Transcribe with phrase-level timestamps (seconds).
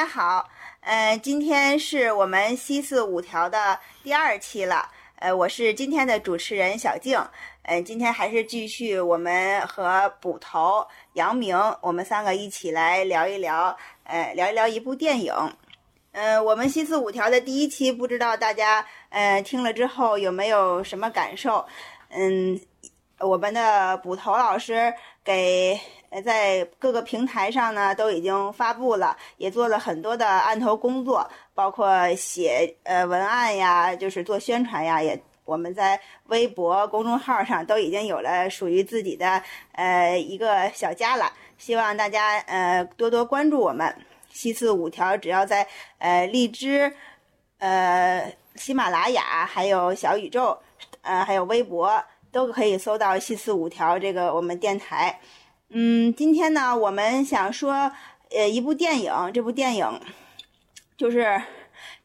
[0.00, 0.48] 大家好，
[0.80, 7.22] 呃，今天是我们西四五条的第二期了，呃，我是今天的主持人小静，
[7.64, 15.34] 呃，今天还是继续我们和捕头杨明，我们三个一起来聊一聊，呃，聊一聊一部电影，
[16.12, 21.66] 呃，我们西四五条的第一期，不知道大家呃听了之后有没有什么感受？
[22.08, 22.58] 嗯，
[23.18, 25.78] 我们的捕头老师给。
[26.10, 39.40] 呃，在各个平台上呢，都已经发布了，也做了很多的案头工作，包括写呃文案呀，就是做宣传呀，也我们在微博公众号上都已经有了属于自己的
[39.72, 41.32] 呃一个小家了。
[41.58, 43.94] 希望大家呃多多关注我们
[44.32, 45.66] 西四五条，只要在
[45.98, 46.92] 呃荔枝、
[47.58, 50.58] 呃喜马拉雅、还有小宇宙、
[51.02, 52.02] 呃还有微博
[52.32, 55.20] 都可以搜到西四五条这个我们电台。
[55.72, 57.92] 嗯，今天呢，我们想说，
[58.30, 60.00] 呃，一部电影，这部电影
[60.96, 61.40] 就是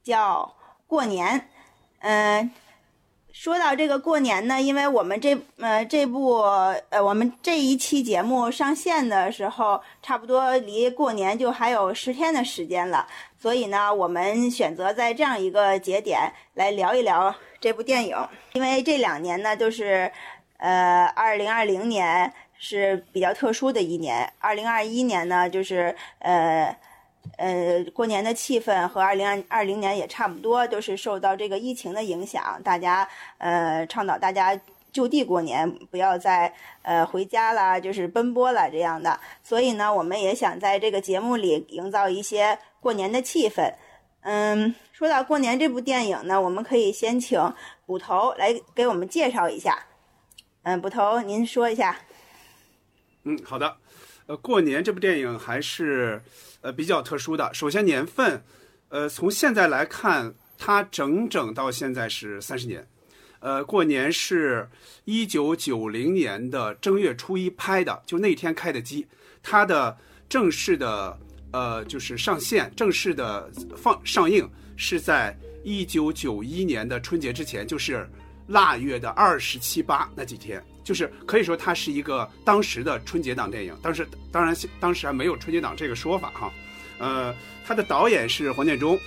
[0.04, 1.40] 叫《过年》。
[2.02, 2.52] 嗯，
[3.32, 6.42] 说到这个过年呢，因为我们这呃这部
[6.90, 13.08] 呃我们这一期节目上线的时候，差不多离过年就还有十天的时间了，
[13.40, 18.16] 所以呢，我们选择在这样一个节点来聊一聊这部电影，
[18.54, 20.12] 因为这两年呢就是
[20.58, 22.32] 呃二零二零年。
[22.58, 26.76] 是比较特殊的一年，二零二一年呢，就是呃
[27.38, 34.60] 呃过年的气氛和二零二二零年也差不多，都是受到这个疫情的影响，大家呃倡导大家
[34.92, 39.20] 就地过年，不要再呃回家啦，就是奔波了这样的。
[39.44, 43.72] 所以呢，我们也想在这个节目里营造一些过年的气氛。
[44.22, 47.40] 嗯，说到过年这部电影呢，我们可以先请
[47.86, 49.78] 捕头来给我们介绍一下。
[50.64, 51.96] 嗯，捕头您说一下。
[53.28, 53.78] 嗯，好的，
[54.28, 56.22] 呃，过年这部电影还是
[56.62, 57.52] 呃比较特殊的。
[57.54, 58.44] 首先年份，
[58.90, 62.88] 呃，从现在来看，它整整到现在是三十年。
[63.40, 64.70] 呃，过年是
[65.04, 69.08] 一九九零年的正月初一拍的，就那天开的机。
[69.42, 69.98] 它的
[70.30, 71.20] 正式的
[71.52, 78.08] 呃就是上线，正式的放上映是在一九九一年的春节之前，就是
[78.48, 80.64] 腊月的二十七八那几天。
[80.86, 86.54] 就是可以说它是一个当时的春节档电影，当时当然当时还没有春节档这个说法哈，
[87.00, 87.36] 呃，
[87.66, 88.98] 它的导演是黄建中，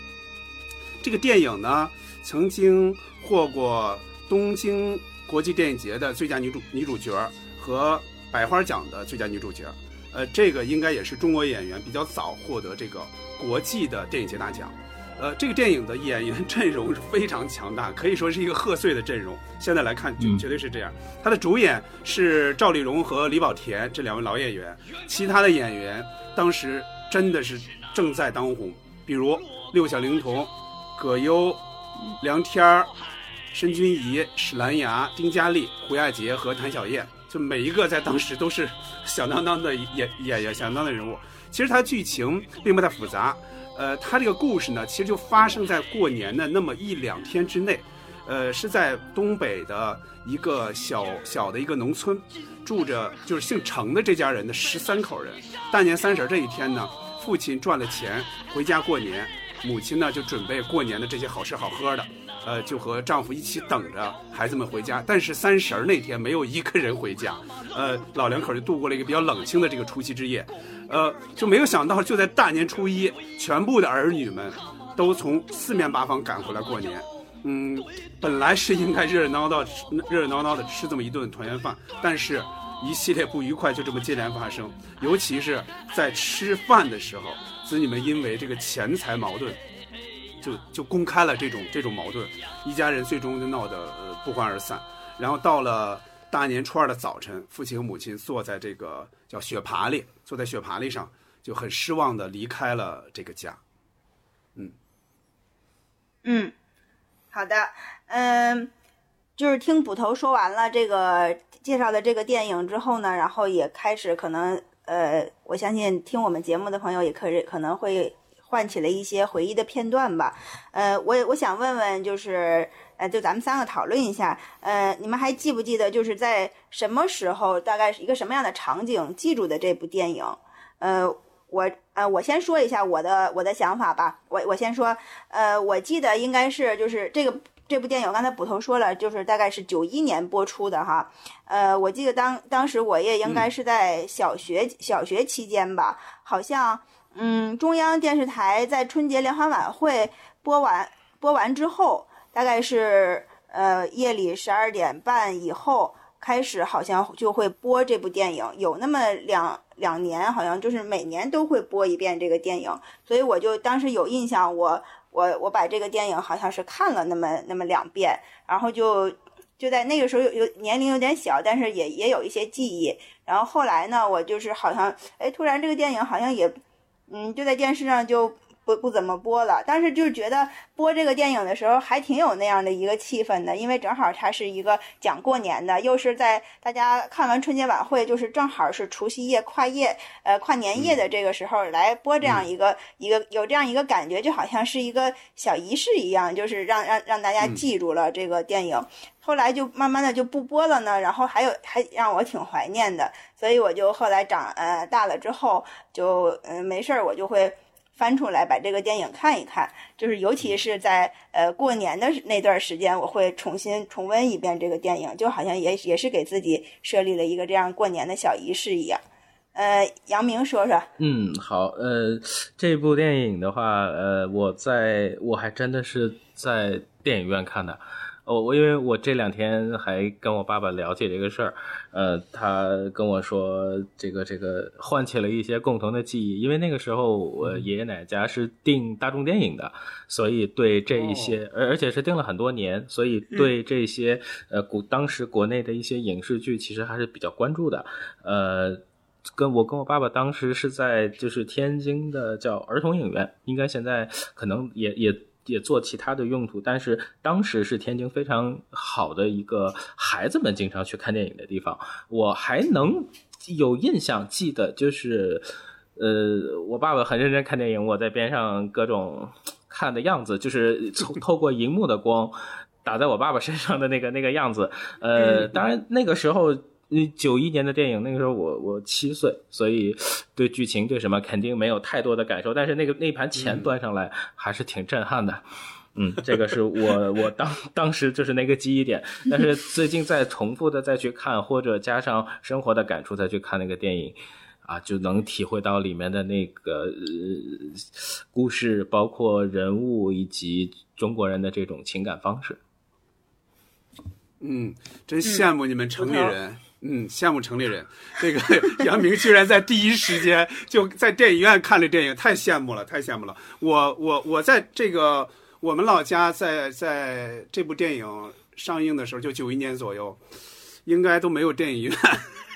[1.03, 1.89] 这个电影呢
[2.25, 3.97] 曾经获过
[4.29, 7.13] 东京国际电影节的最佳女主女主角
[7.61, 7.99] 和
[8.33, 9.73] 百花奖的最佳女主角，
[10.13, 13.01] 呃，这个应该也是中国演员比较早获得这个
[13.41, 14.69] 国际的电影节大奖。
[15.21, 19.37] 呃，这个电影的演员 阵容是非常强大，可以说是一个贺岁的阵容。
[19.59, 20.93] 现在来看，就绝对是这样。
[21.23, 24.77] 他的主演是赵丽蓉和李保田这两位老演员，
[25.09, 26.05] 其他的演员
[26.37, 27.61] 当时真的是
[27.93, 28.73] 正在当红，
[29.05, 29.37] 比如
[29.73, 30.47] 六小龄童、
[31.01, 31.53] 葛优、
[32.23, 32.87] 梁天儿、
[33.53, 38.69] 申君怡、史兰芽、丁嘉丽、胡亚杰和谭小燕，就每一个在当时都是
[39.05, 41.17] 响当当的演演员，响当当的人物。
[41.51, 43.37] 其实它剧情并不太复杂。
[43.79, 47.79] 呃，他这个故事呢，其实就发生在过年的那么一两天之内，
[48.27, 52.21] 呃，是在东北的一个小小的一个农村，
[52.65, 55.33] 住着就是姓程的这家人的十三口人。
[55.71, 56.89] 大年三十这一天呢，
[57.23, 58.21] 父亲赚了钱
[58.53, 59.25] 回家过年，
[59.63, 62.05] 母亲呢就准备过年的这些好吃好喝的，
[62.49, 65.05] 呃，就和丈夫一起等着孩子们回家。
[65.07, 67.35] 但是三十儿那天没有一个人回家，
[67.77, 70.47] 呃，老两口就度过了一个比较冷清的这个除夕之夜。
[70.89, 74.51] 呃，就没有想到，就在大年初一，全部的儿女们
[74.97, 76.99] 都从四面八方赶回来过年。
[77.43, 77.79] 嗯，
[78.19, 79.63] 本来是应该热热闹闹、
[80.09, 82.43] 热热闹闹的吃这么一顿团圆饭，但是
[82.83, 84.71] 一系列不愉快就这么接连发生。
[85.03, 85.63] 尤其是
[85.95, 87.25] 在吃饭的时候，
[87.67, 89.53] 子女们因为这个钱财矛盾，
[90.43, 92.29] 就就公开了这种这种矛盾，
[92.65, 94.81] 一家人最终就闹得呃不欢而散。
[95.19, 96.01] 然后到了。
[96.31, 101.11] 大年初二的早晨，父亲和母亲坐在这个叫雪爬里，坐在雪爬里上，
[101.43, 103.57] 就很失望的离开了这个家。
[104.55, 104.71] 嗯，
[106.25, 106.53] 嗯，
[107.31, 107.57] 好的，
[108.09, 108.71] 嗯，
[109.37, 118.15] 就是听捕头说完了这个介绍的这个电影之后呢，然后也开始可能，呃，我相信听我们节目的朋友也可以可能会
[118.49, 120.37] 唤起了一些回忆的片段吧。
[120.73, 122.69] 呃，我我想问问，就是。
[122.99, 124.37] 呃，就咱们三个讨论一下。
[124.59, 130.25] 呃，你们还记不记得，就是在什么时候，大概是一个什么样的场景记住的这部电影？
[130.81, 131.09] 呃，
[131.49, 134.19] 我呃，我先说一下我的我的想法吧。
[134.29, 134.97] 我我先说，
[135.29, 137.33] 呃，我记得应该是就是这个
[137.69, 141.09] 这部电影，刚才捕头说了，就是大概是九一年播出的哈。
[141.45, 146.77] 呃，我记得当当时我也应该是在小学小学期间吧，好像
[147.21, 150.09] 嗯，中央电视台在春节联欢晚会
[150.43, 150.89] 播完
[151.19, 162.73] 播完之后，大概是呃夜里十二点半以后开始，好像就会播这部电影，有那么两两年，好像就是每年都会播一遍这个电影，
[163.05, 164.83] 所以我就当时有印象，我。
[165.11, 168.17] 我我把这个电影好像是看了那么那么两遍，
[168.47, 169.11] 然后就
[169.57, 172.95] 就在那个时候有有年龄有点小，但是也也有一些记忆。
[173.25, 176.47] 然后后来呢，我就是好像哎，突然这个电影好像也
[177.11, 178.35] 嗯就在电视上就。
[178.69, 198.79] 不不怎么播了，但是就是觉得播这个电影的时候还挺有那样的一个气氛的，因为正好它是一个讲过年的，又是在大家看完春节晚会，就是正好是除夕夜跨夜，呃跨年夜的这个时候来播这样一个一个有这样一个感觉，就好像是一个小仪式一样，就是让让让大家记住了这个电影。
[199.21, 207.51] 后来就慢慢的就不播了呢，然后还有还让我挺怀念的，所以我就后来长呃大了之后就嗯没事儿我就会。
[207.99, 219.01] 翻出来把这个电影看一看，就是尤其是在呃过年的那段时间，我会重新重温一遍这个电影，就好像也也是给自己设立了一个这样过年的小仪式一样。
[219.53, 220.81] 呃，杨明说说。
[220.99, 222.17] 嗯，好，呃，
[222.57, 227.77] 这部电影的话，呃，我在我还真的是在电影院看的。
[228.29, 231.55] 我我因为我这两天还跟我爸爸了解这个事儿，
[231.93, 239.73] 呃，他跟我说这个这个唤起了一些共同的记忆，因为那个时候我爷爷奶奶家是订大众电影的，
[240.09, 244.21] 所以对这一些，而而且是订了很多年，所以对这些
[244.51, 247.87] 呃古当时国内的一些影视剧其实还是比较关注的，
[248.23, 248.77] 呃，
[249.35, 255.19] 跟我跟我爸爸当时是在就是天津的叫儿童影院，应该现在可能也也。
[255.53, 261.79] 也做其他的用途，但是当时是天津非常好的一个孩子们经常去看电影的地方。
[262.09, 263.07] 我还能
[263.57, 265.41] 有印象记得，就是
[265.97, 269.29] 呃，我爸爸很认真看电影，我在边上各种
[269.69, 272.31] 看的样子，就是透 透过荧幕的光
[272.85, 274.71] 打在我爸爸身上的那个那个样子。
[275.01, 276.57] 呃，当然那个时候。
[276.91, 279.95] 嗯，九一年的电影，那个时候我我七岁，所以
[280.35, 282.55] 对剧情对什么肯定没有太多的感受。
[282.55, 285.43] 但是那个那盘钱端上来还是挺震撼的，
[285.97, 289.05] 嗯，这个是我我当当时就是那个记忆点。
[289.31, 294.15] 但是最近再重复的再去看，或者加上生活的感触再去看那个电影，
[294.63, 296.93] 啊，就能体会到里面的那个呃
[298.31, 302.57] 故事，包括人物以及中国人的这种情感方式。
[304.41, 304.75] 嗯，
[305.07, 306.51] 真羡慕你们城里人。
[306.51, 307.85] 嗯，羡慕城里人。
[308.21, 308.41] 这个
[308.85, 313.37] 杨明居然在第一时间就在电影院看了电影，太羡慕了，太羡慕了。
[313.59, 315.29] 我我我在这个
[315.61, 320.17] 我们老家，在在这部电影上映的时候，就九一年左右，
[320.85, 321.97] 应该都没有电影院，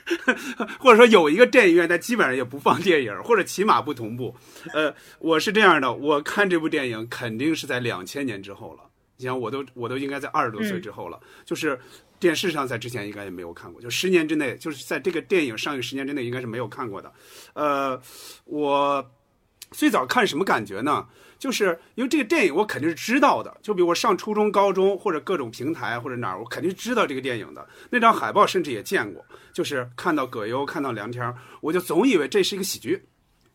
[0.79, 4.35] 或者说有一个电影院，但基本上也不放电影，或者起码不同步。
[4.73, 8.85] 呃，我是这样的，我看这部电影肯定是在两千年之后了。
[9.17, 11.77] 你想，我都我都应该在二十多岁之后了，就是。
[12.23, 17.13] 电视上在之前应该也没有看过，就十年之内，就是在这个电影上映十年之内应该是没有看过的。
[17.55, 18.01] 呃，
[18.45, 19.11] 我
[19.73, 21.09] 最早看什么感觉呢？
[21.37, 27.69] 就是因为这个电影我肯定是知道的，就比如我上初中、高中或者各种平台或者哪儿，我肯定知道这个电影的。
[27.91, 33.09] 那张海报甚至也见过，就是看到葛优、看到梁天，我就总以为这是一个喜剧，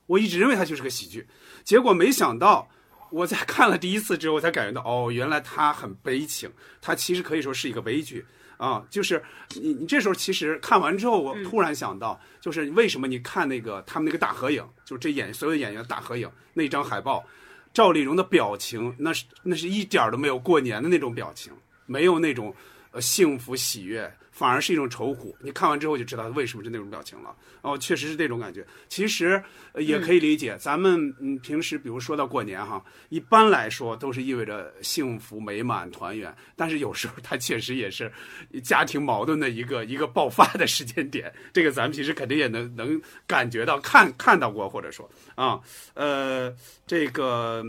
[0.08, 1.26] 我一直认为它就是个喜剧。
[1.64, 2.68] 结果没想到，
[3.10, 8.26] 我在看了第一次之后，我才感觉到哦，原来它很悲情，它其实可以说是一个悲剧。
[8.58, 9.24] 啊，就是
[9.56, 17.26] 你，你这时候其实看完之后，我突然想到，就是为什么你看那个他们那个大合影，就是这演所有演员大合影那张海报，
[17.74, 21.54] 赵丽蓉的表情，那是那是一点都没有过年的那种表情，
[21.86, 22.54] 没有那种
[22.92, 24.12] 呃幸福喜悦。
[24.38, 27.36] 反而是一种愁苦，你看完之后就知道为什么是那种表情了。
[27.64, 28.64] 哦，确实是这种感觉。
[28.88, 29.42] 其实
[29.78, 38.12] 也可以理解，咱们嗯平时比如说到过年哈，一般来说都是意味着幸福美满团圆，但是有时候它确实也是
[38.64, 41.34] 家庭矛盾的一个一个爆发的时间点。
[41.52, 45.60] 这个咱们平时肯定也能能感觉到看看到过，或者说啊
[45.96, 47.66] 呃这个。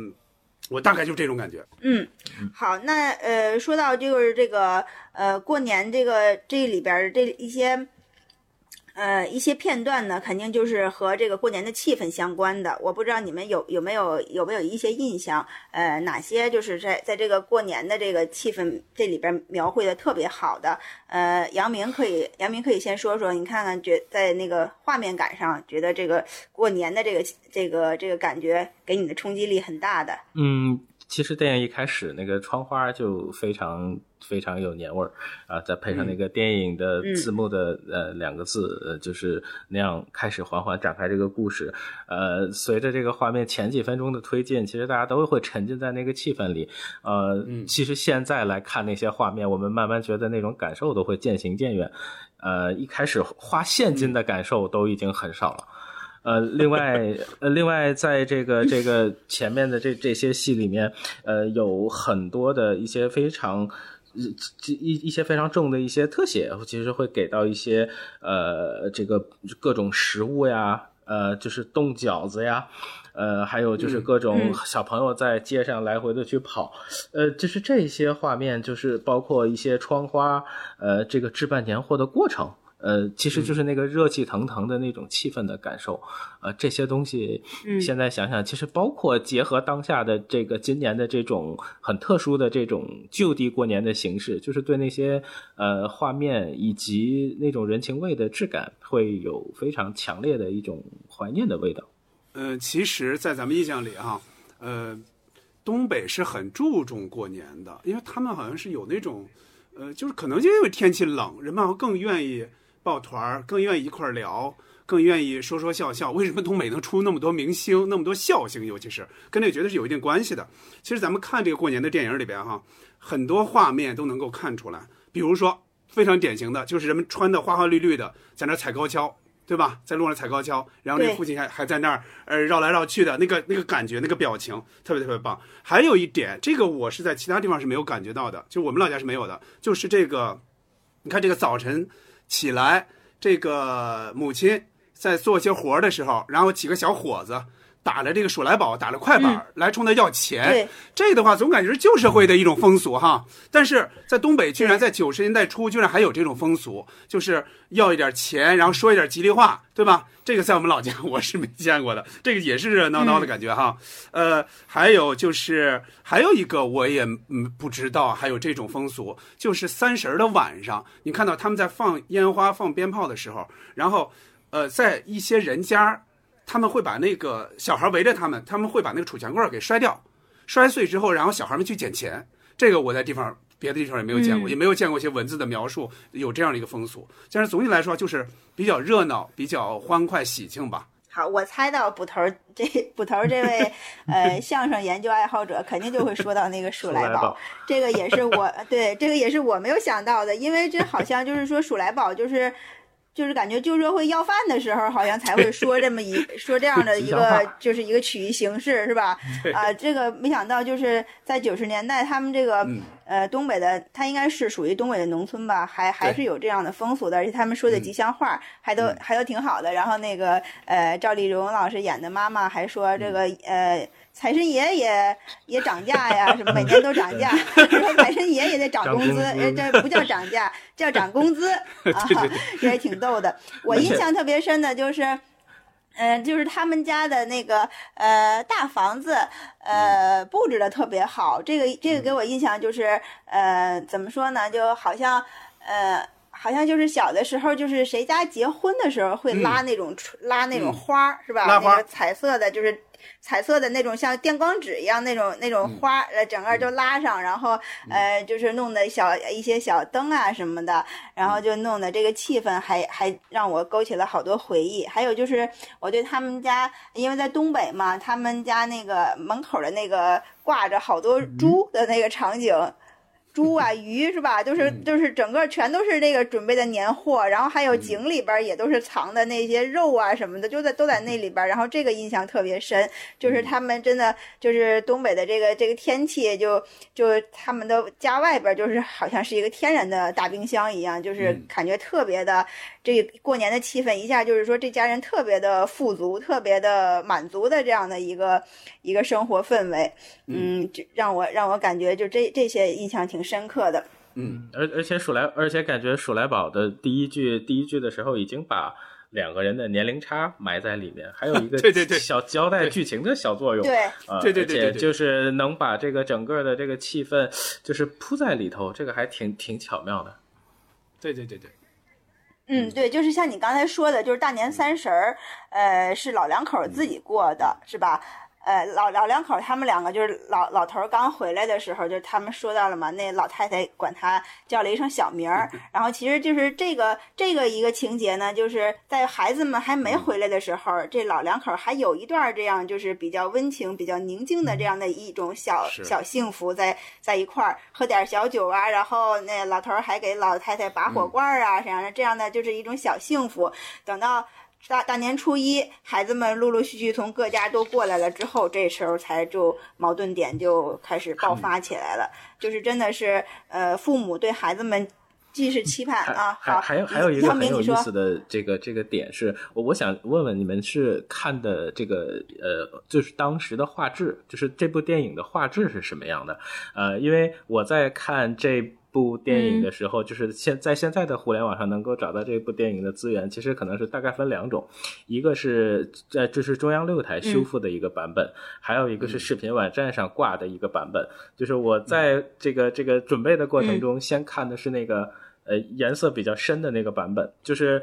[0.69, 1.65] 我大概就这种感觉。
[1.81, 2.07] 嗯，
[2.55, 7.87] 好，那呃，说到就是这个呃，过年这个这里边这一些。
[8.99, 12.77] 呃，一些片段呢，肯定就是和这个过年的气氛相关的。
[12.83, 15.47] 我不知道你们有有没有有没有一些印象？
[15.71, 20.77] 呃，哪些就是在在这个过年的这个气氛这里边描绘的特别好的？
[21.07, 30.19] 呃，杨明可以，杨明可以先说说，你看看觉在那个画面感上，觉得这个过年的这个这个这个感觉给你的冲击力很大的。
[30.35, 30.81] 嗯。
[31.09, 35.11] 其实电影一开始那个窗花就非常非常有年味儿
[35.47, 41.73] 啊，再配上那个电影的字幕的、呃两个字，呃就是那样开始缓缓展开这个故事。
[42.07, 46.69] 呃，随着这个画面前几分钟的推进，其实大家都会沉浸在那个气氛里。
[47.03, 51.91] 呃，其实现在来看那些画面，我们慢慢觉得那种感受都会渐行渐远。
[52.41, 55.65] 呃，一开始花现金的感受都已经很少了。
[56.29, 60.93] 呃，另外，呃，另外，在这个这个前面的这这些戏里面，
[61.25, 63.69] 呃，有很多的一些非常。
[64.61, 67.89] 这一一些非常重的一些特写，其实会给到一些
[68.21, 69.25] 呃，这个
[69.61, 72.67] 各种食物呀，呃，就是冻饺子呀，
[73.13, 76.73] 呃，还有就是各种小朋友在街上来回的去跑，
[77.13, 80.43] 呃，就是这些画面，就是包括一些窗花，
[80.81, 82.51] 呃，这个置办年货的过程。
[82.81, 86.01] 呃，其实就是那个热气腾腾的那种气氛的感受，
[86.41, 87.43] 呃，这些东西，
[87.81, 95.21] 现在想想，其实包括结合当下的这个今年的这种很特殊的这种就地过年的形式，就是对那些
[95.57, 100.81] 呃画面以及那种人情味的质感，会有非常强烈的一种
[101.11, 101.83] 怀念的味道。
[102.35, 104.21] 呃，其实，在咱们印象里哈，
[104.61, 104.97] 呃，
[105.65, 109.27] 东北是很注重过年的，因为他们好像是有那种，
[109.75, 112.47] 呃，就是可能就因为天气冷，人们更愿意。
[112.83, 114.57] 抱团儿更愿意一块儿聊，
[114.87, 116.11] 更愿意说说笑笑。
[116.13, 118.65] 为什么东北能出那么多明星，那么多笑星？
[118.65, 120.49] 尤其是跟这个绝对是有一定关系的。
[120.83, 122.63] 其实咱们看这个过年的电影里边哈，
[122.99, 124.81] 很多画面都能够看出来。
[125.13, 129.81] 比如说非常典型的就是人们穿的花花绿绿的，在那踩高跷，对吧？
[129.85, 134.55] 在路上踩高跷，然后那父亲还还在那儿呃绕来绕去的那个那个感觉，那个表情
[134.85, 135.39] 特别特别棒。
[135.63, 140.41] 还有一点，这个我是在其他地方是没有感觉到的，就我们老家是没有的，就是这个，
[141.03, 141.89] 你看这个早晨。
[142.29, 142.87] 起来，
[143.19, 147.45] 这个母亲在做些活的时候，然后几个小伙子
[147.89, 150.69] 打了这个鼠来宝，打了快板来冲他要钱。
[150.95, 153.25] 这的话总感觉是旧社会的一种风俗哈。
[153.51, 160.05] 但是在东北，居然在九十年代初，居然还有这种风俗，就是要一点钱，然后说一点吉利话，对吧？
[160.23, 163.75] 这个在我们老家我是没见过的，这个也是热热闹闹的感觉哈。
[164.11, 174.13] 呃，还有就是还有一个我也嗯不知道还有这种风俗，就是三十的晚上，你看到他们在放烟花、放鞭炮的时候，然后
[174.51, 176.05] 呃，在一些人家，
[176.49, 180.03] 他们会把那个小孩围着他们，他们会把那个储钱罐给摔掉，
[180.47, 182.27] 摔碎之后，然后小孩们去捡钱。
[182.57, 183.37] 这个我在地方。
[183.61, 187.09] 别的地方也没有见过，也没有见过一些文字的描述，有这样的一个风俗。
[187.33, 188.25] 但是总体来说，就是
[188.55, 190.87] 比较热闹、比较欢快、喜庆吧。
[191.11, 192.21] 好，我猜到捕头
[192.55, 192.65] 这
[192.95, 193.73] 捕头这位
[194.07, 197.37] 呃相声研究爱好者肯定就会说到那个鼠来宝，
[197.67, 202.55] 这个也是我对这个也是我没有想到的，因为这好像就是说鼠来宝就是。
[203.19, 209.19] 就是感觉旧社会要饭的时候，好像才会说这么一 说这样的一个，就是一个曲艺形式，是吧？
[209.53, 212.65] 啊，这个没想到就是在九十年代，他们这个
[213.05, 219.73] 呃东北的，他应该是属于东北的农村吧，还还是有这样的风俗的，而且他们说的吉祥话还都还都挺好的。
[219.73, 223.89] 然后那个呃赵丽蓉老师演的妈妈还说这个呃。
[224.19, 229.23] 财神爷也 也涨价呀，什么每年都涨价， 说财神爷也得涨工资，
[229.57, 231.53] 这不叫涨价，叫涨工资
[231.95, 232.09] 啊，
[232.61, 233.39] 这也挺逗的。
[233.63, 235.17] 我印象特别深的就是，
[235.97, 239.17] 嗯，就是他们家的那个呃大房子，
[239.61, 241.41] 呃布置的特别好。
[241.41, 244.51] 这个这个给我印象就是，呃，怎么说呢？
[244.51, 245.25] 就好像，
[245.65, 251.47] 呃，好像就是小的时候，就是谁家结婚的时候会拉那种拉那种花儿，是吧？
[251.47, 252.83] 拉花，彩色的，就是。
[253.29, 257.59] 彩色的那种像电光纸一样那种那种花，呃，整个就拉上，然后
[257.91, 260.83] 呃，就是弄的小一些小灯啊什么的，
[261.15, 264.87] 然后就弄的这个气氛还还让我勾起了好多回忆。
[264.87, 265.47] 还有就是
[265.79, 272.55] 我对他们家，因为在东北嘛，他们家那个门口的那个挂着好多猪的那个场景。
[273.39, 274.43] 猪啊，鱼是吧？
[274.43, 281.47] 就是就是整个全都是那个准备的年货，然后还有井里边也都是藏的那些肉啊什么的，就在都在那里边。
[281.47, 286.61] 然后这个印象特别深，就是他们真的就是东北的这个这个天气，就
[286.97, 292.45] 就他们的家外边就是好像是一个天然的大冰箱一样，就是感觉特别的
[292.83, 298.43] 这过年的气氛一下就是说这家人特别的富足，特别的满足的这样的一个
[298.83, 299.93] 一个生活氛围。
[300.27, 303.23] 嗯，让我让我感觉就这这些印象挺。
[303.29, 308.75] 深刻的，嗯，而而且鼠来，而且感觉鼠来宝的第一句第一句的时候，已经把
[309.11, 311.99] 两个人的年龄差埋在里面，还有一个 对对对。
[311.99, 313.91] 小交代剧情的小作用，对，
[314.23, 317.29] 对对对，就是能把这个整个的这个气氛
[317.63, 320.15] 就是铺在里头，这个还挺挺巧妙的，
[321.01, 321.51] 对对对对，
[322.49, 325.17] 嗯，对，就是像你刚才说的，就是大年三十儿，
[325.51, 328.01] 呃，是老两口自己过的，是吧？
[328.49, 353.53] 呃，老老两口他们两个就是老老头儿刚回来的时候，就是他们说到了嘛，那老太太管他叫了一声小名儿， 然后其实就是这个这个一个情节呢，就是在孩子们还没回来的时候，这老两口还有一段这样就是比较温情、比较宁静的这样的一种小小幸福，在在一块儿喝点小酒啊，然后那老头儿还给老太太拔火罐儿啊，这样的这样的就是一种小幸福，
[353.85, 354.27] 等到。
[354.67, 362.11] 大大年初一，孩子们陆陆续续从各家都过来了之后，这时候才就矛盾点就开始爆发起来了。
[362.39, 364.87] 就是真的是，呃，父母对孩子们
[365.33, 376.39] 既是期盼啊，还还有还有一个很有意思的这个这个点是，我我想问问你们是看的这个呃，就是当时的画质，就是这部电影的画质是什么样的？
[376.75, 378.75] 呃，因为我在看这。
[378.99, 384.67] 部电影的时候，就是现在现在的互联网上能够找到这部电影的资源，其实可能是大概分两种，
[385.07, 388.29] 一个是在这是中央六台修复的一个版本，
[388.61, 391.07] 还有一个是视频网站上挂的一个版本。
[391.37, 395.09] 就是我在这个这个准备的过程中，先看的是那个
[395.45, 397.81] 呃颜色比较深的那个版本，就是。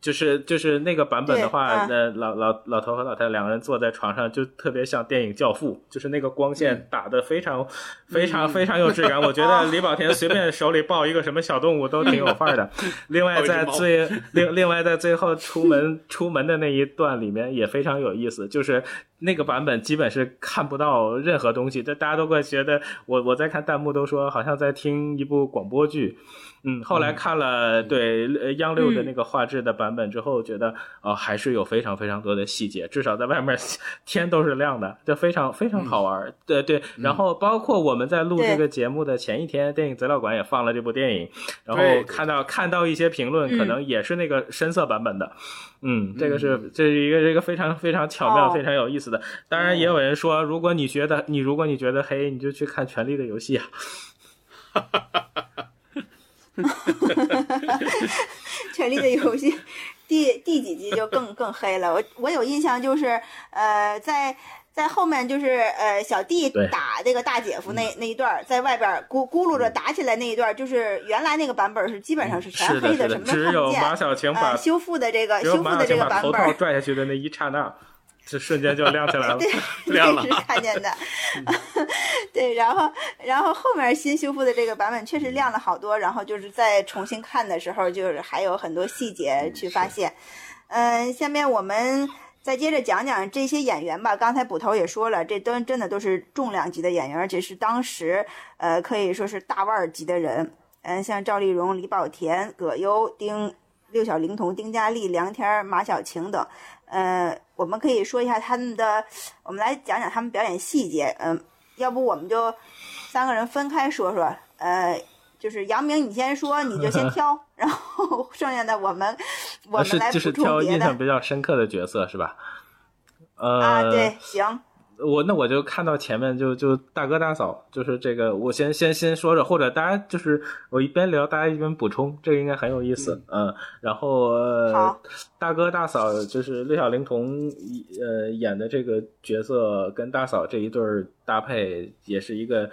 [0.00, 7.66] 就是就是那个版本的话，那老老老头和老太太两个人坐在床上，就特别像电影《教父》，就是那个光线打的非常
[8.06, 9.20] 非常非常有质感。
[9.20, 12.70] 我觉得李保田随便手里抱一个什么小动物都挺有范儿的。
[13.08, 18.82] 另外在最另另外在最后出门出门的那一段里面也非常有意思，就是
[19.20, 26.16] 那个版本基本是看不到任何东西，这大家都会觉得我我在看弹幕都说好像在听一部广播剧。
[26.68, 33.56] 嗯，后来看了对央六的那个画质的版本之后，觉得啊还是有非常非常多的细节，至少在外面
[34.04, 36.34] 天都是亮的，就非常非常好玩。
[36.44, 41.28] 对对，然后包括我们在录这个节目的前一天，电影资料馆也放了这部电影，
[41.64, 45.30] 然后看到看到一些评论，可能也是那个深色版本的。
[45.82, 49.22] 嗯，这个是这是一个一个非常非常巧妙、非常有意思的。
[49.48, 53.56] 当然，也有人说，如果你觉得你如果你觉得黑，你就去看《权力的游戏》
[54.72, 54.82] 啊。
[56.62, 57.80] 哈哈哈哈哈。
[58.74, 59.58] 权力的游戏
[60.06, 61.92] 第第几集就更更黑了。
[61.92, 64.36] 我我有印象，就是呃，在
[64.72, 73.34] 在后面就是呃，小弟打这个大姐夫那那一段，在外边咕咕噜着打起来那一段，就是原来那个版本是基本上是全黑的，什么都看不见。
[73.34, 77.74] 只有马小晴把修复的这个修复的这个版本，头套拽下去的那一刹那。
[78.26, 79.48] 这瞬间就亮起来了，对，
[79.94, 80.22] 亮了。
[80.26, 80.92] 是看见的，
[82.34, 90.12] 对，然后，然后后面新修复的这个版本确实亮了好多，然后就是在重新看的时候，就是还有很多细节去发现。
[90.66, 92.08] 嗯，下面我们
[92.42, 94.16] 再接着讲讲这些演员吧。
[94.16, 100.52] 刚才捕头也说了，这都真的都是重量级的演员，而且是当时呃可以说是大腕级的人。
[100.82, 103.54] 嗯，像赵丽蓉、李保田、葛优、丁、
[103.92, 106.44] 六小龄童、丁嘉丽、梁天、马小晴等。
[106.86, 109.04] 呃，我们可以说一下他们的，
[109.42, 111.14] 我们来讲讲他们表演细节。
[111.18, 111.38] 嗯，
[111.76, 112.52] 要不我们就
[113.08, 114.34] 三个人分开说说。
[114.58, 114.98] 呃，
[115.38, 119.16] 就是杨明，你先说，你就先挑， 然后剩下的我们
[119.70, 120.12] 我们来补充别的。
[120.12, 122.36] 就是挑印象比较深刻的角色是吧？
[123.36, 124.60] 呃，啊，对，行。
[124.98, 133.54] 我那我就看到前面就就大哥大嫂，就是这个，我先先先说着，或者大家就是我一边聊，大家一边补充，这个应该很有意思，嗯。
[133.80, 134.98] 然后呃
[135.38, 137.50] 大哥大嫂就是六小龄童
[138.00, 140.82] 呃演的这个角色跟大嫂这一对
[141.24, 142.70] 搭配，也是一个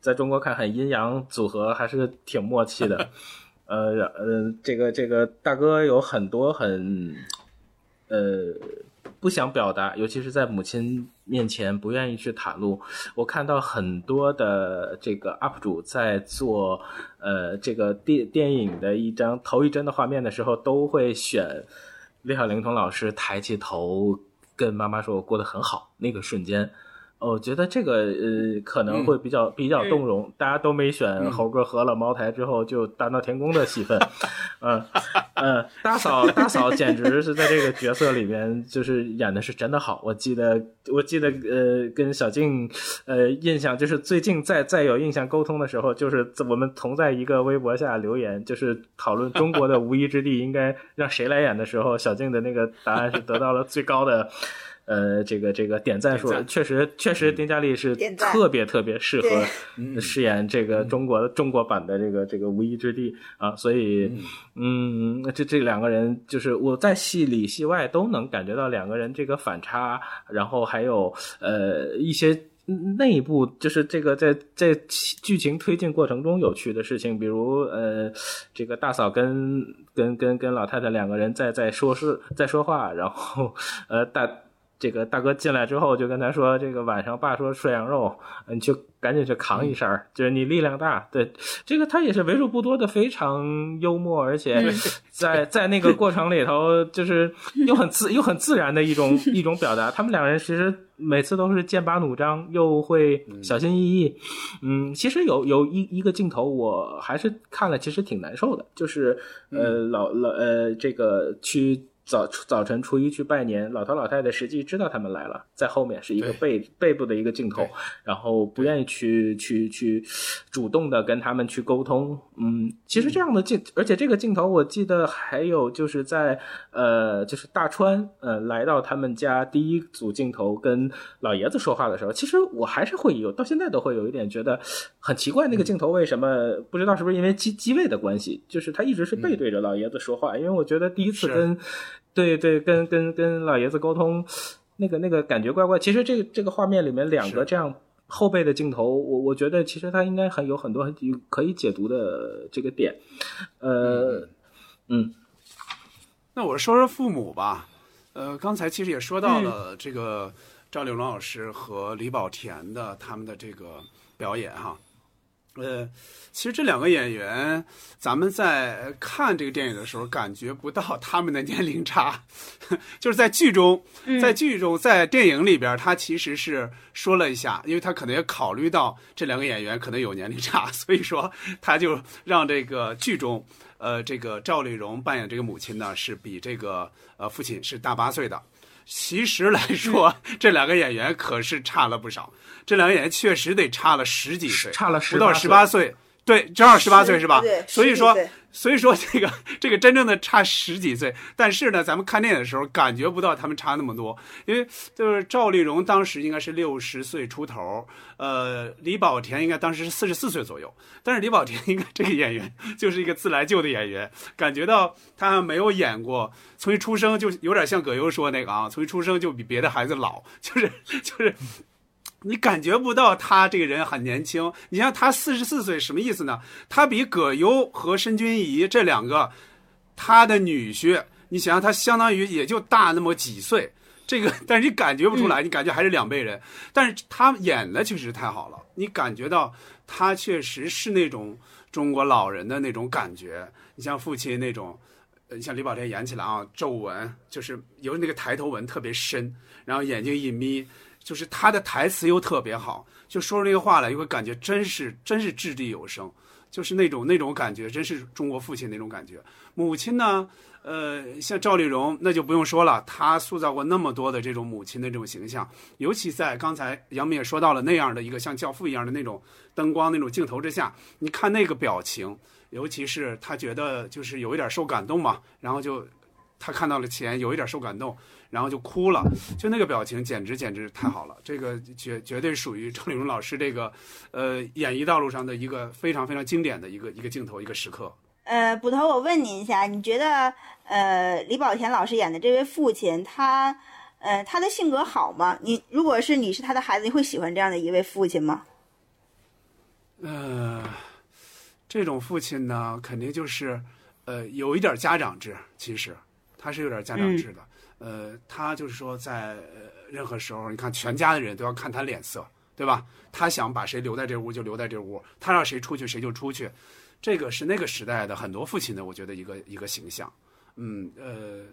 [0.00, 3.08] 在中国看很阴阳组合，还是挺默契的。
[3.66, 7.14] 呃呃，这个这个大哥有很多很
[8.08, 8.54] 呃。
[9.20, 12.80] 不想表达，尤其是在母亲面前不愿意去袒露。
[13.14, 16.80] 我看到很多的这个 UP 主在做，
[17.18, 21.64] 呃，这个电电影的一张头一帧的画面的时候，都会选
[22.22, 24.18] 李小龄童老师抬起头
[24.54, 26.70] 跟妈妈说：“我过得很好。”那个瞬间。
[27.26, 33.98] 我觉得这个呃可能会比较比较动容，大家都没选猴哥喝了茅台之后就大闹天宫的戏份，
[34.60, 34.82] 嗯
[35.34, 42.70] 嗯，大嫂大嫂简直是在这个角色里面就是演的是真的好，我记得我记得呃跟小静
[43.06, 54.28] 呃印象就是最近再再有印象沟通的时候，就是我们同在一个微博下留言，就是讨论中国的无依之地应该让谁来演的时候，小静的那个答案是得到了最高的。
[54.86, 59.28] 呃，这个这个点赞数确实确实，丁嘉丽是特别特别适合
[59.98, 64.12] 饰演这个中国中国版的这个这个无依之地啊，所以
[64.56, 72.38] 嗯，这这两个人就是我在戏里戏外都能感觉到两个人这个反差，然后还有呃一些
[72.98, 74.74] 内部就是这个在在
[75.22, 78.12] 剧情推进过程中有趣的事情，比如呃
[78.52, 83.54] 这个大嫂跟跟跟跟老太太两个人在在说是在说话，然后
[83.88, 84.30] 呃大。
[84.84, 88.14] 这个大哥进来之后就跟他说，这个晚上爸说涮羊肉，
[88.46, 91.08] 你就赶紧去扛一扇就是你力量大。
[91.10, 91.32] 对，
[91.64, 94.62] 这个他也是为数不多的非常幽默，而且
[95.10, 97.32] 在在那个过程里头，就是
[97.66, 99.90] 又很自又很自然的一种 一种表达。
[99.90, 104.14] 他们两人其实每次都是剑拔弩张，又会小心翼翼。
[104.60, 109.18] 嗯，其实有有一一个镜头，我还是看了，其实挺难受的，就是
[109.50, 111.88] 呃老老呃这个去。
[112.06, 117.66] 早早晨，初一去拜年，老头老太太实际知道他们来了，在后面是一个背背部的一个镜头，
[118.02, 120.04] 然后不愿意去去去
[120.50, 122.18] 主动的跟他们去沟通。
[122.36, 126.38] 嗯，其实这样的镜，而且这个镜头我记得还有就是在
[126.72, 130.90] 呃，就是大川呃来到他们家第一组镜头跟
[131.20, 134.60] 老爷子说话的时候，其实我还是会有到现在都会有一点觉得
[135.00, 141.58] 很奇怪，那个镜头为什么不知道是不是因为机机位的关系，就是他一直是背对着老爷子说话，因为我觉得第一次跟。
[142.12, 144.24] 对对，跟跟跟老爷子沟通，
[144.76, 145.78] 那个那个感觉怪怪。
[145.78, 147.74] 其实这个这个画面里面两个这样
[148.06, 150.92] 后背的镜头，我我觉得其实它应该很有很多
[151.28, 152.94] 可以解读的这个点。
[153.58, 154.28] 呃，
[154.88, 155.14] 嗯，
[156.34, 157.68] 那我说说父母吧。
[158.12, 160.32] 呃，刚才其实也说到了这个
[160.70, 163.80] 赵丽蓉老师和李保田的他们的这个
[164.16, 164.78] 表演哈。
[165.56, 165.88] 呃，
[166.32, 167.64] 其实这两个演员，
[167.98, 172.24] 咱们在看这个电影的时候，感觉不到他们的年龄差，
[172.98, 173.80] 就是在剧中，
[174.20, 183.46] 在剧中，在电影里边，他其实是说了一下，因为他可能也考虑到这两个演员可能有年龄差， 所以说他就让这个剧中，
[183.78, 188.42] 呃，这个赵丽蓉扮演这个母亲呢，是比这个呃父亲是大八岁的。
[188.86, 192.32] 其实来说， 这两个演员可是差了不少。
[192.66, 195.94] 这两个演员确实得差了十几岁，差了不到十八岁。
[196.24, 197.40] 对，正好十八岁是吧？
[197.42, 197.64] 对。
[197.68, 198.16] 所以说，
[198.54, 204.64] 所以说这个 这个真正的差十几岁，但是呢，咱们看电影的时候感觉不到他们差那么多，因为
[204.94, 207.86] 就是赵丽蓉当时应该是六十岁出头，
[208.16, 220.70] 呃，李保田应该当时是四十四岁左右，但是李保田应该这个演员就是一个自来就的演员，感觉到他没有演过，从一出生就有点像葛优说那个啊，从一出生就比别的孩子老，就是
[221.02, 221.34] 就是。
[222.26, 224.50] 你感觉不到他这个人很年轻。
[224.70, 226.40] 你像他四十四岁，什么意思呢？
[226.70, 229.30] 他比葛优和申军仪这两个
[229.94, 233.70] 他的女婿，你想想，他相当于也就大那么几岁。
[234.06, 236.40] 这个， 但是你感觉不出来，你感觉还是两辈人。
[236.72, 239.52] 但是他演的确实太好了，你感觉到
[239.86, 241.38] 他确实是那种
[241.70, 243.46] 中国老人的那种感觉。
[243.74, 244.78] 你像父亲那种，
[245.28, 249.34] 你像李保田演起来啊，皱纹就是由那个抬头纹特别深，
[249.64, 250.66] 然后眼睛一眯。
[251.04, 256.10] 就是他的台词又特别好，就说出那个话来，又会感觉真是真是掷地有声，
[256.50, 259.22] 就是那种那种感觉，真是中国父亲那种感觉。
[259.54, 260.28] 母亲呢，
[260.62, 269.22] 呃，像赵丽蓉，那就不用说了，她塑造过那么多的这种母亲的这种形象，尤其在刚才杨明也说到了那样的一个像教父一样的那种
[269.54, 275.86] 灯光那种镜头之下，你看那个表情，尤其是他觉得就是有一点受感动嘛，然后就
[276.38, 277.94] 他看到了钱，有一点受感动。
[278.34, 279.04] 然后就哭了，
[279.38, 283.72] 就那个表情简直简直太好了，这个绝绝对属于赵丽蓉老师这个，
[284.10, 287.94] 呃，演艺道路上的一个非常非常经典的一个一个镜头一个时刻。
[288.24, 293.56] 呃，捕头，我问您一下，你觉得呃李保田老师演的这位父亲，他
[294.00, 295.38] 呃他的性格好吗？
[295.40, 298.42] 你如果是你是他的孩子，你会喜欢这样的一位父亲吗？
[300.02, 300.68] 呃，
[301.68, 303.62] 这种父亲呢，肯定就是
[304.06, 305.96] 呃有一点家长制，其实
[306.36, 307.40] 他是有点家长制的。
[307.78, 309.36] 呃，他就是说，在
[309.90, 312.86] 任何时候，你看全家的人都要看他脸色，对吧？
[313.12, 316.50] 他想把谁留在这屋就留在这屋，他让谁出去谁就出去，
[317.02, 320.10] 这个是那个时代的很多父亲的，我觉得一个一个形象。
[320.56, 321.44] 嗯，呃，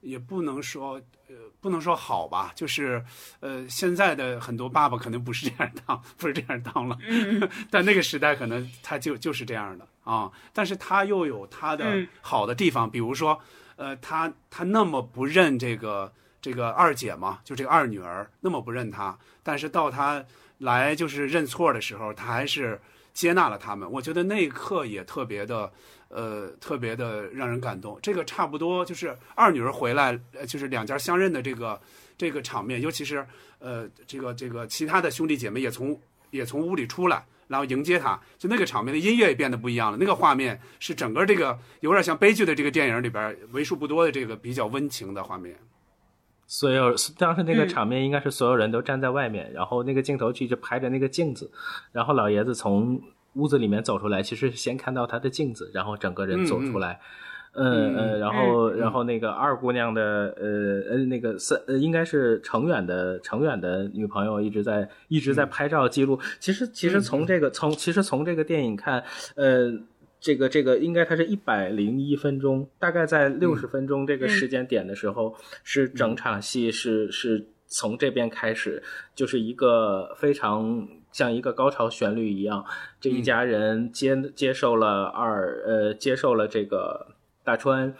[0.00, 3.02] 也不能说，呃，不能说好吧，就是
[3.40, 6.98] 呃，现在的很多爸爸可能不是这样当，不是这样当了，
[7.70, 10.30] 但那个时代可能他就就是这样的啊。
[10.52, 13.40] 但是他又有他的好的地方，比如说。
[13.78, 16.12] 呃，他他那么不认这个
[16.42, 20.22] 这个二姐嘛，就这个二女儿那么不认她，但是到他
[20.58, 22.80] 来就是认错的时候，他还是
[23.14, 23.88] 接纳了他们。
[23.88, 25.72] 我觉得那一刻也特别的，
[26.08, 27.96] 呃，特别的让人感动。
[28.02, 31.80] 这个差不多就是二女儿回来，就是两家相认的这个
[32.16, 33.24] 这个场面，尤其是
[33.60, 35.96] 呃，这个这个其他的兄弟姐妹也从
[36.30, 37.24] 也从屋里出来。
[37.48, 39.98] 然后迎接他，就那个场面的音乐也变得不一样了。
[39.98, 45.56] 那个画面是整个这个有点像悲剧的这个电影里边为数不多的这个比较温情的画面。
[46.46, 51.50] 所有当时那个场面应该是所有人都站在外面，然后那个镜头去就拍着那个镜子，
[51.92, 53.00] 然后老爷子从
[53.34, 57.00] 屋子里面走出来，其实先看到他的镜子，然后整个人走出来。
[57.58, 66.18] 嗯嗯，然后嗯然后那个二姑娘的呃呃那个三呃应该是程远的程远的女朋友一直在一直在嗯拍照记录。
[66.38, 69.02] 其实其实从这个从其实从这个电影看，
[69.34, 69.72] 呃。
[70.20, 78.82] 这个这个应该它是一百零一分钟，大概在六十分钟这个时间点的时候，是整场戏是是从这边开始，
[79.14, 82.64] 就是一个非常像一个高潮旋律一样，
[83.00, 87.06] 这一家人接接受了二呃接受了这个
[87.48, 87.94] 大川，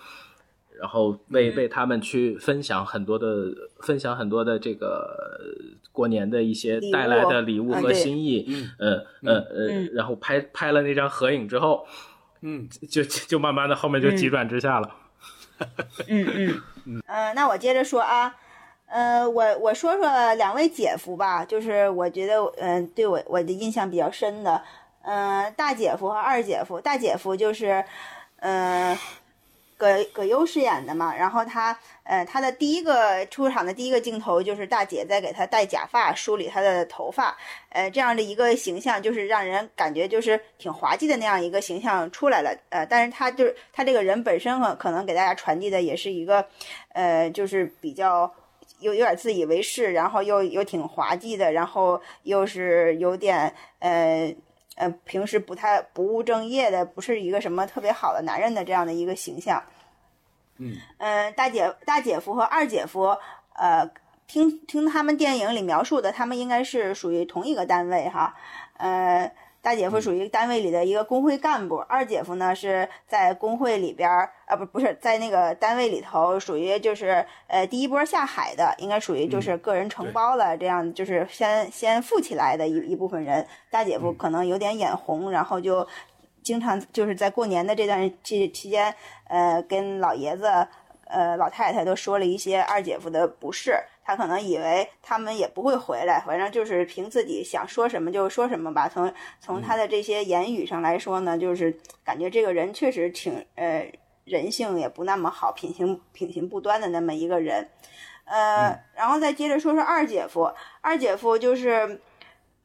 [0.79, 3.27] 然后为为他们去分享很多的
[3.81, 5.17] 分享很多的这个
[5.91, 11.87] 过年的一些带来的礼物和心意，嗯嗯呃呃嗯，然后拍拍了那张合影之后，
[12.43, 12.69] 嗯。
[12.91, 14.95] 就就慢慢的后面就急转直下了。
[16.09, 16.61] 嗯嗯。
[16.85, 18.35] 嗯，呃，那我接着说啊，
[18.87, 24.63] 呃，我我说说两位姐夫吧，就是我觉得，嗯、对我我的印象比较深的，
[25.03, 27.85] 嗯、大姐夫和二姐夫，大姐夫就是，
[28.37, 28.97] 嗯、
[29.79, 37.37] 葛葛优饰演的嘛，然后他，呃，他的第一个出场的第一个镜头就是大姐在给他戴假发，梳理他的头发，
[37.69, 46.45] 呃，这样的一个形象，就是让人感觉就是挺滑稽的那样一个形象出来了，呃，但是他就是他这个人本身可可能给大家传递的也是一个，
[46.89, 48.31] 呃，就是比较
[48.81, 54.35] 有有点自以为是，然后又又挺滑稽的，然后又是有点呃。
[54.79, 59.63] 呃，平时不太不务正业的，不是一个什么特别好的男人的这样的一个形象。
[60.57, 63.17] 嗯嗯，大姐大姐夫和二姐夫，
[63.55, 63.91] 呃，
[64.27, 68.35] 听听他们电影里描述的，他们应该是属于同一个单位哈。
[68.77, 83.47] 呃，大姐夫属于单位里的一个工会干部，二姐夫呢是在工会里边儿，啊不不是在那个单位里头，属于就是呃第一波下海的，应该属于就是个人承包了，这样就是先先富起来的一一部分人。
[83.71, 85.87] 大姐夫可能有点眼红，然后就
[86.43, 88.95] 经常就是在过年的这段期期间，
[89.29, 90.67] 呃，跟老爷子、
[91.09, 93.75] 呃老太太都说了一些二姐夫的不是。
[94.05, 98.89] 她可能以为他们也不会回来，反正就是凭自己想说什么就说什么吧。
[98.89, 103.93] 从从他的这些言语上来说呢，就是感觉这个人确实挺呃
[104.25, 107.69] 人性也不那么好，品行品行不端的那么一个人。
[108.25, 112.01] 呃，然后再接着说说二姐夫，二姐夫就是。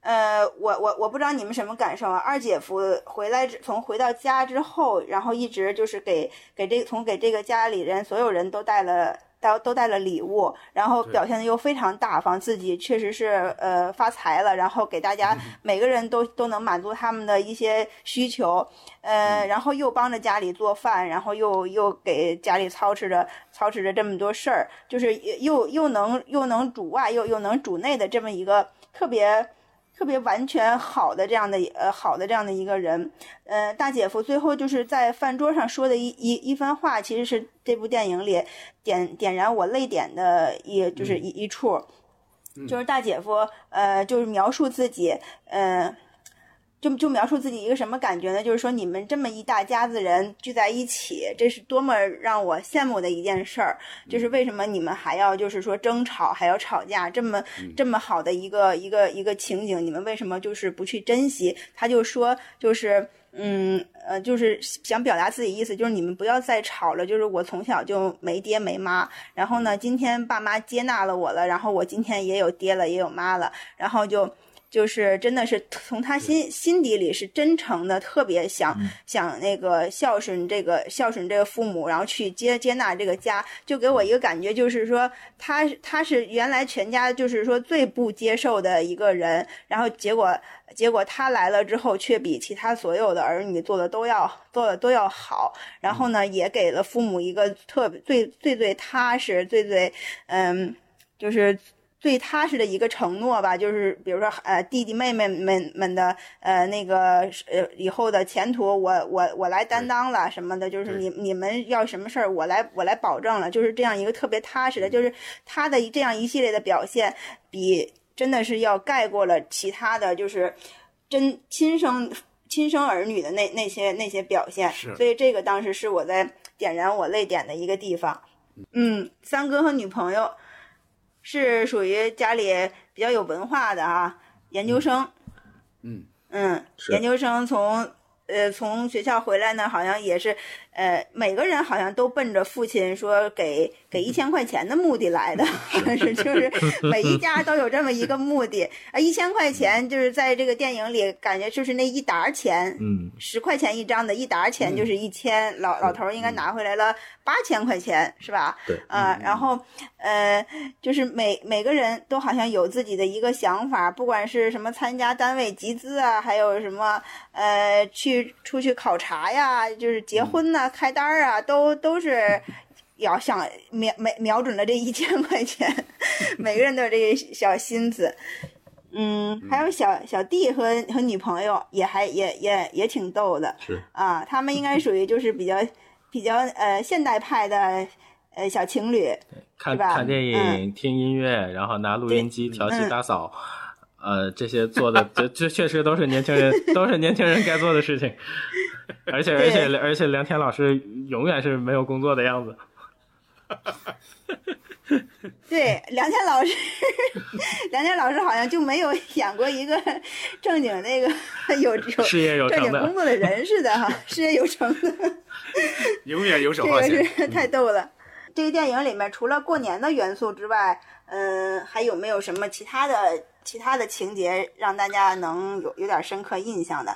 [0.03, 2.17] 呃，我我我不知道你们什么感受啊？
[2.17, 18.67] 二姐夫回来之从回到家之后，然后一直就是给给这从给这个家里人所有人都带了都都带了礼物，然后表现的又非常大方，自己确实是呃发财了，然后给大家每个人都都能满足他们的一些需求，
[18.99, 29.47] 呃，然后又帮着家里做饭，然后又又给家里操持着操持着这么多事儿，就是又又能又能主外又又能主内的这么一个特别。
[29.95, 33.11] 特别完全好的这样的呃好的这样的一个人，
[33.45, 38.43] 呃，大姐夫最后就是在饭桌上说的一一一番话，其实是这部电影里
[38.83, 41.81] 点点燃我泪点的一就是一一处，
[42.67, 45.95] 就是大姐夫呃就是描述自己呃。
[46.83, 48.43] 就就描述自己一个什么感觉呢？
[48.43, 53.77] 就是说你们这么一大家子人聚在一起，这是多么让我羡慕的一件事儿。
[54.09, 57.41] 就是为什么你们还要就是说争吵，还要吵架，这么
[57.77, 61.55] 这么好的一个一个一个情景，你们为什么就是不去珍惜？
[61.73, 63.07] 他就说就是。
[63.35, 67.03] 嗯，呃，就是想表达自己意思，就是你们不要再吵了。
[67.03, 74.31] 就是我从小就没爹没妈，然后呢，今天爸妈接纳了我了，然后我今天也有爹了，也有妈了，然后就
[74.73, 90.35] 就是真的是从他心心底里是真诚的，特别想、想那个孝顺这个孝顺这个父母，然后去接接纳这个家，就给我一个感觉，就是说他他是原来全家就是说最不接受的一个人，然后结果
[90.73, 99.93] 结果他来了之后，却比其他所有的儿女做的都要做的都要好，然后呢，也给了父母一个特别最最最踏实、最最
[100.25, 100.75] 嗯，
[101.19, 101.55] 就是。
[102.03, 115.13] 最踏实的一个承诺吧，就是比如说，呃，弟弟妹妹们们的，呃，那个，呃，以后的前途我，我我来担当了什么的，就是你你们要什么事儿，我来我来保证了，就是这样一个特别踏实的，就是
[115.45, 117.15] 他的这样一系列的表现，
[117.49, 120.53] 比真的是要盖过了其他的就是
[121.07, 122.11] 真亲生
[122.49, 128.21] 亲生儿女的那那些那些表现，是所以这个当时是我在点燃我泪点的一个地方。
[128.73, 130.29] 嗯，三哥和女朋友。
[131.23, 135.09] 是属于家里比较有文化的啊，研究生。
[135.81, 137.89] 嗯嗯，研究生从
[138.27, 140.35] 呃从学校回来呢，好像也是
[140.75, 145.45] 呃，每个人好像都奔着父亲说给给一千块钱的目的来的，
[145.97, 148.63] 是就是每一家都有这么一个目的。
[148.91, 158.57] 啊，一千块钱就是在这个电影里感觉就是那一沓钱，嗯，十块钱一张的一沓钱就是一千，老老头儿应该拿回来了八千块钱是吧？
[158.65, 159.59] 对，啊，然后
[159.97, 160.45] 呃，
[160.81, 172.41] 就是每每个人都好像有自己的一个想法，不管是什么参加单位集资啊，还有什么呃去出去考察呀，就是结婚呐、开单儿啊，都都是
[172.97, 175.67] 要想瞄瞄瞄准了这一千块钱，
[176.37, 178.15] 每个人都有这个小心思。
[178.95, 183.55] 嗯，还有小小弟和和女朋友也还也也也挺逗的。
[183.59, 183.81] 是。
[183.91, 185.57] 啊，他们应该属于就是比较
[186.11, 187.87] 比较呃现代派的
[188.35, 189.11] 呃小情侣，
[189.57, 189.95] 看吧？
[189.95, 192.89] 看电影、听音乐，然后拿录音机调戏嗯。
[192.89, 193.33] 打扫，
[194.03, 198.13] 呃，这些做的这这确实都是年轻人都是年轻人该做的事情。
[199.05, 200.75] 而且而且而且梁天老师
[201.07, 202.55] 永远是没有工作的样子。
[205.47, 206.53] 对，梁天老师，
[207.71, 209.81] 梁天老师好像就没有演过一个
[210.41, 211.07] 正经那个
[211.61, 214.91] 有有事业有成的正经工作的人似的哈，事业有成的，
[216.03, 217.03] 永远游手这个。
[217.05, 217.89] 是太逗了。
[218.35, 222.93] 这个电影里面除了过年的元素之外，嗯，还有没有什么其他的
[223.43, 226.91] 其他的情节让大家能有有点深刻印象的？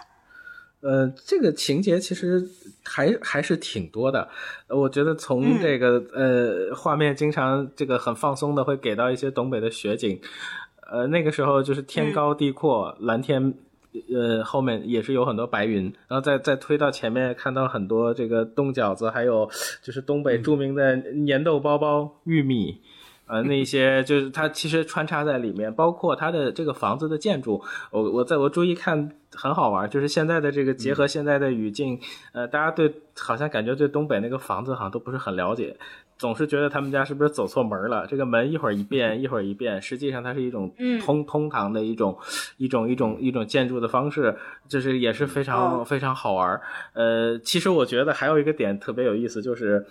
[0.82, 2.48] 呃，这个情节其实
[2.84, 4.30] 还还是挺多的。
[4.68, 10.20] 呃我觉得从嗯这个、呃画面经常这个很放松的会给到一些东北的雪景，
[10.92, 13.54] 呃那个时候就是天高地阔，蓝天。
[14.14, 19.50] 呃，后面也是有很多白云，然后再再推到前面，看到很多这个冻饺子，还有
[19.82, 22.80] 就是东北著名的粘豆包包、玉米，
[23.28, 27.62] 呃，那一些就是它其实穿插在里面，包括它的这个房子的建筑，
[27.92, 32.00] 我我在我注意看很好玩，就是现在的这个结合现在的语境，
[32.32, 35.76] 呃，大家对好像感觉对东北那个房子好像都不是很了解，
[36.18, 38.08] 总是觉得他们家是不是走错门了？
[38.08, 42.18] 这个门一会儿一变，一会儿一变，实际上它是一种嗯通通堂的一种
[42.56, 44.34] 一种一种一种建筑的方式，
[44.70, 46.62] 就是也是非常哦非常好玩。
[46.94, 49.86] 呃，其实我觉得还有一个点特别有意思，就是。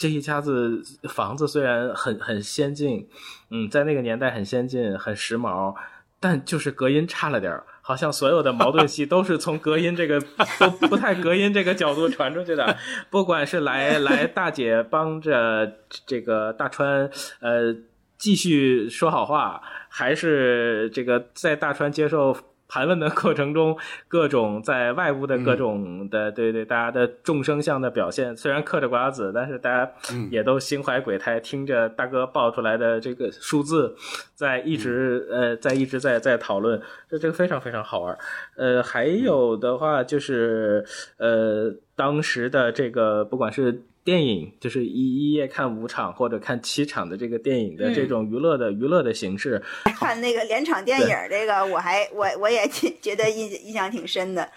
[0.00, 3.06] 这一家子房子虽然很很先进，
[3.50, 5.74] 嗯，在那个年代很先进、很时髦，
[6.18, 10.18] 但就是隔音差了点儿，好像所有的矛盾戏都是从隔音这个
[10.58, 12.78] 都不太隔音这个角度传出去的。
[13.10, 15.70] 不管是来来大姐帮着
[16.06, 17.10] 这个大川
[17.40, 17.76] 呃
[18.16, 19.60] 继续说好话，
[19.90, 22.34] 还是这个在大川接受。
[22.70, 29.92] 盘问的过程中，各种在外部的各种的，对对，大家的众生相的表现，虽然嗑着瓜子，但是大家
[30.30, 33.96] 也都心怀鬼胎，听着大哥报出来的这个数字，
[34.36, 38.16] 在一直、呃，在一直在在讨论，这这个非常非常好玩。
[38.56, 40.84] 呃，还有的话就是
[41.18, 49.62] 呃，当时的这个不管是电影，就是一一夜看五场或者看七场的这个电影的这种娱乐的、娱乐的形式，
[49.96, 54.50] 看那个连场电影儿，这个我还我我也挺觉得印印象挺深的。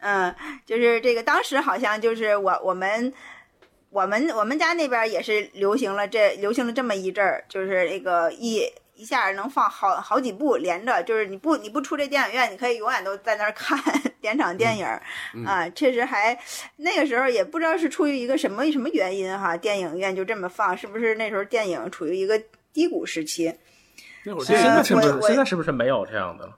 [0.00, 0.34] 嗯，
[0.66, 3.12] 就是这个当时好像就是我我们
[3.90, 8.62] 我们我们家那边也是流行了这流行了这么一阵儿，就是那个一
[9.02, 13.76] 一下能放好好几部连着，就是你不你不出这电影院，你可以永远都在那儿看
[14.20, 15.02] 点场电影儿、
[15.44, 16.38] 啊，确实还
[16.76, 22.40] 那个时候也不知道是出于一个什么什么原因哈，电影院就这么放，是不是那时候电影处于一个
[22.72, 23.52] 低谷时期？
[24.24, 26.56] 那会儿现在是不是我我现在是不是没有这样的了？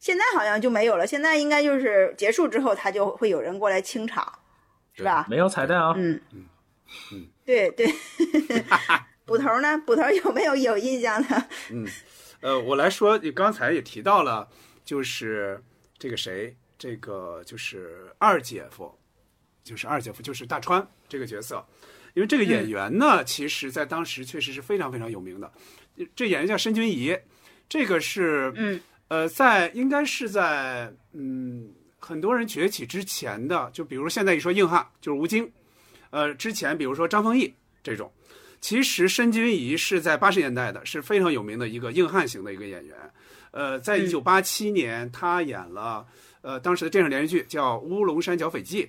[0.00, 4.26] 现在好像就没有了，现在应该就是结束之后，他就会有人过来清场，
[4.94, 5.28] 是吧？
[5.30, 5.94] 没有彩蛋啊？
[5.96, 6.44] 嗯嗯
[7.12, 7.86] 嗯，对对。
[9.24, 9.78] 捕头呢？
[9.86, 11.48] 捕头有没有有印象的？
[12.40, 14.48] 呃，我来说，你刚才也提到了，
[14.84, 15.62] 就是
[15.96, 18.92] 这个谁，这个就是二姐夫，
[19.62, 21.64] 就是二姐夫，就是大川这个角色。
[22.14, 25.50] 因为这个演员呢，其实在当时确实是非常非常有名的。
[26.16, 27.16] 这演员叫申君怡，
[27.68, 35.50] 这个是嗯呃，在应该是在嗯很多人崛起之前的，就比如现在一说硬汉，就是吴京，
[36.10, 38.12] 呃，之前比如说张丰毅这种。
[38.62, 42.96] 其实申君怡是在八十年代的，是非常有名的一个硬汉型的一个演员。
[43.50, 46.06] 呃，在一九八七年，他演了
[46.40, 48.84] 呃当时的电视连续剧叫《乌龙山剿匪记》，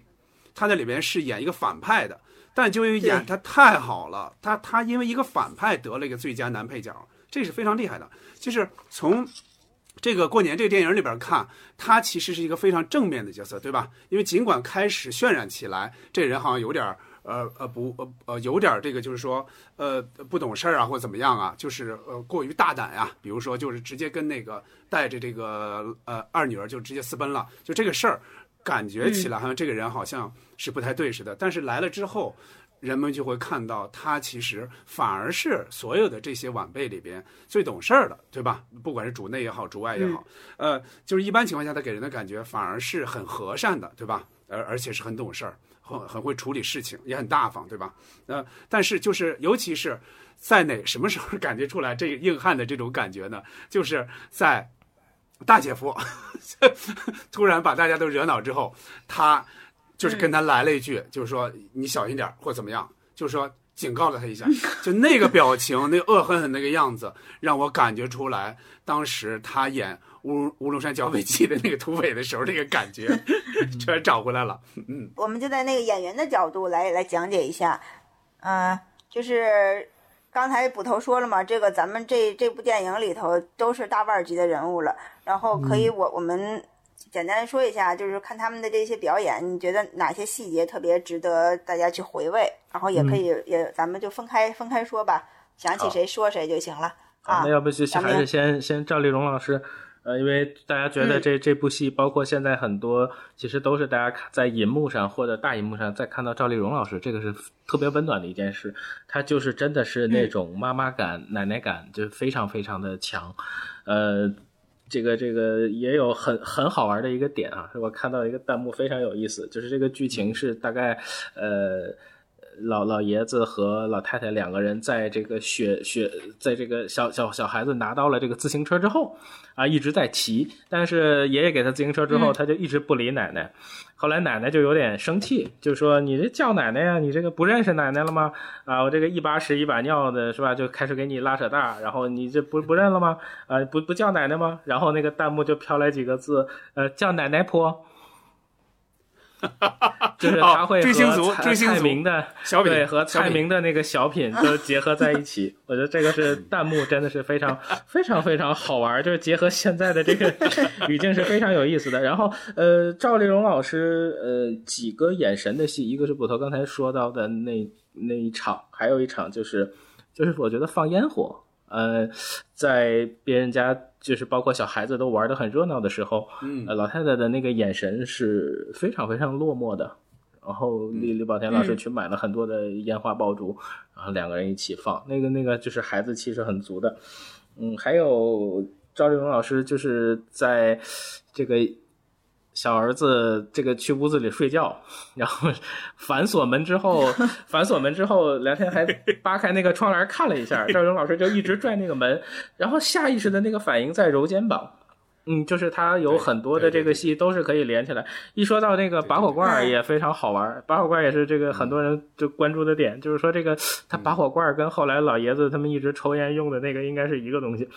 [0.56, 2.18] 他在里边是演一个反派的，
[2.54, 6.95] 但就因为演他太好了，他他因为一个反派得了一个最佳男配角，
[7.30, 8.10] 这是非常厉害的。
[8.39, 9.28] 就是从
[10.00, 13.89] 这个过年这个电影里边看，他其实是一个非常正面的角色，对吧？
[14.10, 19.46] 因为尽管开始渲染起来，这人好像有点儿呃呃不呃呃有点儿这个就是说
[19.76, 28.22] 呃不懂事儿啊或者怎么样啊，就是呃过于大胆呀、比如说就是直接跟那个带着这个呃二女儿就直接私奔了，就这个事儿。
[28.64, 32.36] 感觉起来好像这个人好像是不太对似的，但是来了之后。
[32.80, 38.62] 人们就会看到，他其实反而是所有的这些晚辈里边最懂事儿的，对吧？
[38.84, 40.22] 不管是主内也好，主外也好，
[40.58, 44.28] 呃，就是一般情况下，他给人的感觉反而是很和善的，对吧？
[44.50, 47.94] 而而且是很懂事儿，很很会处理事情，也很大方，对吧？
[48.26, 50.00] 呃，但是就是尤其是
[50.36, 53.44] 在哪什么时候 感觉出来这个硬汉的这种感觉呢？
[53.70, 54.68] 就是在
[55.46, 55.96] 大姐夫
[57.32, 58.76] 突然把大家都惹恼之后，
[59.08, 59.46] 他。
[59.96, 64.46] 就是跟他来了一句，就是说你小心点或怎么样，就是说警告了他一下，
[64.82, 73.08] 就那个表情，那恶狠狠那个样子，让我感觉出来，当时他演《乌乌龙山剿匪记》的那个土匪的时候，那个感觉
[73.66, 74.59] 全找回来了。
[74.88, 77.80] 嗯，我们就在那个演员的角度来来讲解一下，
[78.41, 78.78] 嗯，
[79.09, 79.89] 就是
[80.32, 86.64] 刚才捕头说了嘛，这个咱们这这部电影里头都是大腕级的人物了，然后可以我我们。
[87.11, 92.51] 简单说一下，就是看他们的这些表演，你觉得哪些细节特别值得大家去回味？
[92.72, 95.24] 然后也可以，也咱们就分开分开说吧，
[95.55, 96.95] 想起谁说谁就行了。
[97.22, 99.61] 啊，那要不就还是先先赵丽蓉老师，
[100.04, 107.34] 呃，因为大家觉得这这部戏，包括现在很多，其实都是大家看在银幕上或者大银幕上再看到赵丽蓉老师，这个是
[107.68, 108.74] 特别温暖的一件事。
[109.08, 113.36] 她就是真的是那种妈妈感、奶奶感，就非常非常的强，
[113.86, 114.34] 呃。
[114.89, 120.91] 这个这个也有很很好玩的一个点啊，是我看到一个弹幕非常有意思，就是这个剧情是大概
[121.34, 121.91] 呃
[122.62, 129.18] 老老爷子和老太太两个人在这个雪雪，在这个小小小孩子拿到了这个自行车之后
[129.56, 133.51] 啊一直在骑，但是爷爷给他自行车之后，他就一直不理奶奶。
[133.95, 136.99] 后来奶奶就有点生气，就说：“你这叫奶奶呀？
[136.99, 138.34] 你这个不认识奶奶了吗？
[138.66, 140.54] 啊，我这个一把屎一把尿的，是吧？
[140.54, 143.18] 就开始给你拉扯大，然后你这不不认了吗？
[143.47, 144.60] 啊，不不叫奶奶吗？
[144.66, 147.86] 然后那个弹幕就飘来几个字，呃，叫奶奶婆。”
[150.20, 160.34] 就是他会和蔡明的小品对和蔡明的那个小品 都结合在一起，我觉得这个是 弹幕真的是非常非常非常好玩，就是结合现在的这个
[160.88, 162.02] 语境是非常有意思的。
[162.02, 169.74] 然后呃，赵丽蓉老师呃几个眼神的戏，一个是捕头刚才说到的那那一场，还有一场就是
[170.14, 171.43] 就是我觉得放烟火。
[171.74, 172.08] 呃，
[172.54, 179.96] 在别人家就是包括小孩子都玩的很热闹的时候，嗯，老太太的那个眼神是非常非常落寞的。
[180.46, 183.58] 然后李李宝田老师去买了很多的烟花爆竹，
[183.96, 186.96] 然后两个人一起放，那个那个就是孩子气是很足的。
[187.58, 188.64] 嗯，还有
[188.94, 190.80] 赵丽蓉老师就是在
[191.34, 191.56] 这个。
[192.54, 194.76] 小儿子这个去屋子里睡觉，
[195.16, 195.51] 然后
[195.95, 197.06] 反锁门之后，
[197.47, 198.86] 反锁门之后，梁天还
[199.22, 202.22] 扒开那个窗帘看了一下，赵勇老师就一直拽那个门，
[202.58, 204.72] 然后下意识的那个反应在揉肩膀。
[205.26, 208.06] 嗯，就是他有很多的这个戏都是可以连起来。
[208.34, 213.58] 一说到那个拔火罐也非常好玩，拔火罐也是这个很多人就关注的点，就是说这个
[213.88, 217.68] 他拔火罐跟后来老爷子他们一直抽烟用的那个应该是一个东西。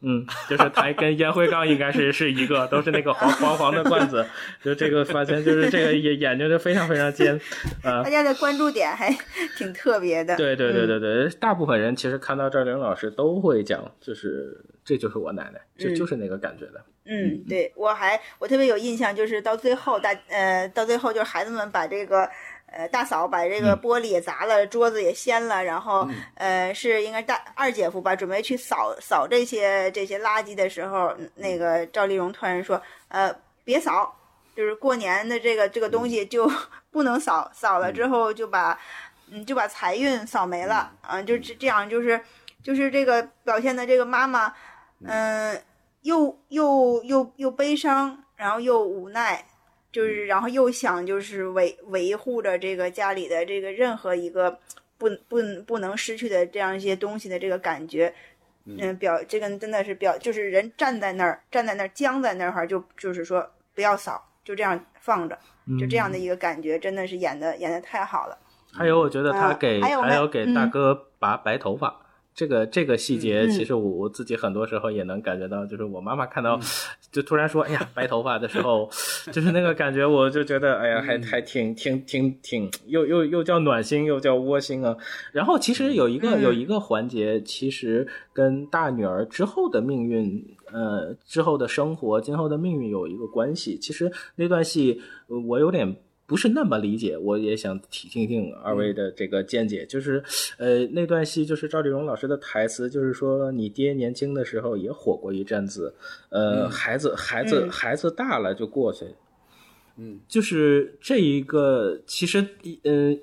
[0.00, 4.24] 嗯，就是他跟烟灰缸应该是是一个，都是那个黄黄黄的罐子。
[4.62, 7.34] 就这个发现，就是这个眼眼睛就非常非常尖。
[7.82, 9.12] 啊，大家的关注点还
[9.56, 10.36] 挺特别的。
[10.36, 16.74] 对对对对对，大部分人其实看到赵玲老师都会讲，就是这就是我奶奶，就就是那个感觉的。
[16.76, 16.91] 嗯，
[17.48, 22.30] 对我还我特别有印象，就是到最后大呃到最后就是孩子们把这个
[22.66, 33.34] 呃大嫂把这个玻璃也砸了，桌子也掀了，然后呃是应该大二姐夫吧，准备去扫扫这些这些垃圾的时候，那个赵丽蓉突然说呃
[33.64, 34.16] 别扫，
[34.54, 36.48] 就是过年的这个这个东西就
[36.92, 38.78] 不能扫，扫了之后就把
[39.32, 42.20] 嗯就把财运扫没了啊，就这这样就是
[42.62, 44.54] 就是这个表现的这个妈妈
[45.04, 45.60] 嗯。
[46.02, 49.44] 又又又又悲伤，然后又无奈，
[49.90, 54.58] 就是然后又想就是维维护着这个家里的这个任何一个
[54.98, 58.12] 不不不能失去的这样一些东西的这个感觉，
[58.64, 65.38] 嗯，表这个真的是表就是人站在那儿站在那儿僵在那儿就就是说不要扫，就这样放着，
[65.78, 68.38] 就这样的一个感觉，真的是演的演的太好了。
[68.72, 72.00] 还有，我觉得他给还有给大哥拔白头发。
[72.34, 76.58] 这个这个细节，其实我我自己很多时候也能感觉到，就是我妈妈看到，
[77.10, 78.88] 就突然说“哎呀，白头发”的时候，
[79.30, 84.96] 就是那个感觉，我就觉得哎呀，还还挺挺挺挺，又又又叫暖心，又叫窝心啊。
[85.32, 93.76] 然后其实有一个有一个环节，其实跟大女儿之后的命运，呃，之后的生活，今后的命运有一个关系。
[93.78, 95.02] 其实那段戏，
[95.48, 95.96] 我有点。
[96.32, 99.84] 不是那么理解，我也想听听听二位的这个见解。
[99.84, 100.24] 就是，
[100.56, 105.94] 呃，那段戏就是赵丽蓉老师的台词，就是说你爹年轻的时候也火过一阵子，
[106.30, 109.04] 呃，孩子孩子孩子大了就过去，
[109.98, 112.38] 嗯，就是这一个，其实，
[112.84, 113.14] 呃，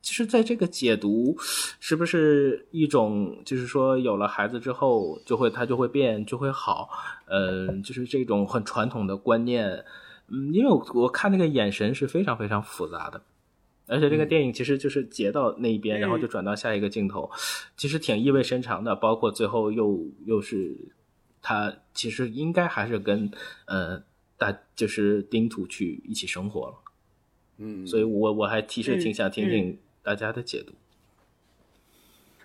[0.00, 1.36] 其实在这个解读，
[1.78, 6.88] 是不是一种，就是说有了孩子之后，就会他就会变，就会好，
[7.26, 9.84] 呃，就是这种很传统的观念，
[10.30, 13.22] 嗯，因为我我看那个眼神是非常非常复杂的。
[13.86, 17.28] 而且这个电影其实就是截到那一边，然后就转到下一个镜头，
[17.76, 18.94] 其实挺意味深长的。
[18.94, 20.76] 包括最后又又是
[21.42, 23.28] 他，其实应该还是跟
[23.64, 24.00] 呃
[24.38, 26.74] 大就是丁土去一起生活了。
[27.58, 30.72] 嗯，所以我我还其实挺想听听大家的解读。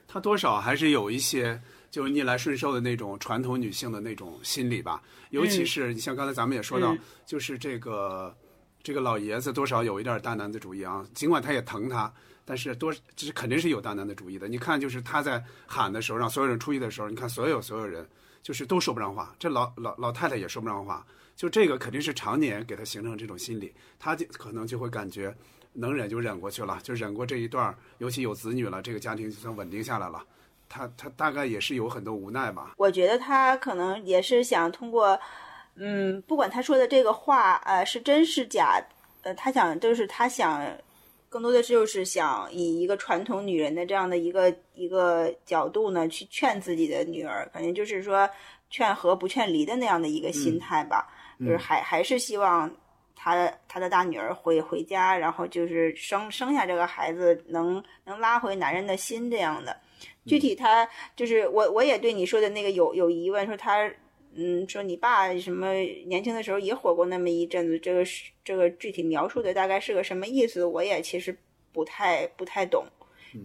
[0.07, 1.61] 他多少还是有一些
[1.95, 6.93] 就是逆来顺受的那种传统女性的那种心理吧，尤其是你像刚才咱们也说到，
[7.25, 8.35] 就是这个。
[8.83, 14.47] 这个老爷子多少有一点大男子主义啊，尽管他也疼她，但是多这是肯定是有大男子主义的。
[14.47, 18.07] 你看，就是他在喊的时候，让所有人出去的时候，你看所有所有人
[18.43, 21.03] 就是都说不上话，这老老老太太也说不上话。
[21.35, 25.35] 就这个肯定是常年给他形成这种心理，他就可能就会感觉
[25.73, 30.23] 能忍就忍过去了，就忍过这一段尤其有子女了，这个家庭就算稳定下来了。
[30.75, 32.73] 他他大概也是有很多无奈吧。
[32.77, 35.17] 我觉得他可能也是想通过。
[35.77, 38.81] 嗯，不管他说的这个话，呃，是真是假，
[39.23, 40.65] 呃，他想就是他想，
[41.27, 48.29] 更多的就是想以一个传统女人的这样的一个一个角度呢，去劝自己的女儿，反正就是说
[48.69, 51.09] 劝和不劝离的那样的一个心态吧，
[51.41, 52.71] 就是还还是希望
[53.13, 59.75] 他他的大女儿回回家，然后就是生生下这个孩子，能能拉回男人的心这样的。
[60.25, 63.91] 具体他就是我我也对你说的那个有有疑问，说他。
[64.37, 65.71] 嗯，说你爸什么
[66.07, 70.65] 年轻的时候也火过那么一阵子，这个是这个具体描述的大概是个什么意思？
[70.65, 71.33] 我也其实
[71.71, 72.85] 不太不太懂，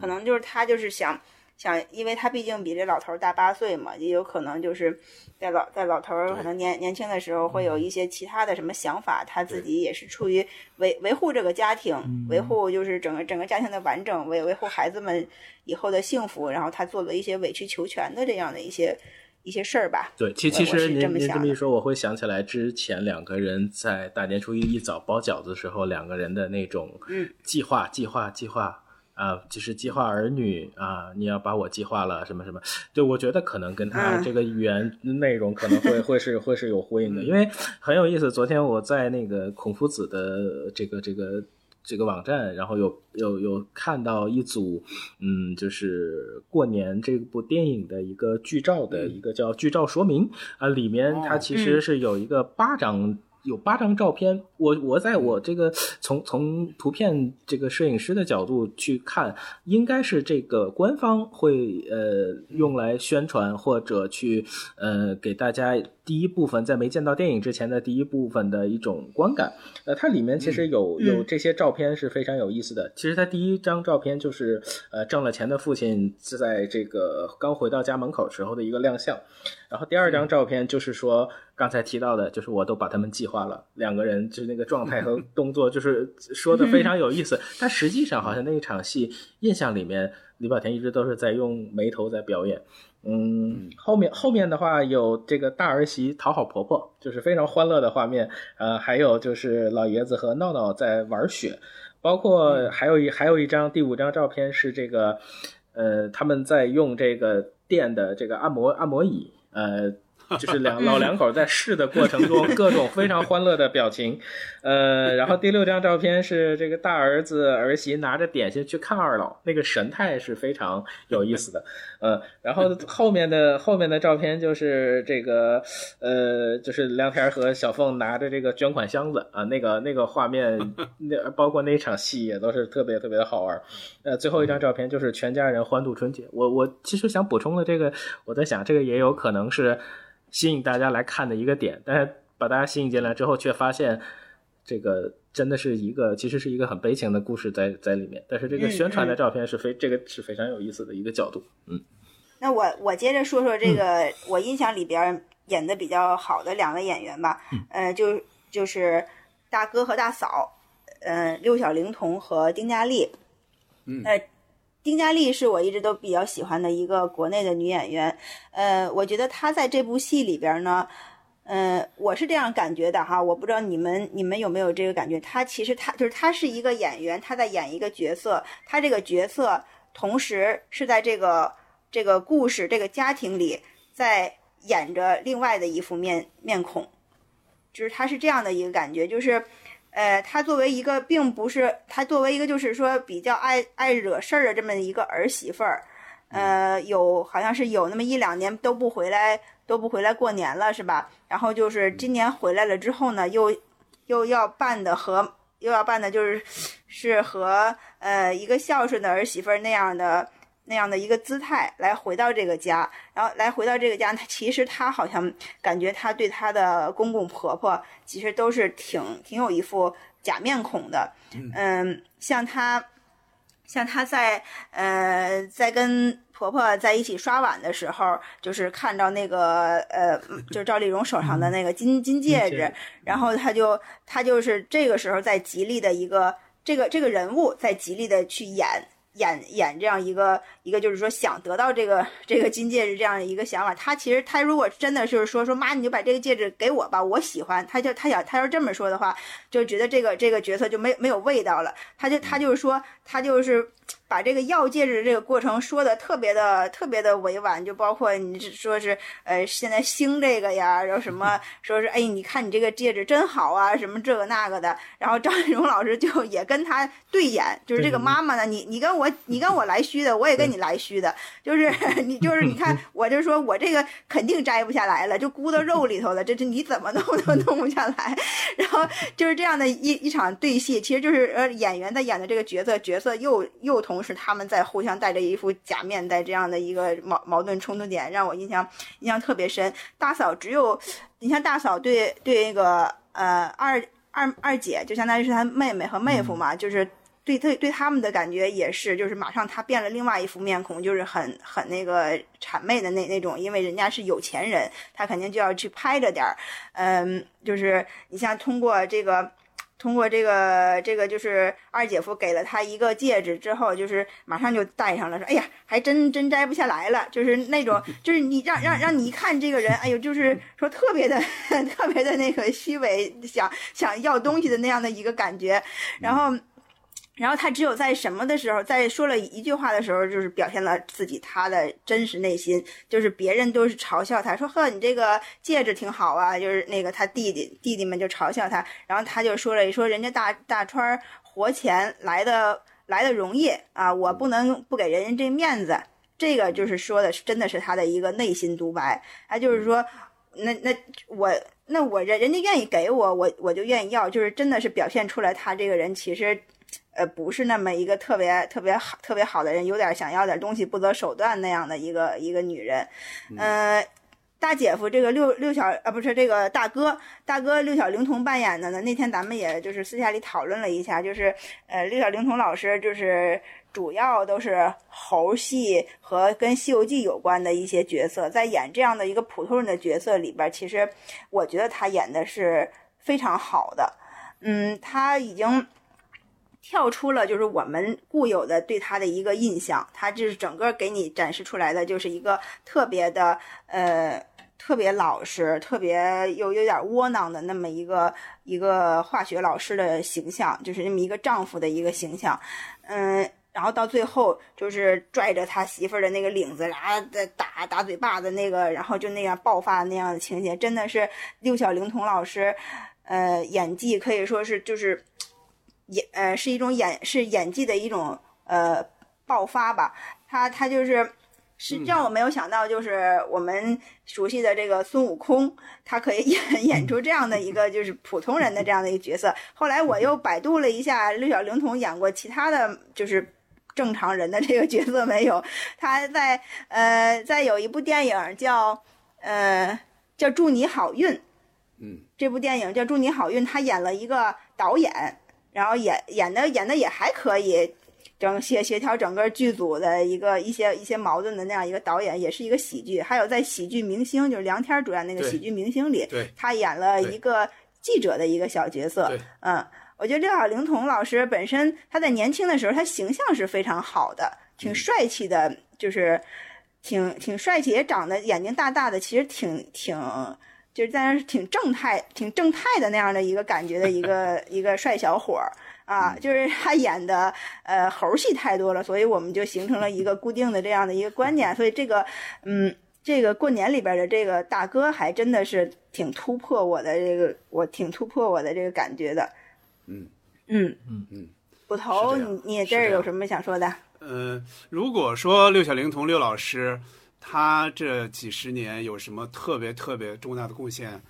[0.01, 1.23] 可能就是他就是想
[1.61, 4.99] 想，因为他毕竟比这老头大八岁嘛，也有可能就是
[5.39, 10.43] 在老在老头可能年年轻的时候会有一些其他的什么想法，他自己也是出于
[10.79, 11.95] 维维护这个家庭，
[12.31, 15.29] 维护就是整个整个家庭的完整，维维护孩子们
[15.67, 18.97] 以后的幸福，然后他做了一些委曲求全的这样的一些。
[19.43, 20.13] 一些事儿吧。
[20.19, 27.01] 对，其其实您您这么一说，我会想起来之前两个人在大年初一一早包饺子的时候，两个人的那种
[27.43, 28.85] 计划、计划、计划
[29.21, 32.61] 啊，就是计划儿女啊，你要把我计划了什么什么。
[32.95, 37.49] 对，我觉得可能跟他这个语言内容可能会会是会是有呼应的，因为
[37.79, 38.31] 很有意思。
[38.33, 41.45] 昨天我在那个孔夫子的这个这个。
[41.83, 44.85] 这个网站，然后有有有看到一组，
[45.19, 53.17] 嗯，就是过年这部电影的一个剧照的一个叫剧照说明啊，里面它其实是有一个八张。
[53.43, 59.35] 有八张照片，我我在我这个从从图片这个摄影师的角度去看，
[59.65, 64.45] 应该是这个官方会呃用来宣传或者去
[64.77, 65.75] 呃给大家
[66.11, 69.53] 第一部分在没见到电影之前的第一部分的一种观感。
[69.85, 72.93] 呃，它里面其实有有这些照片是非常有意思的。
[72.97, 79.17] 其实它第一张照片就是呃挣了钱的父亲是在这个刚回到家门口时候的一个亮相，
[79.69, 81.29] 然后第二张照片就是说。
[81.61, 87.39] 刚才提到的，就是我都把他们计划了，两个人就是那个状态和 动作，就是说的非常有意思。
[87.61, 92.63] 但实际上，好像那一场戏印象里面，李保田一直都是在用眉头在表演。
[93.03, 98.29] 嗯，后面后面的话有这个大儿媳讨好婆婆，就是非常欢乐的画面。
[98.59, 101.59] 呃，还有就是老爷子和闹闹在玩雪，
[102.01, 105.19] 包括还有一还有一张第五张照片是这个，
[105.73, 109.93] 呃，他们在用这个电的这个按摩按摩椅，呃。
[110.39, 114.21] 就是两老两口在试的过程中，各种非常欢乐的表情，
[114.63, 121.65] 呃，然后第六张照片是这个大儿子儿媳拿着点心去看二老，那个神态是非常有意思的，
[122.01, 125.63] 呃，然后后面的后面的照片就是这个，
[125.99, 133.61] 呃，就是梁天和小凤拿着这个捐款箱子啊，那个那个画面，那包括那场戏也都是特别特别的好玩，
[134.05, 136.29] 呃，最后一张照片就是全家人欢度春节。
[136.31, 137.93] 我我其实想补充的这个，
[138.27, 139.79] 我在想这个也有可能是。
[140.31, 144.01] 吸引大家来看的一个点，但是把大家吸引进来之后，却发现
[144.65, 148.25] 这个真的是一个，其实是一个很悲情的故事在在里面。
[148.29, 151.43] 但是这个宣传的照片是非这个是非常有意思的一个角度。
[151.67, 151.81] 嗯，
[152.39, 157.41] 那我我接着说说这个我印象里边演的比较好的两位演员吧。
[157.53, 158.21] 嗯，呃，就
[158.51, 159.05] 就是
[159.49, 160.57] 大哥和大嫂，
[161.03, 163.11] 呃，六小龄童和丁嘉丽。
[163.87, 164.03] 嗯。
[164.83, 168.17] 丁嘉丽是我一直都比较喜欢的一个国内的女演员，
[168.51, 170.89] 呃，我觉得她在这部戏里边呢，
[171.45, 175.21] 呃，我是这样感觉的哈，我不知道你们你们有没有这个感觉？
[175.21, 179.63] 她其实她就是她是一个演员，她在演一个角色，她这个角色
[179.93, 181.53] 同时是在这个
[181.91, 183.61] 这个故事这个家庭里
[183.93, 186.89] 在演着另外的一副面面孔，
[187.73, 189.45] 就是她是这样的一个感觉，就是
[189.91, 195.83] 呃，他作为一个并不是他作为一个就是说比较爱爱惹事儿的这么一个儿媳妇儿，
[196.29, 201.11] 呃，有好像是有那么一两年都不回来都不回来过年了，是吧？
[201.29, 203.55] 然后就是今年回来了之后呢，又
[204.07, 206.41] 又要办的和又要办的就是
[206.87, 210.29] 是和呃一个孝顺的儿媳妇儿那样的。
[210.71, 219.93] 那样的一个姿态来回到这个家，然后来回到这个家，他其实他好像感觉他对他的公公婆婆其实都是挺挺有一副
[220.23, 221.13] 假面孔的，
[221.57, 222.85] 嗯，像他，
[223.67, 224.41] 像他在
[224.71, 230.17] 呃在跟婆婆在一起刷碗的时候，就是看到那个呃，
[230.53, 232.73] 就是赵丽蓉手上的那个金金戒指，
[233.05, 236.33] 然后他就他就是这个时候在极力的一个
[236.65, 238.87] 这个这个人物在极力的去演。
[239.15, 243.75] 演演这样一个一个，就是说想得到这个这个金戒指这样的一个想法。
[243.75, 247.67] 他其实他如果真的就是说说妈，你就把这个戒指给我吧，我喜欢。
[247.67, 249.17] 他就他想他要这么说的话，
[249.51, 251.75] 就觉得这个这个角色就没没有味道了。
[251.99, 252.81] 他就他就是说
[253.11, 253.67] 他就是。
[254.07, 271.13] 把这个要戒指这个过程说的特别的特别的委婉，就包括你说是呃现在兴这个呀，然后什么 说是哎你看你这个戒指真好啊，什么这个那个的，然后张丽荣老师就也跟他对眼，就是这个妈妈呢，你你跟我你跟我来虚的，我也跟你来虚的，
[271.45, 278.17] 就是 你就是你看 我就说我这个肯定摘不下来了，就箍到肉里头了，这这你怎么弄都弄不下来，
[278.57, 278.87] 然后
[279.17, 284.01] 就是这样的一一场对戏，其实就是呃演员在演的这个角色角色又又同。
[284.03, 288.67] 是他们在互相戴着一副假面，带这样的一个矛矛盾冲突点，让我印象
[289.01, 289.73] 印象特别深。
[289.99, 290.81] 大嫂只有，
[291.19, 293.81] 你像大嫂对对那个呃二
[294.11, 296.89] 二二姐，就相当于是她妹妹和妹夫嘛，就是
[297.25, 306.35] 对对对他们的感觉也是，就是马上她变了另外一副面孔，就是很很那个谄媚的那那种，因为人家是有钱人，他肯定就要去拍着点儿，
[306.73, 309.31] 嗯，就是你像通过这个。
[309.81, 321.19] 通过这个，这个就是二姐夫给了他一个戒指之后，就是马上就戴上了，说：“哎呀，还真真摘不下来了。”就是那种，就是你让让让你一看这个人，哎呦，就是说特别的
[321.75, 325.63] 特别的那个虚伪，想想要东西的那样的一个感觉，
[325.99, 326.39] 然后。
[327.21, 332.65] 然后他只有在什么的时候，在说了一句话的时候，就是表现了自己他的真实内心。
[332.89, 345.79] 就是别人都是嘲笑他，说：“呵，你这个戒指挺好啊。”就是那个他弟弟弟弟们就嘲笑他，然后他就说了说：“人家大大川活钱来的来的容易啊，我不能不给人家这面子。”
[346.17, 349.03] 这个就是说的是真的是他的一个内心独白。
[349.29, 349.85] 他就是说，
[350.37, 350.75] 那那
[351.09, 351.31] 我
[351.67, 356.41] 那我人人家愿意给我，我我就愿意要，就是真的是表现出来他这个人其实。
[356.93, 362.87] 呃，不是那么一个特别特别好、特别好的人，有点想要点东西不择手段那样的一个一个女人。
[363.39, 363.83] 嗯，
[364.39, 368.81] 大姐夫这个六六小啊，不是这个大哥，大哥六小龄童扮演的呢。
[368.81, 371.35] 那天咱们也就是私下里讨论了一下，就是
[371.69, 373.41] 呃，六小龄童老师就是
[373.73, 380.89] 主要都是猴戏和跟《西游记》有关的一些角色，在演这样的一个普通人的角色里边，其实
[381.31, 382.69] 我觉得他演的是
[382.99, 383.93] 非常好的。
[384.41, 385.67] 嗯，他已经。
[386.63, 394.25] 跳出了就是我们固有的对他的一个印象，他就是整个给你展示出来的就是一个特别的呃
[394.59, 398.13] 特别老实、特别又有点窝囊的那么一个
[398.45, 402.39] 一个化学老师的形象，就是那么一个丈夫的一个形象，
[402.83, 411.09] 嗯，然后到最后就是拽着他媳妇儿的那个领子，然后在打打嘴巴子那个，然后就那样爆发那样的情节，真的是
[411.41, 412.55] 六小龄童老师，
[413.05, 415.03] 呃，演技可以说是就是。
[415.91, 418.85] 演呃是一种演是演技的一种呃
[419.27, 419.95] 爆发吧，
[420.29, 421.09] 他他就是
[421.57, 429.35] 是让我没有想到，就是我们熟悉的这个孙悟空，他可以演演出这样的一个就是普通人的这样的一个角色。
[429.55, 433.35] 后来我又百度了一下，六小龄童演过其他的就是
[433.75, 435.45] 正常人的这个角色没有？
[435.77, 438.83] 他在呃在有一部电影叫
[439.21, 439.79] 呃
[440.17, 441.21] 叫祝你好运，
[441.79, 445.20] 嗯，这部电影叫祝你好运，他演了一个导演。
[445.53, 447.69] 然后演演的演的也还可以，
[448.19, 453.01] 整协协调整个剧组的一个一些一些矛盾的那样一个导演，也是一个喜剧。
[453.01, 457.49] 还有在《喜剧明星》就是梁天主演那个《喜剧明星》里，他演了一个
[457.81, 459.11] 记者的一个小角色。
[459.41, 466.21] 嗯，我觉得六小龄童老师本身他在年轻的时候，他形象是非常好的，挺帅气的，就是
[466.83, 469.99] 挺挺帅气，也长得眼睛大大的，其实挺挺。
[470.81, 475.53] 就是在那挺正太、挺正太的那样的一个感觉的一个 一个帅小伙儿
[475.85, 477.31] 啊，就是他演的
[477.65, 481.55] 呃猴戏太多了，所以我们就形成了一个固定的这样的一个观念。
[481.55, 482.03] 所以这个
[482.45, 482.75] 嗯，
[483.05, 489.29] 这个过年里边的这个大哥还真的是挺突破我的这个，我挺突破我的这个感觉的。
[489.87, 490.09] 嗯
[490.47, 491.29] 嗯嗯嗯。
[491.67, 493.71] 捕头，你你是这儿有什么想说的？
[493.99, 496.81] 呃，如果说六小龄童六老师，
[497.21, 501.01] 他这几十年有什么特别特别重大的贡献，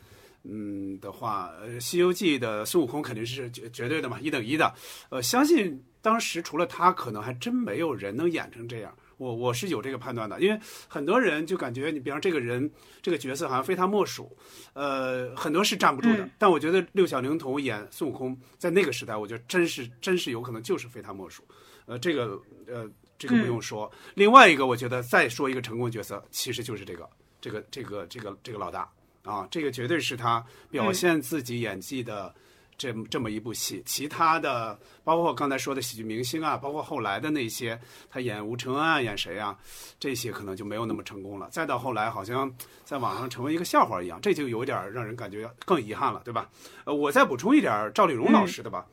[0.44, 4.74] 嗯的话，呃，《西游记》的孙悟空肯定是绝绝对的嘛，一等一的。
[5.08, 8.94] 呃，相信当时除了他，可能还真没有人能演成这样。
[9.18, 10.58] 我我是有这个判断的，因为
[10.88, 12.70] 很多人就感觉你，比方这个人
[13.02, 14.34] 这个角色好像非他莫属，
[14.72, 16.24] 呃，很多是站不住的。
[16.24, 21.44] 嗯但我觉得六小龄童演孙悟空，在那个时代，我觉得真是真是有可能就是非他莫属。
[21.84, 22.88] 呃，这个呃，
[23.20, 23.92] 这个不用说。
[24.14, 27.06] 另外一个，我觉得再说一个成功角色，其实就是这个
[27.38, 28.90] 这个这个这个这个老大
[29.24, 32.34] 啊，这个绝对是他表现自己演技的
[32.78, 33.82] 这么这么一部戏。
[33.84, 39.54] 其他的，包括刚才说的喜剧明星啊，包括后来的那些，他演吴承恩啊，演谁啊，
[39.98, 41.46] 这些可能就没有那么成功了。
[41.50, 42.50] 再到后来，好像
[42.84, 46.48] 在网上成为一个笑话一样，这就有点让人感觉更遗憾了，对吧？
[46.84, 48.86] 呃，我再补充一点赵丽蓉老师的吧。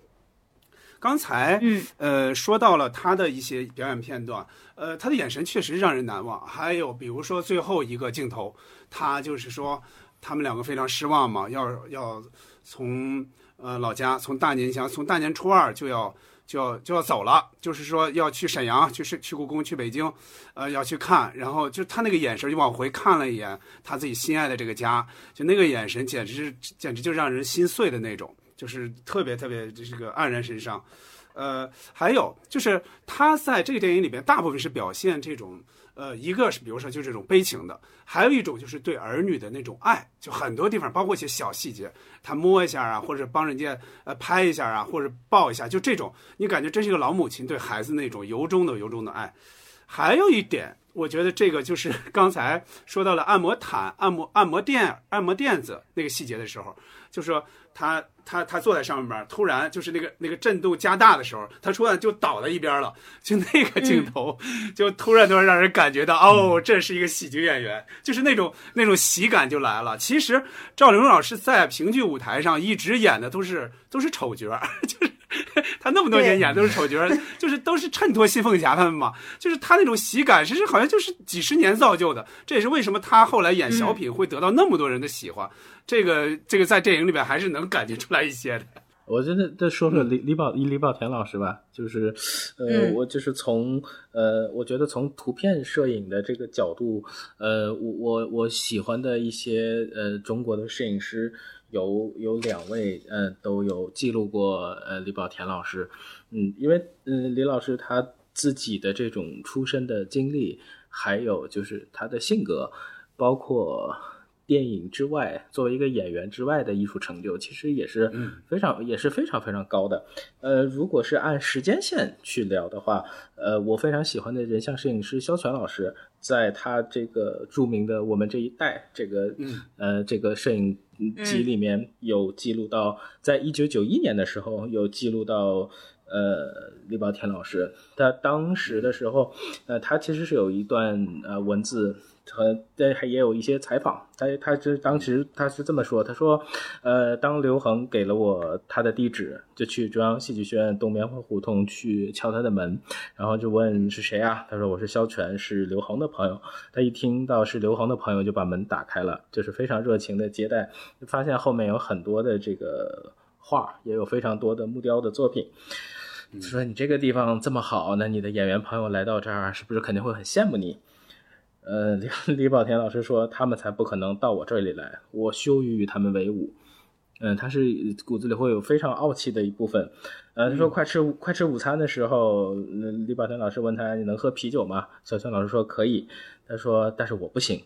[0.99, 4.45] 刚才嗯呃说到了他的一些表演片段，
[4.75, 6.45] 呃，他的眼神确实让人难忘。
[6.45, 8.55] 还有比如说最后一个镜头，
[8.89, 9.81] 他就是说
[10.19, 12.23] 他们两个非常失望嘛，要要
[12.63, 13.25] 从
[13.57, 16.13] 呃老家从大年乡从大年初二就要
[16.45, 20.11] 就要就要走了，就是说要去沈阳，去是去故宫，去北京，
[20.53, 21.31] 呃，要去看。
[21.35, 28.35] 然后就他那个眼神就往回看了一眼他自己心爱的这个家，就那个眼神简直是简直就让人心碎的那种。
[28.57, 30.83] 就是特别特别这个黯然神伤，
[31.33, 41.93] 呃，还有就是他在这个电影里边，大部分是表现这种，呃，一个是比如说就这种悲情的，还有一种就是对儿女的那种爱，就很多地方包括一些小细节，
[42.23, 49.31] 他摸一下啊，或者帮人家呃拍一下啊，或者抱一下，就这种，你感觉真是一个老母亲对孩子那种由衷的由衷的爱。
[49.85, 56.75] 还有一点，我觉得这个就是 刚才说到了按摩毯、按摩按摩垫、按摩垫子那个细节的时候，
[57.09, 57.45] 就是说
[57.79, 64.35] 他他他坐在上面，突然就是那个那个震动加大的时候，他突然就倒在一边了，就那个镜头，
[64.75, 69.95] 就突然突然让人感觉到，哦，这是一个喜剧演员，就是那种那种喜感就来了。
[69.99, 70.43] 其实
[70.75, 75.13] 赵丽蓉老师在评剧舞台上一直演的都是都是丑角， 就是。
[75.81, 77.05] 他那么多年演都是丑角，
[77.37, 82.25] 就是都是衬托新凤霞他们嘛，就是他那种喜感，其实好像就是几十年造就的。
[82.45, 85.47] 这也是为什么他后来演小品会得到那么多人的喜欢。
[85.87, 88.65] 这个这个在电影里边还是能感觉出来一些的。
[89.05, 92.13] 我觉得再说说李李宝李宝田老师吧，就是，
[92.57, 93.81] 呃，嗯我就是从
[94.11, 97.01] 呃，我觉得从图片摄影的这个角度，
[97.37, 101.33] 呃，我我我喜欢的一些呃中国的摄影师
[101.69, 105.89] 有有两位，呃，都有记录过呃李宝田老师，
[106.31, 106.75] 嗯，因为
[107.05, 110.59] 嗯、呃、李老师他自己的这种出身的经历，
[110.89, 112.69] 还有就是他的性格，
[113.15, 113.95] 包括。
[114.47, 118.09] 电影之外，作为一个演员之外的艺术成就，其实也是
[118.47, 120.05] 非常、也是非常非常高的。
[120.39, 123.03] 呃，如果是按时间线去聊的话，
[123.35, 129.35] 呃，我非常喜欢的人像摄影师肖全老师，在他这个著名的《我们这一代》这个、
[129.75, 130.77] 呃这个摄影
[131.25, 135.69] 集里面有记录到，在一九九一年的时候有记录到。
[136.09, 139.33] 呃，李宝田老师，他当时的时候，
[139.65, 141.97] 呃，他其实是有一段呃文字
[142.31, 144.05] 和对，还也有一些采访。
[144.17, 146.43] 他他是当时他是这么说，他说，
[146.81, 152.79] 呃，当刘恒给了我他的地址，就去中央戏剧学院东棉花胡同去敲他的门，
[153.15, 154.45] 然后就问是谁啊？
[154.49, 156.41] 他说我是肖全，是刘恒的朋友。
[156.73, 160.69] 他一听到是刘恒的朋友，就把门打开了，就是非常热情的接待。
[161.07, 165.47] 发现后面有很多的这个画，也有非常多的木雕的作品。
[166.41, 170.77] 说你这个地方这么好，那你的演员朋友来到这儿，是不是肯定会很羡慕你？
[171.69, 176.53] 呃，李 李宝田老师说，他们才不可能到我这里来，我羞于与他们为伍。
[177.19, 177.61] 嗯，他是
[178.05, 179.89] 骨子里会有非常傲气的一部分。
[180.35, 184.87] 呃，他说快吃快吃午餐的时候，李保田老师问他你能喝啤酒吗？
[185.03, 186.07] 小轩老师说可以。
[186.47, 187.61] 他说但是我不行。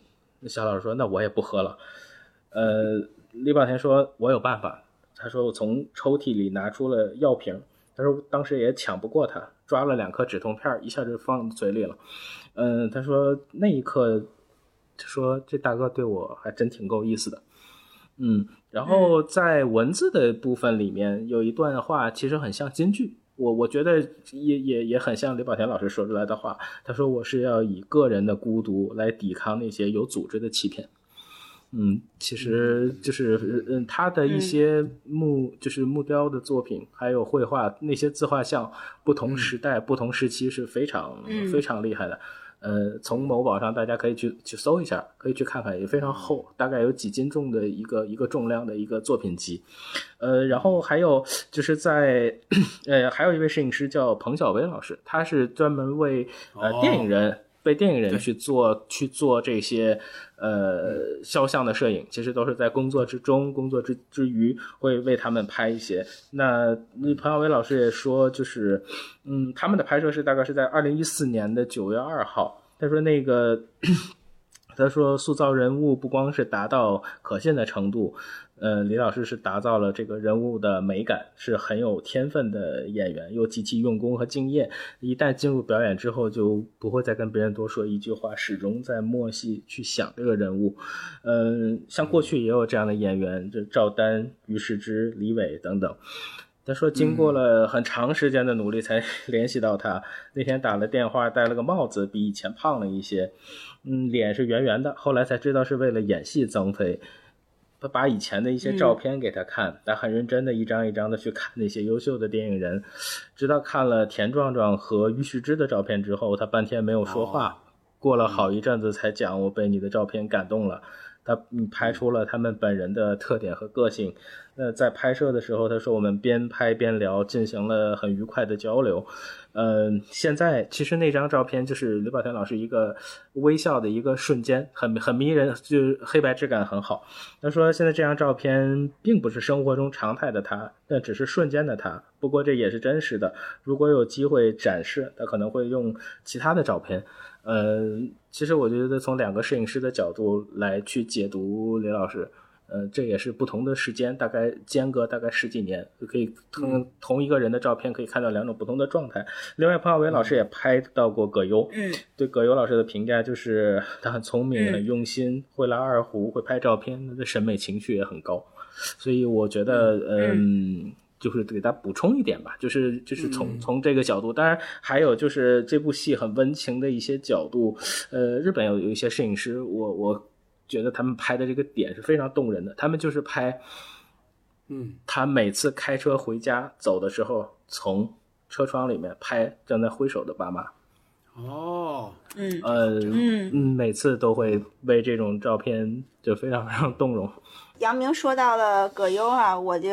[0.48, 1.78] 小老师说那我也不喝了。
[2.50, 4.84] 呃，李保田说我有办法。
[5.16, 7.62] 他说我从抽屉里拿出了药瓶。
[7.96, 11.96] 他说当时也抢不过他，抓了两颗止痛片，一下就放嘴里了。
[12.56, 14.20] 嗯，他说那一刻，
[14.98, 17.42] 他说这大哥对我还真挺够意思的。
[18.18, 23.16] 嗯，然后在文字的部分里面有一段话，其实很像京剧。
[23.38, 23.98] 我我觉得
[24.34, 26.58] 也也也很像李保田老师说出来的话。
[26.84, 30.90] 他说我是要以个人的孤独来抵抗那些有组织的欺骗。
[31.74, 38.70] 嗯，其实就是嗯，他的一些木就是木雕的作品，还有绘画那些自画像，
[39.06, 41.18] 不同时代、不同时期是非常
[41.50, 42.20] 非常厉害的。
[42.60, 49.64] 呃，从某宝上大家可以去去搜一下，可以去看看，也非常厚，大概有几斤重的一个一个重量的一个作品集。
[50.18, 52.38] 呃，然后还有就是在
[52.86, 57.38] 呃，还有一位摄影师叫彭小薇老师，他是专门为呃电影人。
[57.64, 60.00] 为电影人去做去做这些
[60.42, 66.04] 呃肖像的摄影，其实都是在工作之中、工作之之余会为他们拍一些。
[66.32, 68.84] 那那彭小伟老师也说，就是
[69.24, 72.62] 嗯，他们的拍摄是大概是在二零一四年的九月二号。
[72.80, 73.62] 他说那个
[74.76, 78.16] 他说塑造人物不光是达到可信的程度。
[78.62, 84.70] 呃，李老师是打造了这个人物的美感，是很有天分的演员，又极其用功和敬业。
[85.00, 90.78] 一旦进入表演之后，就不会再跟别人多说一句话，始终在默戏去想这个人物。
[91.24, 95.96] 嗯，像过去也有这样的演员，就赵丹、于世之、李伟等等。
[96.64, 100.04] 他说，经过了很长时间的努力才 联系到他。
[100.34, 103.32] 那天打了电话，戴了个帽子，比以前胖了一些，
[103.84, 104.94] 嗯，脸是圆圆的。
[104.96, 107.00] 后来才知道是为了演戏增肥。
[107.82, 112.84] 他把以前的一些照片给他看，他很认真的一张一张的去看那些优秀的电影人，
[113.36, 117.64] 直到看了田壮壮和于旭之的照片之后，他半天没有说话，
[117.98, 120.84] 过了好一阵子才讲：“我被你的照片感动了。”
[121.36, 124.14] 他拍出了他们本人的特点和个性。
[124.56, 129.04] 那在拍摄的时候，他说我们边拍边聊，进行了很愉快的交流。
[129.54, 132.96] 嗯，现在其实那张照片就是刘宝田老师一个
[133.34, 137.06] 微笑的一个瞬间，很很迷人，就是黑白质感很好。
[137.42, 142.04] 他说现在这张照片并不是生活中常态的他，那只是瞬间的他。
[142.20, 143.34] 不过这也是真实的。
[143.64, 147.04] 如果有机会展示，他可能会用其他的照片。
[147.44, 152.28] 嗯，其实我觉得从两个摄影师的角度来去解读李老师，
[152.68, 159.26] 呃，这也是不同的时间，大概间隔大概十几年，就可以同同一个人的照片可以看到两种不同的状态。
[159.58, 168.42] 另外，彭小伟老师也拍到过葛优，嗯，对葛优老师的评价就是他很聪明、很用心，会拉二胡，会拍照片，他的审美情趣也很高，
[168.98, 170.94] 所以我觉得，嗯。
[171.22, 177.78] 就是给他补充一点吧，就是就是从从这个角度，当然还有就是这部戏很温情的一些角度，
[178.10, 180.30] 呃，日本有有一些摄影师，我我
[180.68, 183.62] 觉得他们拍的这个点是非常动人的，他们就是拍，
[184.70, 188.12] 嗯，他每次开车回家走的时候，从
[188.50, 190.66] 车窗里面拍正在挥手的爸妈，
[191.36, 193.52] 哦，嗯呃嗯。
[193.54, 197.30] 嗯，每次都会为这种照片就非常非常动容。
[197.80, 199.90] 杨明说到了葛优啊，我就，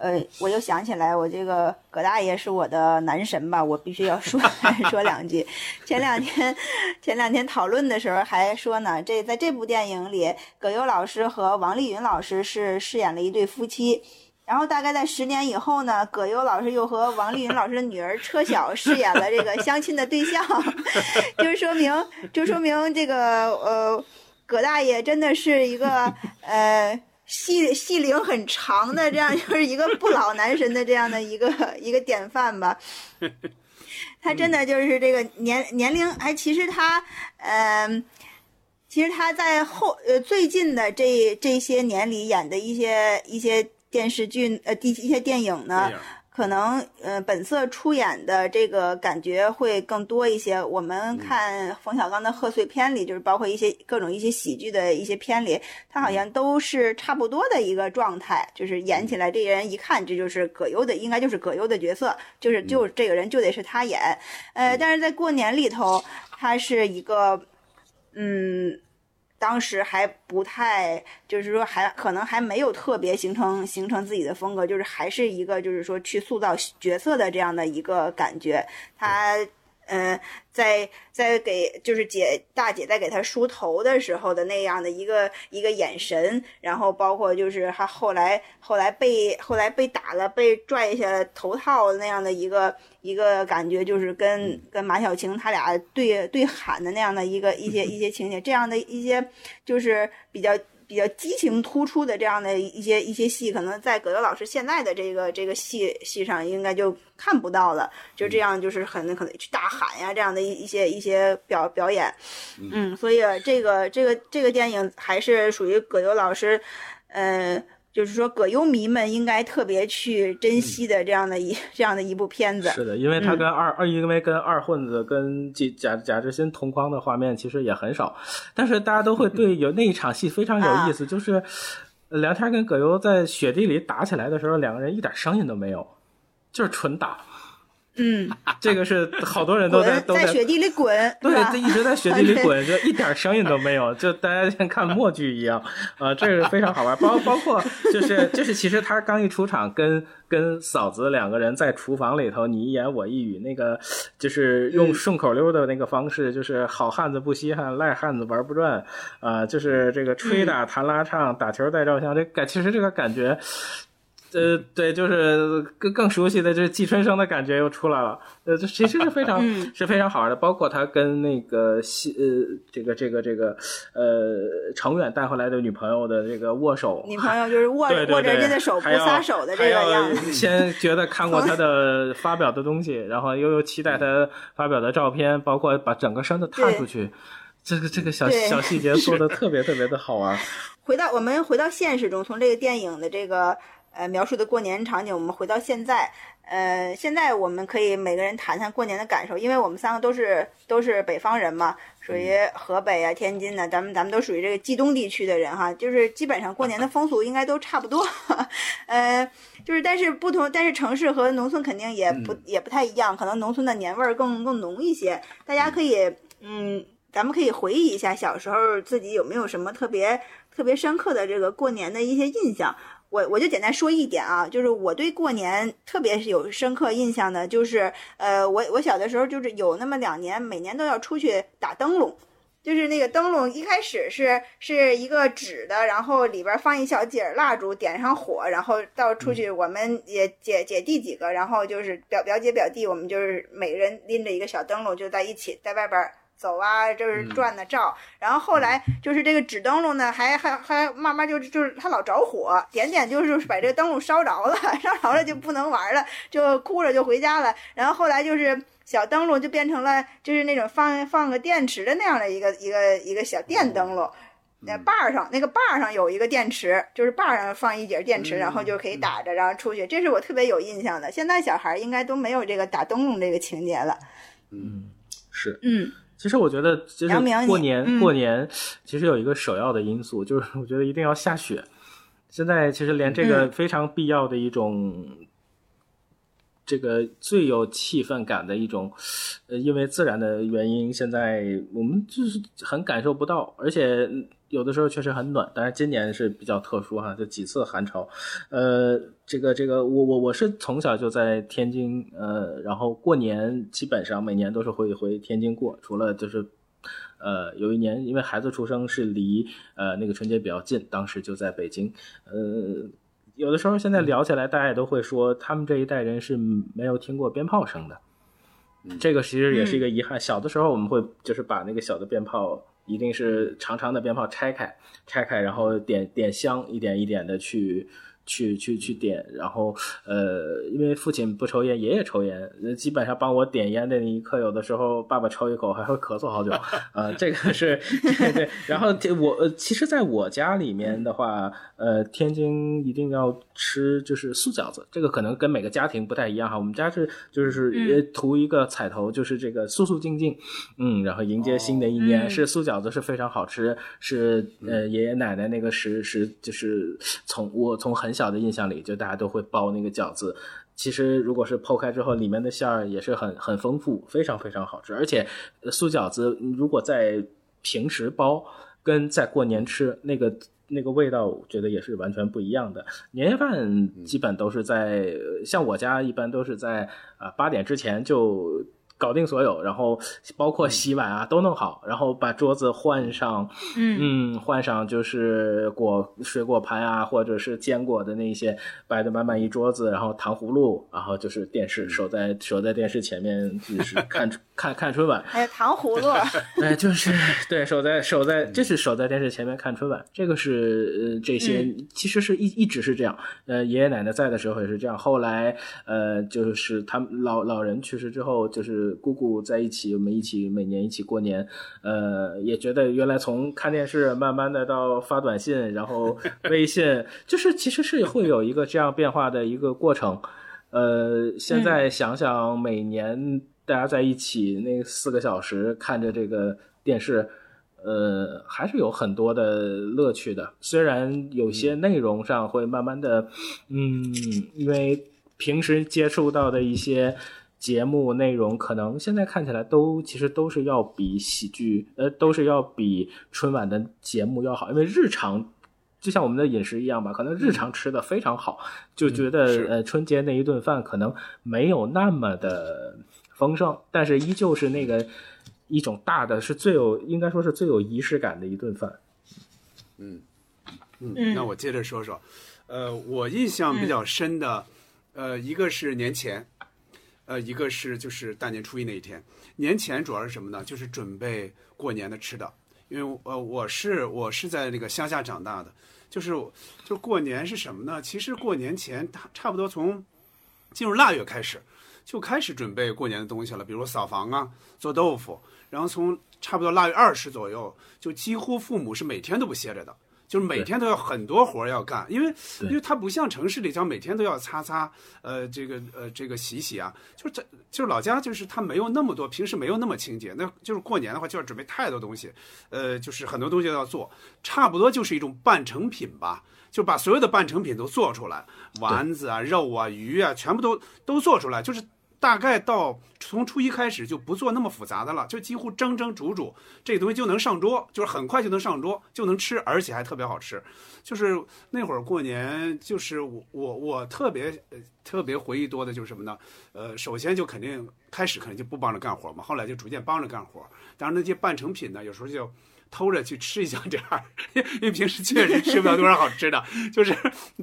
[0.00, 4.40] 呃，我又想起来，我这个葛大爷是我的男神吧，我必须要说
[4.88, 5.46] 说两句。
[5.84, 6.56] 前两天，
[7.02, 14.02] 前两天讨论的时候还说呢，这在这部电影里，葛优老师和王丽云老师是饰演了一对夫妻。
[14.46, 20.42] 然后大概在十年以后呢，葛优老师又和王丽云老师的女儿车晓饰演了这个相亲的对象，
[21.36, 21.92] 就说明，
[22.32, 24.04] 就说明这个呃，
[24.46, 26.98] 葛大爷真的是一个呃。
[27.30, 31.48] 戏戏龄很长的，这样 就是一个不老男神的这样的一个
[31.80, 32.76] 一个典范吧。
[34.20, 37.02] 他真的就是这个年年龄，哎，其实他，
[37.38, 38.04] 嗯，
[38.88, 45.92] 其实他在后呃最近的这这些年里演的一些一些电视剧呃第一些电影呢。
[46.40, 50.58] 可能呃，本色出演的这个感觉会更多一些。
[50.62, 55.60] 我们看冯小刚的贺岁片里，就是包括一些各种一些喜剧的一些片里，
[55.90, 64.00] 他好像都是差不多的一个状态，就是演起来这人一看这就是葛优的，应该就是葛优的角色，就是就这个人就得是他演。
[64.54, 66.02] 呃，但是在过年里头，
[66.38, 67.38] 他是一个
[68.14, 68.80] 嗯。
[69.40, 78.64] 当时还不太，就是说还可能还没有特别形成形成自己的风格，就是还是一个就是说去塑造角色的这样的一个感觉，
[78.96, 79.36] 他。
[80.52, 99.24] 在在给就是姐大姐在给他梳头的时候的那样的一个一个眼神，然后包括就是他后来后来被后来被打了被拽下头套那样的一个一个感觉，就是跟跟马小晴他俩对对喊的那样的一个一些一些情节，这样的一些
[99.64, 100.50] 就是比较。
[100.90, 107.88] 比较激情突出的这样的一些一些戏，可能在葛优老师现在的这个这个戏戏上应该就看不到了。
[108.16, 112.12] 就这样，就是很可能去大喊呀，这样的一一些一些表表演。
[112.72, 116.60] 嗯，所以这个这个这个电影还是属于葛优老师，
[117.10, 117.64] 嗯。
[117.92, 122.68] 就是说，葛优迷们应该特别去珍惜的这样的一这样的一部片子。
[122.70, 128.16] 是的，因为他跟二二，因为跟二混子跟贾贾贾志新同框的画面其实也很少，
[128.54, 131.42] 但是大家都会对有 那一场戏非常有意思，就是
[132.10, 135.86] 梁天跟葛优在雪地里打起来的时候，两个人一点声音都没有，
[136.52, 137.18] 就是纯打。
[138.02, 140.88] 嗯， 这个是好多人都在都在雪地里滚，
[141.20, 145.62] 对是吧，这一直在雪地里滚， 就一点声音都没有，就大家像看默剧一样，
[145.98, 146.96] 啊、这个非常好玩。
[146.96, 153.78] 包包括就是就是，其实他刚一出场，跟跟嫂子两个人在厨房里头你一言我一语，那个
[154.18, 158.82] 就是用顺口溜的那个方式，就是好汉子不稀罕，赖汉子玩不转，
[159.20, 163.38] 啊、就是这个吹打弹拉唱，打球带照相，这感其实这个感觉。
[164.32, 168.18] 呃，对，就是更更熟悉的，就是季春生的感觉又出来了。
[168.44, 173.56] 呃，这其实是非常、嗯是非常好玩的，包括他跟那个西呃这个这个这个
[173.94, 187.10] 呃程远带回来的女朋友的这个握手，女朋友就是握 握着人家的手不撒手的这个样子，先觉得看过他的发表的东西，然后又又期待他发表的照片，包括把整个身子探出去，
[187.64, 190.38] 这个这个小小细节做的特别特别的好玩。
[190.82, 193.56] 回到我们回到现实中，从这个电影的这个
[193.92, 196.10] 呃描述的过年场景，我们回到现在，
[196.42, 208.06] 呃，现在我们可以每个人谈谈过年的感受，因为我们三个都是都是北方人嘛，属于河北啊、天津的、咱们咱们都属于这个冀东地区的人哈，就是基本上过年的风俗应该都差不多，
[208.86, 209.30] 呃，
[209.64, 216.84] 就是但是不同，但是城市和农村肯定也不、也不太一样，可能农村的年味儿更更浓一些，大家可以嗯。
[217.12, 220.20] 咱们可以回忆一下小时候自己有没有什么特别
[220.54, 222.72] 特别深刻的这个过年的一些印象。
[223.10, 232.16] 我我就简单说一点啊，就是我对过年特别是有深刻印象的，就是呃，我我小的时候就是有那么两年，每年都要出去打灯笼。
[232.62, 247.94] 就是那个灯笼一开始是是一个纸的，然后里边放一小节儿蜡烛，点上火，然后到出去，我们也姐姐弟几个，然后就是表表姐表弟，我们就是每人拎着一个小灯笼，就在一起在外边儿走啊，就是转的照。
[248.18, 257.54] 然后后来就是这个纸灯笼呢，还还还慢慢就就是它老着火，点点就是把这个灯笼烧着了， 烧着了就不能玩了，就哭着就回家了。
[257.74, 264.10] 然后后来就是小灯笼就变成了就是那种放放个电池的那样的一个一个一个小电灯笼。
[264.62, 269.86] 那把儿上那个把儿上有一个电池，就是把儿上放一节电池，然后就可以打着，然后出去。
[269.86, 271.10] 这是我特别有印象的。
[271.10, 273.98] 现在小孩儿应该都没有这个打灯笼这个情节了。
[274.50, 274.90] 嗯
[275.32, 275.90] 是，嗯
[276.20, 277.14] 其实我觉得，就是
[277.46, 278.46] 过年、嗯过年，
[278.84, 281.64] 其实有一个首要的因素，就是我觉得一定要下雪。
[282.28, 285.02] 现在其实连这个嗯非常必要的一种，
[286.70, 288.92] 这个最有气氛感的一种，
[289.48, 294.08] 呃，因为自然的原因，现在我们就是很感受不到，而且
[294.50, 295.50] 有的时候确实很暖。
[295.52, 298.08] 但是今年是比较特殊哈，就几次寒潮，
[298.50, 306.46] 呃，这个这个，我我我是从小就在天津，呃，然后过年基本上每年都是会回天津过，除了就是，
[307.18, 309.44] 呃，有一年因为孩子出生是离
[309.74, 311.92] 呃那个春节比较近，当时就在北京，
[312.26, 312.88] 呃，
[313.40, 316.36] 有的时候现在聊起来，大家也都会说他们这一代人是
[316.74, 317.98] 没有听过鞭炮声的，
[318.98, 320.20] 这个其实也是一个遗憾。
[320.20, 322.62] 小的时候我们会就是把那个小的鞭炮。
[322.86, 324.74] 一定是长长的鞭炮拆开，
[325.06, 327.88] 拆开，然后点点香，一点一点的去
[328.30, 329.74] 去去去点，然后
[330.06, 336.52] 呃，因为父亲不抽烟，爷爷抽烟，呃基本上帮我点烟的那一刻，有的时候爸爸抽一口还会咳嗽好久，
[336.94, 337.76] 呃，这个是
[338.18, 338.48] 对对。
[338.68, 346.56] 然后这我呃，其实在我家里面的话，呃，天津一定要吃就是素饺子，这个可能跟每个家庭不太一样哈。
[346.56, 350.36] 我们家是就是也图一个彩头，就是这个素素静静，
[350.78, 360.34] 嗯，然后迎接新的一年，嗯是素饺子是非常好吃，是呃爷爷奶奶那个时时就是从我从很小的印象里，就大家都会包那个饺子。
[360.74, 364.92] 其实如果是剖开之后，里面的馅儿也是很很丰富，非常非常好吃。
[364.92, 365.24] 而且
[365.62, 367.24] 呃素饺子如果在
[367.62, 368.44] 平时包，
[368.82, 370.34] 跟在过年吃那个。
[370.72, 372.86] 那个味道，我觉得也是完全不一样的。
[373.10, 378.64] 年夜饭基本都是在，呃像我家一般都是在啊八点之前就
[379.00, 379.98] 搞定所有，然后
[380.36, 384.34] 包括洗碗啊都弄好，然后把桌子换上，嗯。
[384.34, 388.54] 嗯，换上就是果水果盘啊，或者是坚果的那些，
[388.86, 394.30] 摆的满满一桌子，然后糖葫芦，然后就是电视，守在守在电视前面就是看
[394.60, 396.06] 看看春晚，还有糖葫芦，
[396.62, 397.10] 哎，就是
[397.48, 405.56] 对，守在守在，这是守在电视前面看春晚，这个是呃这些、其实是一一直是这样，呃爷爷奶奶在的时候也是这样，后来
[405.86, 411.48] 呃就是他们老老人去世之后，就是姑姑在一起，我们一起每年一起过年，
[411.82, 416.18] 呃也觉得原来从看电视慢慢的到发短信，然后
[416.50, 420.20] 微信，就是其实是会有一个这样变化的一个过程。
[420.70, 423.40] 呃，现在想想，每年
[423.70, 427.28] 大家在一起那四个小时看着这个电视，
[427.84, 430.52] 呃，还是有很多的乐趣的。
[430.60, 433.28] 虽然有些内容上会慢慢的，
[433.68, 434.12] 嗯，
[434.56, 435.04] 因为
[435.36, 437.16] 平时接触到的一些
[437.60, 445.48] 节目内容，可能现在看起来都其实都是要比喜剧，呃，都是要比春晚的节目要好，因为日常。
[446.00, 448.58] 就像我们的饮食一样吧，可能日常吃的非常好，
[448.96, 452.96] 就觉得呃春节那一顿饭可能没有那么的
[453.40, 455.08] 丰盛，但是依旧是那个
[455.68, 459.00] 一种大的，是最有应该说是最有仪式感的一顿饭。
[459.96, 460.20] 嗯
[460.98, 462.20] 嗯，那我接着说说，
[462.66, 464.66] 呃，我印象比较深的，
[465.14, 466.46] 呃，一个是年前，
[467.24, 469.24] 呃，一个是就是大年初一那一天。
[469.56, 470.62] 年前主要是什么呢？
[470.62, 472.52] 就是准备过年的吃的，
[472.88, 475.72] 因为呃我是我是在那个乡下长大的。
[476.10, 476.32] 就是
[476.84, 478.02] 就过年是什么呢？
[478.02, 480.04] 其实过年前，差差不多从
[480.72, 481.62] 进入腊月开始，
[482.10, 484.50] 就开始准备过年的东西了，比如扫房啊、
[484.80, 485.40] 做豆腐。
[485.68, 489.96] 然后从差不多腊月二十左右，就几乎父母是每天都不歇着的。
[490.26, 494.90] 就是每天都要很多活要干，因为因为它不像城市里，像每天都要擦擦，
[495.22, 502.32] 呃，这个呃这个洗洗啊，就是这就是老家就是它没有那么多，平时没有那么清洁，那就是过年的话就要准备太多东西，
[502.70, 504.10] 呃，就是很多东西都要做，
[504.42, 506.42] 差不多就是一种半成品吧，
[506.72, 508.44] 就把所有的半成品都做出来，
[508.80, 511.80] 丸子啊、肉啊、鱼啊，全部都都做出来，就是。
[512.20, 516.54] 大概到从初一开始就不做那么复杂的了，就几乎蒸蒸煮煮，
[516.84, 520.62] 这东西就能上桌，就是很快就能上桌，就能吃，而且还特别好吃。
[521.02, 524.62] 就是那会儿过年，就是我我我特别
[525.02, 526.38] 特别回忆多的就是什么呢？
[526.72, 530.60] 呃，首先就肯定开始肯定就不帮着干活嘛，后来就逐渐帮着干活。
[530.98, 532.48] 当然那些半成品呢，有时候就。
[532.90, 534.24] 偷着去吃一小点儿，
[534.54, 536.62] 因为平时确实吃不了多少好吃的，
[536.92, 537.16] 就是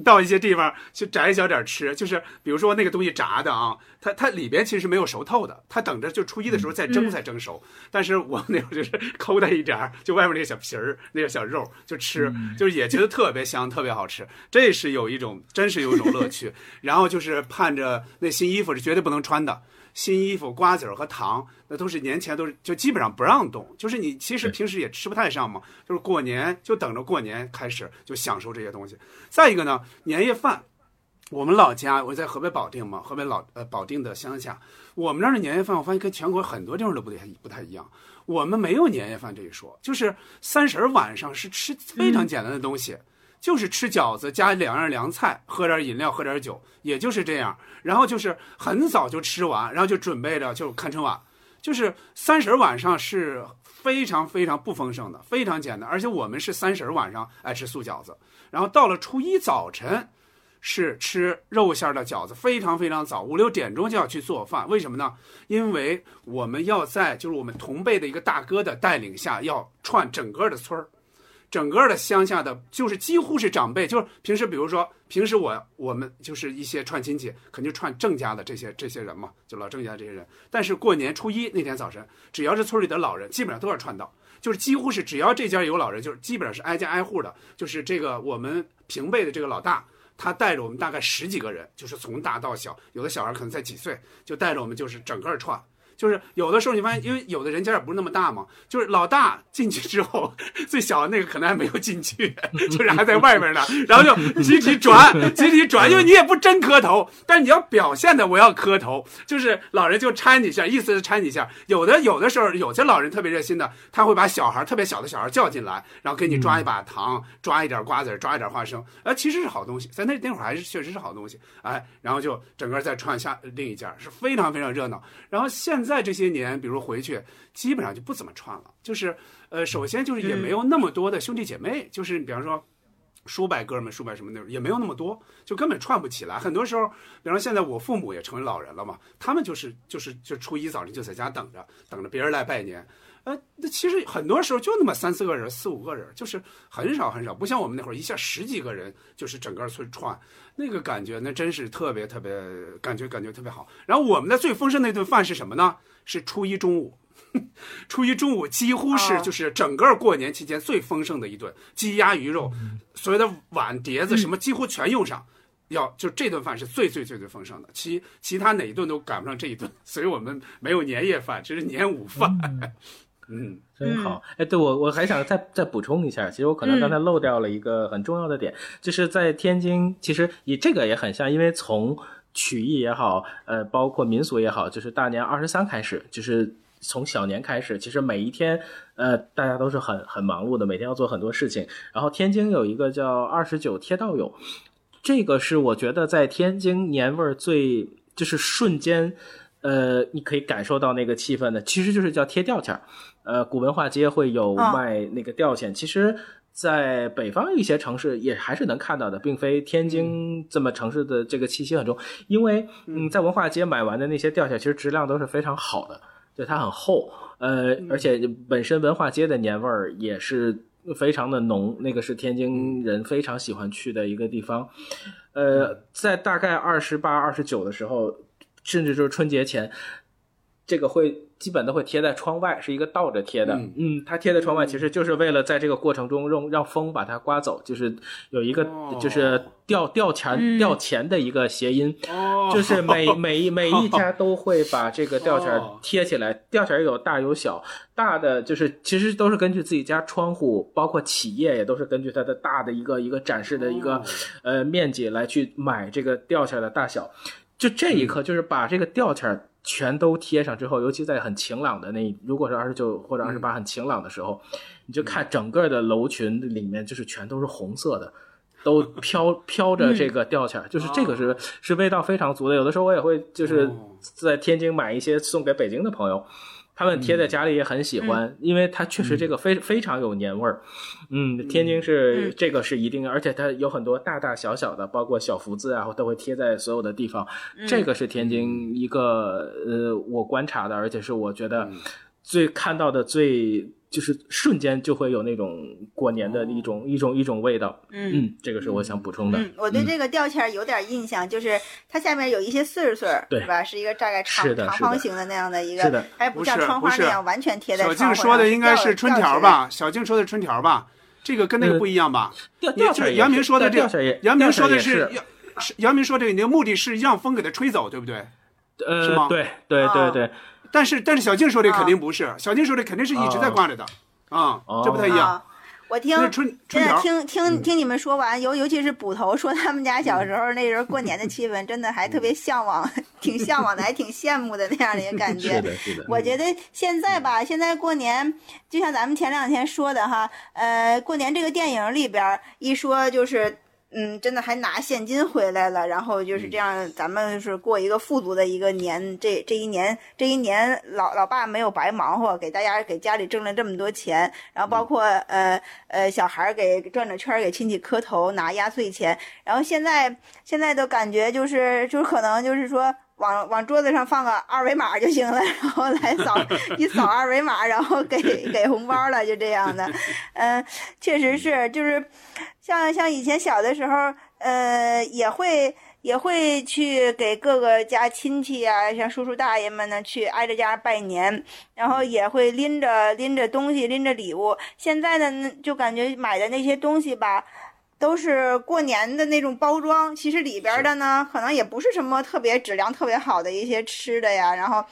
[0.04, 1.94] 到一些地方去摘一小点儿吃。
[1.94, 7.62] 就是比如说那个东西炸的啊，它它里边其实是没有熟透的，它等着就初一的时候再蒸再蒸熟。
[7.90, 14.26] 但是我那会儿就是抠它一点儿，就外面那个小皮儿、那个小肉就吃，就是也觉得特别香、特别好吃。
[14.50, 16.52] 这是有一种，真是有一种乐趣。
[16.80, 19.62] 然后就是盼着那新衣服是绝对不能穿的。
[19.94, 23.74] 新衣服、瓜子儿和糖，那都是年前都是就基本上不让动。
[23.76, 28.96] 就是你其实平时也吃不太上嘛，就是过年就等着过年开始就享受这些东西。
[29.28, 30.62] 再一个呢，年夜饭，
[31.30, 34.60] 我们老家我在河北保定嘛，河北老呃保定的乡下，
[34.94, 37.90] 我们那儿的年夜饭我发现跟全国很多地方都不太不太一样。
[38.26, 42.96] 我们没有年夜饭这一说，就是三十晚上是吃非常简单的东西。
[43.40, 47.56] 就是吃饺子加两样凉菜，喝点饮料，喝点酒，也就是这样。
[47.82, 51.20] 然后就是很早就吃完，然后就准备着就看春晚。
[51.60, 55.88] 就是三十晚上是非常非常不丰盛的，非常简单。
[55.88, 58.16] 而且我们是三十晚上爱吃素饺子，
[58.50, 60.08] 然后到了初一早晨
[60.60, 64.68] 是吃肉馅的饺子，非常非常早，五六点钟就要去做饭。
[64.68, 65.14] 为什么呢？
[65.48, 70.88] 因为我们要在就是我们同辈的一个大哥的带领下，要串整个的村儿。
[71.50, 80.26] 整个的乡下的，就是几乎是长辈，就是平时，比如说平时我我们就是一些串亲戚，肯定串郑家的这些这些人嘛，就老郑家这些人。
[80.50, 89.82] 但是过年初一那天早晨，只要是村里的老人，基本上都要串到，就是几乎是只要这家有老人，就是基本上是挨家挨户的，就是这个我们平辈的这个老大，
[90.18, 95.58] 他带着我们大概十几个人，就是从大到小，有的小孩可能才几岁，就带着我们就是整个串。
[95.98, 100.32] 就是有的时候你发现，因为有的人家也不是那么大嘛，就是老大进去之后，
[100.68, 102.34] 最小的那个可能还没有进去，
[102.70, 111.48] 就是还在外面呢，然后就集体转，集体转，因为你也不真磕头，但你要表现的我要磕头，就是老人就搀你一下，意思是搀你一下。
[111.66, 125.02] 有的有的时候有些老人特别热心的，他会把小孩特别小的小孩叫进来，然后给你抓一把糖，抓一点瓜子，抓一点花生，呃，其实是好东西，在那那会儿还是确实是好东西，哎，然后就整个再串下另一家，是非常非常热闹。
[125.28, 127.22] 然后现在这些年，比如回去，
[127.54, 128.74] 基本上就不怎么串了。
[128.82, 129.16] 就是，
[129.48, 132.62] 呃，首先就是也没有那么多的兄弟姐妹，就是比方说，
[133.26, 136.38] 叔伯哥们、叔伯什么那种也没有那么多，就根本串不起来。
[136.38, 136.88] 很多时候，
[137.22, 142.86] 比方现在我父母也成为老人了嘛，他们就是就是就初一早晨就在家等着，等着别人来拜年。
[143.24, 150.18] 呃，那其实很多时候就那么三四个人、四五个人，就是很少很少，不像我们那会儿一下十几个人，就是整个村串，
[150.56, 152.32] 那个感觉那真是特别特别，
[152.80, 153.68] 感觉感觉特别好。
[153.86, 155.76] 然后我们的最丰盛那顿饭是什么呢？
[156.04, 156.98] 是初一中午，
[157.86, 162.50] 初一中午几乎是就是整个过年期间最丰盛的一顿，鸡鸭鱼肉，
[162.94, 165.26] 所有的碗碟子什么几乎全用上，
[165.68, 172.38] 要就这顿饭是最最最最丰盛的，其其他哪一顿都赶不上这一顿，所以我们没有年夜饭，只是年午饭。
[173.30, 174.22] 嗯，真好。
[174.38, 181.96] 哎，对我我还想再再补充一下，其实我可能刚才漏掉了一个很重要的点，就是在天津，其实以这个也很像，因为从
[182.32, 188.58] 曲艺也好，呃，包括民俗也好，就是大年二十三开始，就是从小年开始，其实每一天，
[188.96, 191.66] 呃，大家都是很很忙碌的，每天要做很多事情。
[191.92, 194.32] 然后天津有一个叫二十九贴道友，
[195.02, 199.12] 这个是我觉得在天津年味儿最就是瞬间。
[199.60, 202.80] 呃，你可以感受到那个气氛的，其实就是叫贴吊钱儿。
[203.28, 206.16] 呃，古文化街会有哦卖那个吊钱，其实。
[206.50, 211.96] 在北方一些城市也还是能看到的，并非天津这么城市的这个气息很重。
[212.26, 216.00] 因为嗯，在文化街买完的那些吊钱，其实质量都是非常好的，
[216.34, 220.58] 就它很厚，呃，而且本身文化街的年味儿也是
[220.96, 224.68] 非常的浓，那个是天津人非常喜欢去的一个地方。
[225.34, 228.12] 呃，在大概二十八、二十九的时候，
[228.64, 229.70] 甚至就是春节前，
[230.68, 233.54] 这个会基本都会贴在窗外，是一个倒着贴的。
[233.76, 237.96] 嗯它贴在窗外其实就是为了在这个过程中让让风把它刮走，就是
[238.28, 241.96] 有一个哦就是掉掉钱、嗯掉钱的一个谐音。
[242.10, 247.64] 哦，就是每 每一每一家都会把这个吊钱贴起来，吊钱儿有大有小，
[247.94, 254.02] 大的就是其实都是根据自己家窗户，包括企业也都是根据它的大的一个一个展示的一个、哦
[254.42, 257.10] 呃面积来去买这个吊钱儿的大小。
[257.56, 264.40] 就这一刻，就是把这个吊钱儿全都贴上之后，尤其在很晴朗的那，如果是二十九或者二十八很晴朗的时候，
[264.86, 268.10] 你就看整个的楼群里面就是全都是红色的。
[268.64, 272.56] 都飘 飘着这个吊钱儿，就是这个是是味道非常足的。
[272.56, 276.24] 有的时候我也会就是哦在天津买一些送给北京的朋友，
[276.78, 280.62] 他们贴在家里也很喜欢，因为它确实这个非非常有年味儿。
[281.10, 282.34] 嗯，天津是嗯。
[282.36, 287.26] 这个是一定，而且它有很多大大小小的，包括小福字啊，都会贴在所有的地方。
[287.66, 291.68] 这个是天津一个呃，我观察的，而且是我觉得
[292.22, 293.68] 最看到的最。
[293.90, 299.38] 就是瞬间就会有那种过年的一种、一种一种味道，嗯嗯，这个是我想补充的。
[299.38, 301.58] 嗯，我对这个吊签儿有点印象，就是
[301.88, 303.64] 它下面有一些穗儿穗儿，对是吧？
[303.64, 307.94] 是一个大概长是的是的长方形的那样的一个，是的还不像窗花那样完全贴在小。
[307.94, 309.40] 静说的应该是春条？
[309.40, 309.68] 吧？
[309.70, 310.86] 小静说的春条吧？
[311.24, 312.32] 这个跟那个不一样吧？
[312.60, 315.10] 吊你就是吊钱儿杨明说的这个，杨明说的是
[315.76, 318.26] 杨明说这个，你的目的是让风给它吹走，对不对？
[318.78, 320.30] 是呃吗，对对啊对对，
[320.70, 323.84] 但是但是小静说的啊肯定不是，小静手里肯定是一直在挂着的
[324.28, 325.28] 啊，这不太一样。
[325.28, 325.44] 啊，
[325.88, 332.88] 我听春真的听听听你们说完，尤尤其是捕头说他们家小时候那时候过年的气氛，真的还特别向往，
[333.20, 335.62] 挺向往的，还挺羡慕的那样的一个感觉是。
[335.62, 336.04] 的，是的。
[336.08, 338.34] 我觉得现在吧，现在过年
[338.68, 343.58] 就像咱们前两天说的哈，呃，过年这个电影里边一说就是。
[343.90, 349.18] 嗯，真的还拿现金回来了，然后就是这样，咱们是过一个富足的一个年。
[349.18, 366.36] 这这一年，这一年老老爸没有白忙活，给大家给家里挣了这么多钱，然后包括呃呃小孩儿给转着圈儿给亲戚磕头拿压岁钱，然后现在现在都感觉就是就是可能就是说往往桌子上放个二维码就行了， 然后来扫
[366.76, 368.20] 一扫二维码，然后给
[368.50, 369.88] 给红包了，就这样的。
[370.34, 370.64] 嗯、
[371.00, 372.04] 确实是，就是
[372.60, 375.74] 像像以前小的时候，呃，也会。
[376.00, 384.56] 也会去给各个家亲戚啊，像叔叔大爷们呢，去挨着家拜年，然后也会拎着拎着东西，拎着礼物。
[384.76, 387.44] 现在呢，就感觉买的那些东西吧，
[387.98, 394.54] 都是过年的那种包装，其实里边儿的呢，可能也不是什么特别质量特别好的一些吃的呀。
[394.54, 394.84] 然后，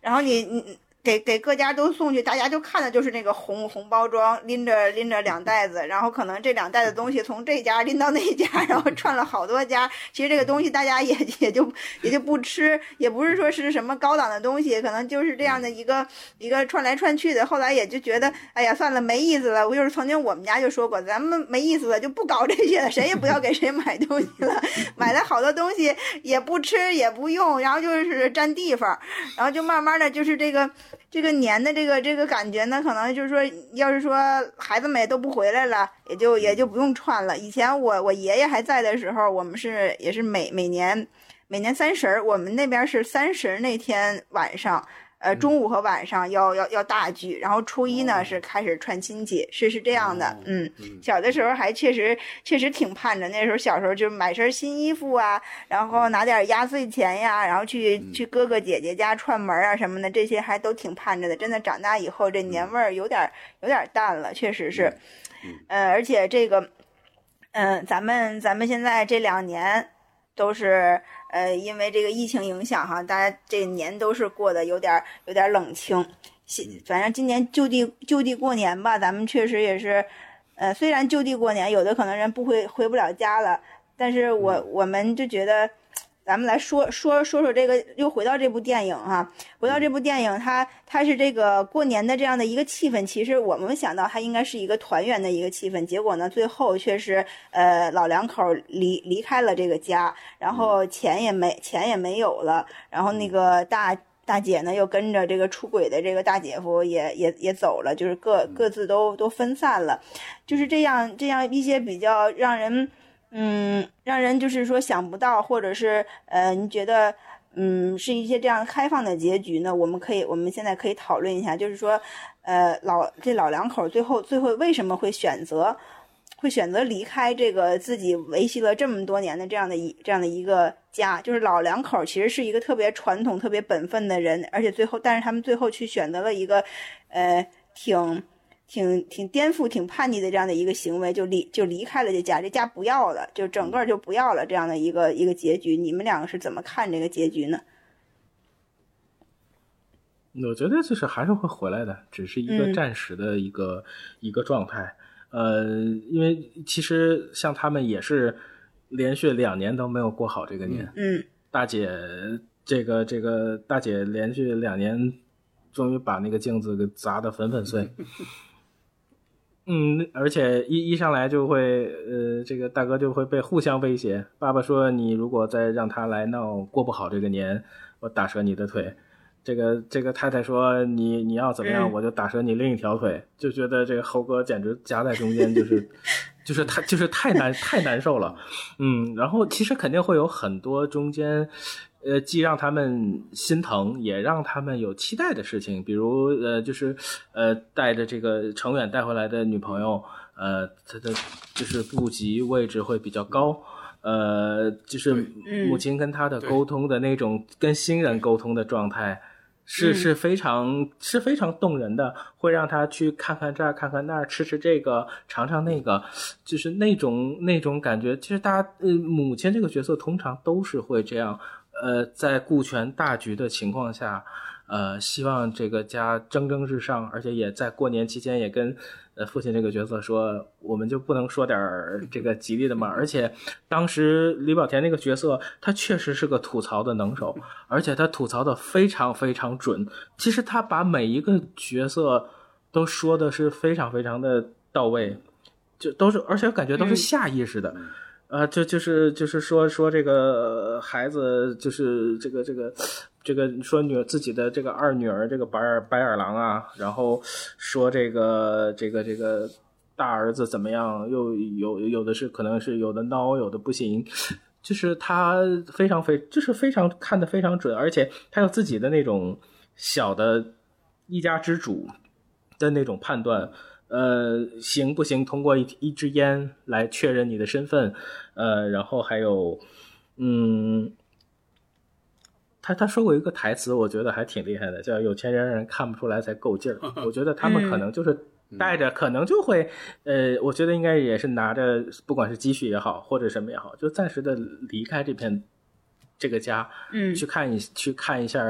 [0.00, 9.90] 然后你你给给各家都送去，大家就看的就是那个红红包装，拎着拎着两袋子，然后可能这两袋子东西从这家拎到那家，然后串了好多家。
[10.12, 11.72] 其实这个东西大家也也就
[12.02, 16.06] 也就不吃，也不是说是什么高档的东西，可能就是这样的一个
[16.38, 17.46] 一个串来串去的。
[17.46, 19.66] 后来也就觉得，哎呀，算了，没意思了。
[19.66, 24.62] 我就是曾经我们家就说过，咱们没意思了，就不搞这些了，谁也不要给谁买东西了。
[24.96, 28.98] 买了好多东西也不吃也不用，然后就是占地方，
[29.36, 30.70] 然后就慢慢的就是这个
[31.10, 33.42] 这个年的这个这个感觉呢，可能就是说，
[33.74, 34.14] 要是说
[34.56, 37.36] 孩子们也都不回来了，也就也就不用串了。
[37.36, 41.06] 以前我我爷爷还在的时候，我们是也是每每年
[41.48, 44.86] 每年三十儿，我们那边是三十那天晚上。
[45.20, 50.70] 呃，中午和晚上要要要大聚，然后初一呢是开始串亲戚，是是这样的，嗯，
[51.02, 61.36] 小的时候还确实确实挺盼着，那时候小时候就买身新衣服啊，然后拿点压岁钱呀，然后去去哥哥姐姐家串门啊什么的，这些还都挺盼着的。
[61.36, 63.30] 真的长大以后，这年味儿有点
[63.60, 64.90] 有点淡了，确实是，
[65.68, 66.70] 嗯，而且这个，
[67.52, 69.86] 嗯、咱们咱们现在这两年
[70.40, 70.98] 都是
[71.28, 76.02] 呃，因为这个疫情影响哈，大家这年都是过得有点儿有点儿冷清。
[76.46, 80.02] 现反正今年就地就地过年吧，咱们确实也是，
[80.54, 83.60] 呃，虽然就地过年，有的可能人不回回不了家了，
[83.98, 85.68] 但是我我们就觉得，
[86.24, 89.28] 咱们来说说说说这个，又回到这部电影哈，
[89.58, 93.04] 回到这部电影，它它是这个过年的这样的一个气氛。
[93.04, 110.00] 其实我们想到它应该是一个团圆的一个气氛，结果呢，最后却是呃老两口离离开了这个家，然后钱也没钱也没有了，然后那个大大姐呢又跟着这个出轨的这个大姐夫也也也走了，就是各各自都都分散了，
[110.46, 112.88] 就是这样这样一些比较让人。
[113.32, 117.14] 嗯，让人就是说想不到，或者是呃，你觉得
[117.54, 119.72] 嗯是一些这样开放的结局呢？
[119.72, 122.00] 我们可以，我们现在可以讨论一下，就是说，
[122.42, 125.76] 呃，老这老两口最后最后为什么会选择
[126.38, 131.20] 会选择离开这个自己维系了这么多年的这样的一这样的一个家？
[131.22, 136.64] 就是老两口其实是一个特别传统、特别本分的人，而且最后，但是他们最后去选择了一个
[137.10, 138.22] 呃挺。
[138.70, 145.76] 挺挺颠覆、挺叛逆的这样的一个行为，就离就离开了这家，这家不要了，就整个就不要了这样的一个一个结局。
[145.76, 147.58] 你们两个是怎么看这个结局呢？
[150.34, 153.82] 我觉得就是还是会回来的，只是一个暂时的一个
[154.20, 154.94] 一个状态。
[155.30, 155.64] 呃，
[156.08, 158.38] 因为其实像他们也是
[158.88, 160.88] 连续两年都没有过好这个年。
[160.94, 161.90] 嗯，大姐，
[162.64, 165.12] 这个这个大姐连续两年
[165.72, 167.90] 终于把那个镜子给砸得粉粉碎。
[169.72, 174.26] 嗯，而且一一上来就会，呃，这个大哥就会被互相威胁。
[174.36, 177.62] 爸爸说：“你如果再让他来闹，过不好这个年，
[178.00, 178.92] 我打折你的腿。”
[179.44, 185.88] 这个这个太太说：“你你要怎么样，我就打折你另一条腿。”就觉得这个猴哥简直夹在中间，就是
[186.44, 188.34] 就是太就是太难太难受了。
[188.80, 191.48] 嗯，然后其实肯定会有很多中间。
[192.02, 196.96] 呃，既让他们心疼，也让他们有期待的事情，比如呃，就是
[197.32, 200.02] 呃，带着这个程远带回来的女朋友，
[200.34, 201.12] 呃，他的
[201.54, 203.62] 就是部级位置会比较高，
[204.00, 205.12] 呃，就是
[205.68, 209.20] 母亲跟他的沟通的那种跟新人沟通的状态，
[209.66, 216.02] 是是非常是非常动人的，会让他去看看这儿，看看那儿，吃吃这个，尝尝那个，
[216.46, 218.16] 就是那种那种感觉。
[218.16, 221.38] 其实大家，呃，母亲这个角色通常都是会这样。
[221.82, 224.24] 呃，在顾全大局的情况下，
[224.66, 228.76] 呃，希望这个家蒸蒸日上，而且也在过年期间也跟
[229.14, 231.58] 呃父亲这个角色说，我们就不能说点
[232.10, 232.86] 这个吉利的吗？
[232.86, 233.32] 而且
[233.68, 237.36] 当时李保田那个角色，他确实是个吐槽的能手，
[237.66, 239.86] 而且他吐槽的非常非常准。
[240.16, 242.28] 其实他把每一个角色
[242.70, 245.16] 都说的是非常非常的到位，
[245.78, 247.74] 就都是，而且感觉都是下意识的。
[248.30, 252.72] 呃，就就是就是说说这个孩子，就是这个这个
[253.24, 259.50] 这个说女自己的这个二女儿这个白眼白眼狼啊，然后说这个这个这个
[259.96, 264.06] 大儿子怎么样，又有有的是可能是有的孬，有的不行，
[264.62, 265.40] 就是他
[265.72, 269.36] 非常非就是非常看的非常准，而且他有自己的那种
[269.74, 270.54] 小的
[271.08, 271.88] 一家之主
[272.60, 273.50] 的那种判断。
[273.90, 275.24] 呃，行不行？
[275.24, 277.92] 通过一一支烟来确认你的身份，
[278.34, 279.58] 呃，然后还有，
[280.16, 280.92] 嗯，
[282.62, 288.16] 他他说过一个台词，我觉得还挺厉害的，叫“有钱人人看不出来才够劲儿 ”。我觉得他们可能就是
[288.56, 289.68] 带着，可能就会，
[290.04, 294.36] 呃，我觉得应该也是拿着，不管是积蓄也好，或者什么也好，就暂时的
[294.68, 295.42] 离开这片
[296.16, 298.40] 这个家，嗯，去看一去看一下。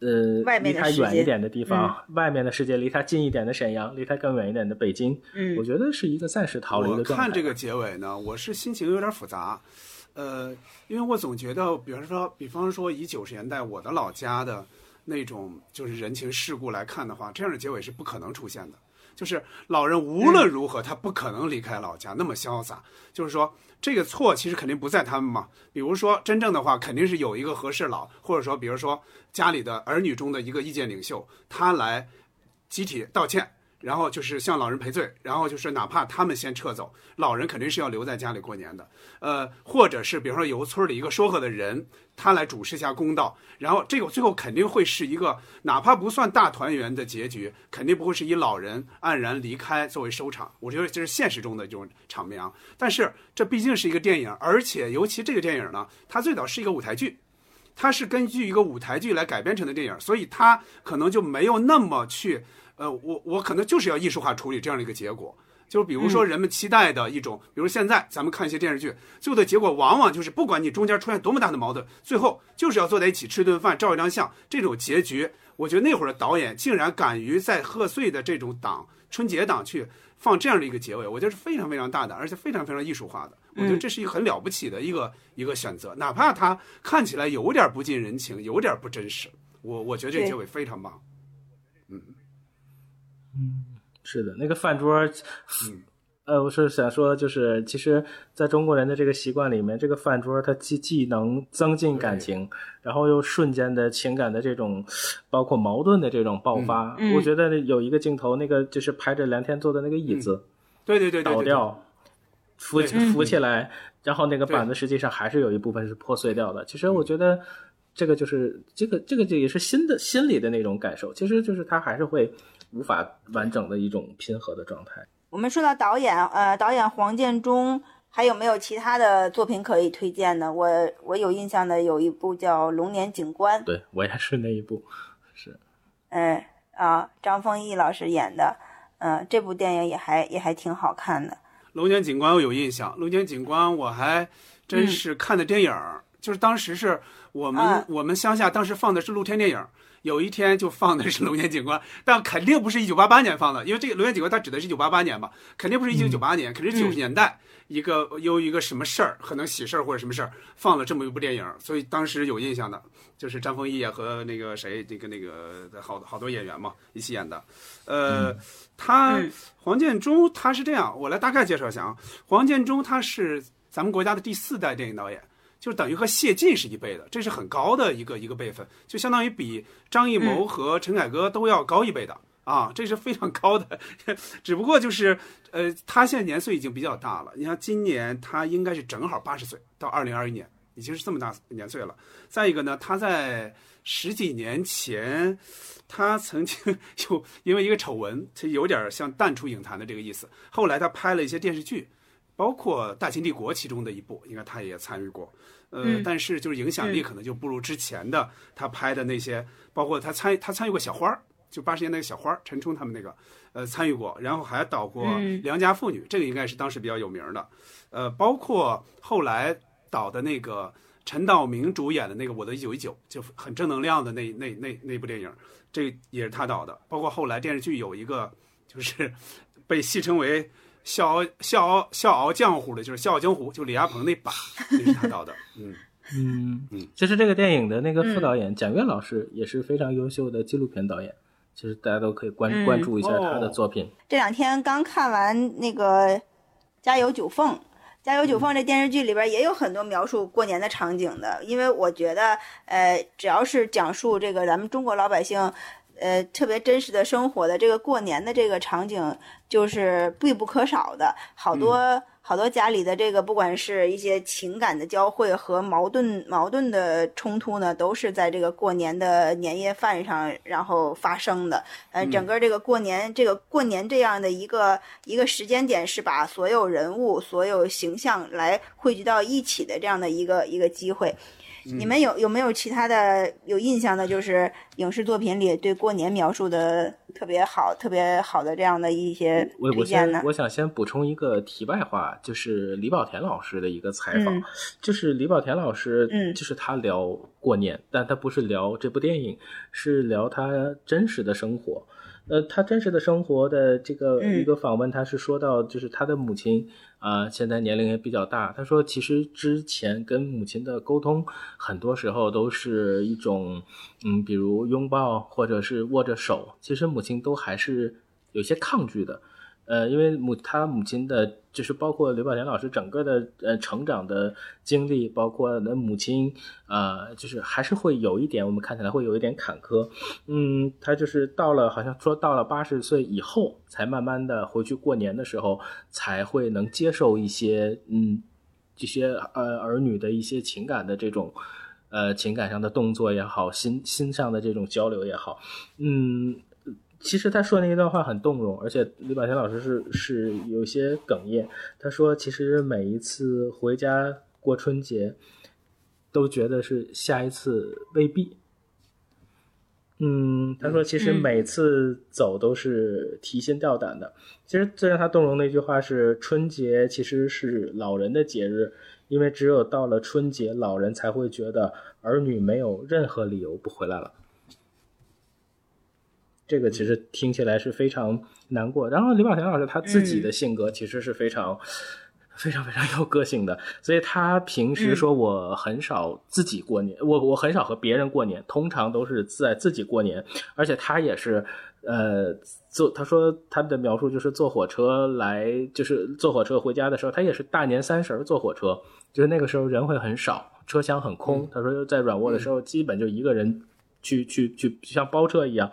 [0.00, 7.24] 呃，外离他远一点的地方，外面的世界离他近一点的沈阳，离他更远一点的北京，嗯，我觉得是一个暂时逃离的状态。
[7.24, 9.60] 看这个结尾呢，我是心情有点复杂，
[10.14, 10.56] 呃，
[10.88, 14.64] 因为我总觉得，比方说，比方说以九十年代我的老家的
[15.04, 18.78] 那种就是人情世故来看的话，这样的结尾是不可能出现的。
[19.14, 22.82] 就是老人无论如何，他不可能离开老家那么潇洒。
[23.12, 25.48] 就是说，这个错其实肯定不在他们嘛。
[25.72, 32.08] 比如说，真正的话，肯定是有一个和事佬，或者说，比如说家里的儿女中的一个意见领袖，他来
[32.68, 33.54] 集体道歉。
[33.80, 38.88] 然后就是向老人赔罪，然后就是哪怕他们先撤走，老人肯定是要留在家里过年的。
[39.20, 50.52] 呃，或者是比方说由村里一个说和的人，他来主持一下公道，然后这个最后肯定会是一个哪怕不算大团圆的结局，肯定不会是以老人黯然离开作为收场。
[50.60, 52.52] 我觉得这是现实中的这种场面啊。
[52.76, 57.18] 但是这毕竟是一个电影，而且尤其这个电影呢，它最早是一个舞台剧，
[57.74, 62.44] 它是根据一个舞台剧来改编成的电影，所以它可能就没有那么去。
[62.80, 65.36] 呃，我我可能就是要艺术化处理这样的一个结果，
[65.68, 79.86] 就比如说人们期待的一种，比如现在咱们看一些电视剧，最后的结果往往就是不管你中间出现多么大的矛盾，最后就是要坐在一起吃顿饭、照一张相，这种结局，我觉得那会儿的导演竟然敢于在贺岁的这种档、春节档去
[80.16, 83.36] 放这样的一个结尾，我觉得是非常非常大胆，而且非常非常艺术化的。
[83.56, 89.28] 我觉得这是一个很了不起的一个一个选择，哪怕它看起来有点不近人情，有点不真实，
[89.60, 90.98] 我我觉得这个结尾非常棒。
[91.88, 92.14] 嗯嗯，
[94.12, 95.08] 是的，那个饭桌，
[96.24, 98.04] 呃，我是想说，就是其实
[98.34, 102.50] 在中国人的这个习惯里面，这个饭桌它既既能增进感情，
[102.82, 104.84] 然后又瞬间的情感的这种，
[105.30, 106.96] 包括矛盾的这种爆发。
[107.14, 110.42] 我觉得有一个镜头，那个就是拍着梁天坐的那个椅子，
[110.84, 111.80] 对对对，倒掉。
[112.56, 112.80] 浮
[113.12, 113.70] 浮起来，
[114.02, 116.64] 然后那个板子实际上还是有一部分是破碎掉的。
[116.64, 117.40] 其实我觉得，
[117.94, 121.14] 这个就是这个这个就也是新的心理的那种感受。
[121.14, 122.30] 其实就是他还是会
[122.72, 125.06] 无法完整的一种拼合的状态。
[125.28, 130.52] 我们说到导演，呃，导演黄建中还有没有其他的作品可以推荐呢？
[130.52, 130.68] 我
[131.04, 134.84] 我有印象的有一部叫《龙年警官》，对我也是那一部，
[135.32, 135.58] 是，
[136.08, 136.42] 嗯
[136.72, 138.56] 啊，张丰毅老师演的，
[138.98, 141.38] 嗯，这部电影也还也还挺好看的。
[141.74, 144.26] 龙年警官我有印象，龙年警官我还
[144.66, 145.72] 真是看的电影，
[146.20, 149.64] 就是当时是我们我们乡下当时放的是露天电影，
[150.02, 162.82] 有一天就放的是龙年警官， 但肯定不是一九八八年放的，因为这个龙年警官它指的是一九八八年嘛，肯定不是一九九八年，肯定是九十年代一个有一个什么事儿，可能喜事儿或者什么事儿放了这么一部电影，所以当时有印象的，
[163.18, 167.42] 就是张丰毅和那个谁，那个那个好好多演员嘛一起演的，
[167.84, 168.36] 呃。
[168.82, 169.20] 他
[169.58, 171.94] 黄建中他是这样，我来大概介绍一下啊。
[172.24, 175.22] 黄建中他是咱们国家的第四代电影导演，
[175.60, 183.78] 就等于和谢晋是一辈的，这是很高的一个一个辈分，就相当于比张艺谋和陈凯歌都要高一辈的啊，这是非常高的。
[184.42, 185.16] 只不过就是
[185.52, 191.94] 呃，他现在年岁已经比较大了，你像今年他应该是正好八十岁，到二零二一年已经是这么大年岁了。
[192.28, 193.54] 再一个呢，他在
[193.84, 195.38] 十几年前。
[195.92, 200.30] 他曾经 就因为一个丑闻，他有点像淡出影坛的这个意思。
[200.48, 201.88] 后来他拍了一些电视剧，
[202.36, 205.32] 包括《大秦帝国》其中的一部，应该他也参与过。
[205.70, 211.14] 呃，但是就是影响力可能就不如之前的他拍的那些，包括他参他参与过《小花儿》，
[211.54, 213.16] 就八十年代《小花儿》，陈冲他们那个，
[213.52, 214.16] 呃，参与过。
[214.20, 215.06] 然后还导过
[215.42, 217.48] 《良家妇女》，这个应该是当时比较有名的。
[217.90, 219.56] 呃，包括后来
[219.90, 220.74] 导的那个
[221.04, 225.32] 陈道明主演的那个《我的一九一九》，就很正能量的那那那那部电影。
[225.72, 228.32] 这也是他导的，包括后来电视剧有一个，
[228.66, 229.14] 就是
[229.68, 230.50] 被戏称为
[230.84, 234.32] “笑傲笑傲笑傲江湖”的，就是《笑傲江湖》，就李亚鹏那版，
[234.72, 235.32] 也是他导的。
[235.58, 235.74] 嗯
[236.14, 236.88] 嗯嗯。
[236.94, 241.14] 其实这个电影的那个副导演蒋越老师也是非常优秀的纪录片导演，
[241.54, 243.90] 其实大家都可以关关注一下他的作品。
[244.08, 246.08] 这两天刚看完那个
[246.82, 247.54] 《家有九凤》。
[248.02, 252.34] 《家有九凤》这电视剧里边也有很多描述过年的场景的，因为我觉得，
[252.64, 255.52] 呃，只要是讲述这个咱们中国老百姓，
[256.00, 259.16] 呃，特别真实的生活的这个过年的这个场景，
[259.48, 262.02] 就是必不可少的，好多。
[262.22, 271.64] 好多家里的这个，不管是一些情感的交汇和矛盾矛盾的冲突呢，都是在这个过年的年夜饭上然后发生的。
[271.90, 281.16] 呃，整个这个过年，这个过年这样的一个一个时间点，是把所有人物、所有形象来汇聚到一起的这样的一个一个机会。
[281.64, 290.22] 你们有有没有其他的有印象的，就是影视作品里对过年描述的特别好、特别好的这样的一些推荐呢？
[290.24, 294.42] 我想先补充一个题外话，就是李保田老师的一个采访，
[294.80, 297.08] 就是李保田老师，嗯，就是他聊
[297.38, 299.38] 过年，但他不是聊这部电影，
[299.70, 301.86] 是聊他真实的生活。
[302.30, 306.68] 呃，他真实的生活的这个一个访问，他是说到，就是他的母亲
[307.00, 308.52] 啊，现在年龄也比较大。
[308.56, 311.24] 他说，其实之前跟母亲的沟通，
[311.58, 313.62] 很多时候都是一种，
[314.04, 317.96] 嗯，比如拥抱或者是握着手，其实母亲都还是
[318.32, 319.20] 有些抗拒的。
[319.70, 324.34] 呃，因为母他母亲的，就是包括刘宝田老师整个的呃成长的
[324.64, 326.34] 经历，包括那母亲，
[326.66, 329.88] 呃，就是还是会有一点，我们看起来会有一点坎坷。
[330.26, 338.20] 嗯，他就是到了好像说到了八十岁以后，才慢慢的回去过年的时候，才会能接受一些嗯
[338.74, 341.32] 这些呃儿女的一些情感的这种
[341.90, 345.38] 呃情感上的动作也好，心心上的这种交流也好，
[345.78, 346.34] 嗯。
[347.00, 351.48] 其实他说那一段话很动容，而且李宝田老师是是有些哽咽。
[351.78, 355.14] 他说，其实每一次回家过春节，
[356.12, 358.36] 都觉得是下一次未必。
[360.02, 364.12] 嗯，他说，其实每次走都是提心吊胆的。
[364.46, 368.72] 其实最让他动容的一句话是：春节其实是老人的节日，
[369.08, 371.72] 因为只有到了春节，老人才会觉得
[372.02, 374.12] 儿女没有任何理由不回来了。
[376.50, 378.90] 这个其实听起来是非常难过。
[378.90, 381.56] 然后李宝田老师他自己的性格其实是非常。
[382.36, 390.24] 非常非常有个性的，所以他平时说我很少自己过年，我我很少和别人过年，通常都是在自己过年。
[390.54, 391.44] 而且他也是，
[391.82, 392.34] 呃，
[392.70, 398.80] 坐他说他的描述就是坐火车来，就是坐火车回家的时候，他也是大年三十坐火车，
[399.12, 401.46] 就是那个时候人会很少，车厢很空。
[401.52, 403.60] 他说在软卧的时候，基本就一个人
[404.02, 405.70] 去去去，像包车一样，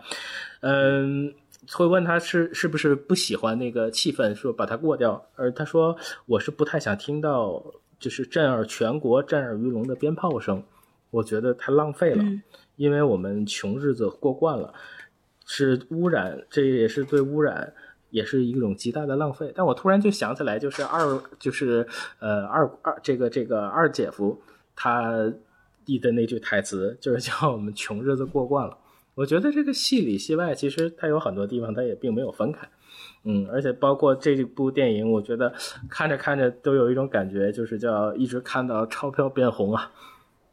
[0.60, 1.34] 嗯。
[1.72, 5.22] 会问他是是不是不喜欢那个气氛，说把它过掉。
[5.34, 5.94] 而他说
[6.24, 7.62] 我是不太想听到，
[7.98, 10.62] 就是震耳全国、震耳欲聋的鞭炮声，
[11.10, 12.24] 我觉得太浪费了，
[12.76, 14.72] 因为我们穷日子过惯了，
[15.44, 17.70] 是污染，这也是对污染，
[18.08, 19.52] 也是一种极大的浪费。
[19.54, 21.86] 但我突然就想起来，就是二，就是
[22.20, 24.40] 呃二二这个这个二姐夫
[24.74, 25.30] 他
[25.88, 28.78] 译的那句台词，就是叫我们穷日子过惯了。
[29.14, 32.68] 我觉得这个戏里戏外，其实它有很多地方，它也并没有分开，
[33.24, 35.52] 嗯，而且包括这部电影，我觉得
[35.90, 39.90] 看着看着都有一种感觉，就是叫一直看到钞票变红啊，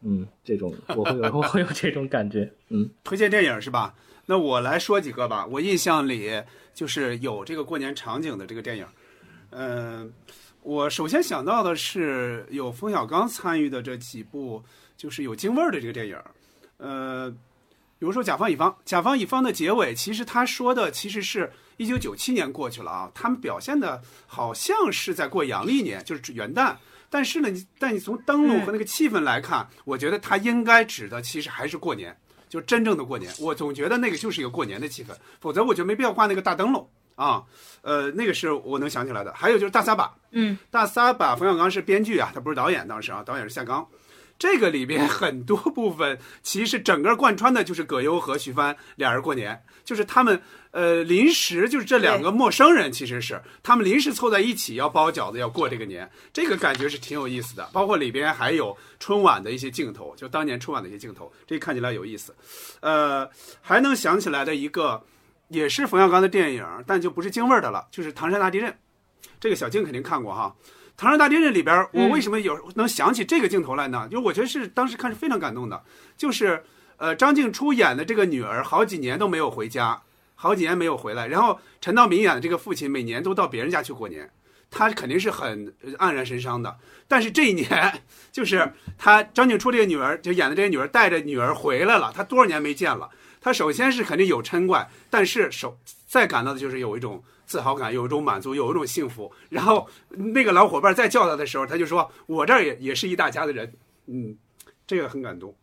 [0.01, 3.93] 嗯，这种我会有我会有这种感觉，嗯， 推荐电影是吧？
[4.25, 6.41] 那我来说几个吧，我印象里
[6.73, 8.85] 就是有这个过年场景的这个电影，
[9.51, 10.11] 嗯，
[10.63, 14.63] 我首先想到的是有冯小刚参与的这几部，
[14.97, 16.17] 就是有京味儿的这个电影，
[16.77, 17.35] 呃。
[17.97, 26.75] 比如说甲方乙方，甲方乙方的结尾，其实他说的其实是一九九七年过去了啊，他们表现的好像是在过阳历年，就是元旦。
[27.09, 32.15] 但是呢，你但你从灯笼和那个气氛来看，我觉得他应该指的其实还是过年，
[32.49, 33.31] 就真正的过年。
[33.39, 37.41] 我总觉得那个就是一个过年的气氛，否则我觉得没必要挂那个大灯笼啊。
[37.81, 39.33] 呃，那个是我能想起来的。
[39.33, 43.87] 还有就是大撒把，嗯，大撒把，冯小刚是编剧啊，他不是导演，当时啊，导演是夏刚。
[44.37, 50.41] 这个里边很多部分，其实整个贯穿的就是葛优和徐帆俩人过年，就是他们
[50.71, 57.69] 呃临时就是这两个陌生人，其实是他们临时凑在一起要包饺子要过这个年，这个感觉是挺有意思的。
[57.71, 62.35] 包括里边还有春晚的一些镜头，就当年春晚的一些镜头，这看起来有意思。
[62.81, 63.29] 呃，
[63.61, 65.01] 还能想起来的一个
[65.47, 68.77] 也是冯小刚的电影，但就不是京味儿的了，就是唐山大地震，
[69.39, 70.53] 这个小静肯定看过哈。
[70.97, 74.07] 《唐山大地震》里边，我为什么有能想起这个镜头来呢？
[74.09, 75.83] 因为我觉得是当时看是非常感动的，
[76.15, 76.63] 就是
[76.95, 80.01] 呃张静初演的这个女儿好几年都没有回家，
[80.35, 84.31] 好几年没有回来，然后陈道明演的这个父亲每年都到别人家去过年，
[84.71, 86.77] 他肯定是很黯然神伤的。
[87.09, 88.01] 但是这一年，
[88.31, 93.09] 就是他张静初这个女儿就演的这个女儿带着女儿回来了，他多少年没见了，
[93.41, 95.77] 他首先是肯定有嗔怪，但是首
[96.07, 97.21] 再感到的就是有一种。
[97.45, 99.31] 自豪感，有一种满足，有一种幸福。
[99.49, 103.71] 然后那个老伙伴再叫他的时候，他就说：“我这儿也也是一大家的人。”
[104.07, 104.37] 嗯，
[104.85, 105.53] 这个很感动。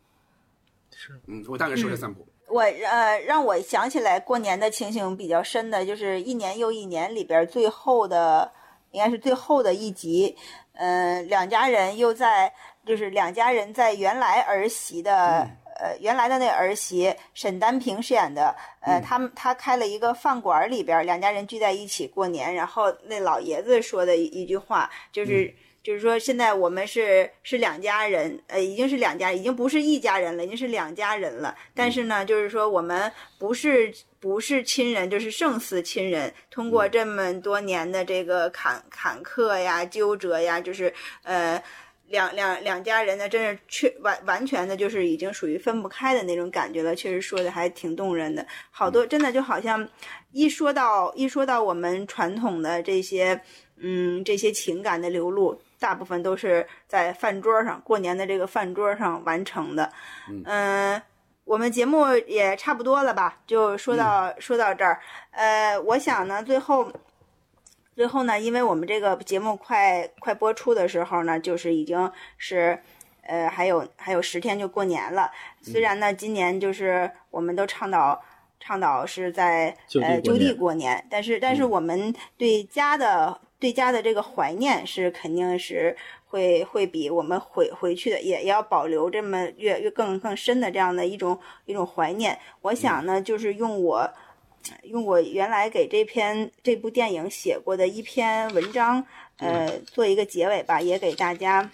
[0.95, 2.27] 是，嗯，我大概说这三步。
[2.47, 8.51] 我呃，让我想起来过年的情形比较深的，就是一年又一年里边最后的，
[8.91, 10.35] 应该是最后的一集。
[10.73, 12.53] 嗯，两家人又在，
[12.85, 15.49] 就是两家人在原来儿媳的。
[15.83, 25.53] 呃，原来的那儿媳沈丹萍饰演的，呃，他们他开了一个饭馆里边，两家人聚在一起过年，然后那老爷子说的一一句话，就是
[25.83, 31.53] 就是说现在我们是是两家人，呃，已经是两家，已经不是一家人了，已经是两家人了。
[31.75, 36.33] 但是呢，就是说我们不是不是亲人，就是胜似亲人。
[36.49, 40.93] 通过这么多年的这个坎坎坷呀、纠折呀，就是
[41.23, 41.61] 呃。
[42.13, 46.95] 两两两家人呢，真是确完完全的，就是已经属于分不开的那种感觉了。
[46.95, 49.89] 确实说的还挺动人的，好多真的就好像
[50.31, 53.41] 一说到一说到我们传统的这些，
[53.77, 59.91] 嗯，这些情感的流露，大部分都是在饭桌上过年的这个饭桌上完成的。
[60.45, 61.01] 嗯，
[61.45, 63.39] 我们节目也差不多了吧？
[63.47, 64.99] 就说到说到这儿。
[65.31, 66.93] 呃，我想呢，最后。
[67.95, 72.79] 最后呢，因为我们这个节目快快播出的时候呢，就是已经是，
[73.21, 75.29] 呃，还有还有十天就过年了。
[75.61, 78.19] 虽然呢，今年就是我们都倡导
[78.59, 85.95] 倡导是在呃就地过年，但是但是我们对家的对家的这个怀念是肯定是
[86.25, 92.39] 会会比我们回回去的也也要保留这么越越更更深的这样的一种一种怀念。
[92.61, 94.09] 我想呢，就是用我。
[94.83, 99.05] 用我原来给这篇这部电影写过的一篇文章，
[99.37, 101.69] 呃，做一个结尾吧，也给大家，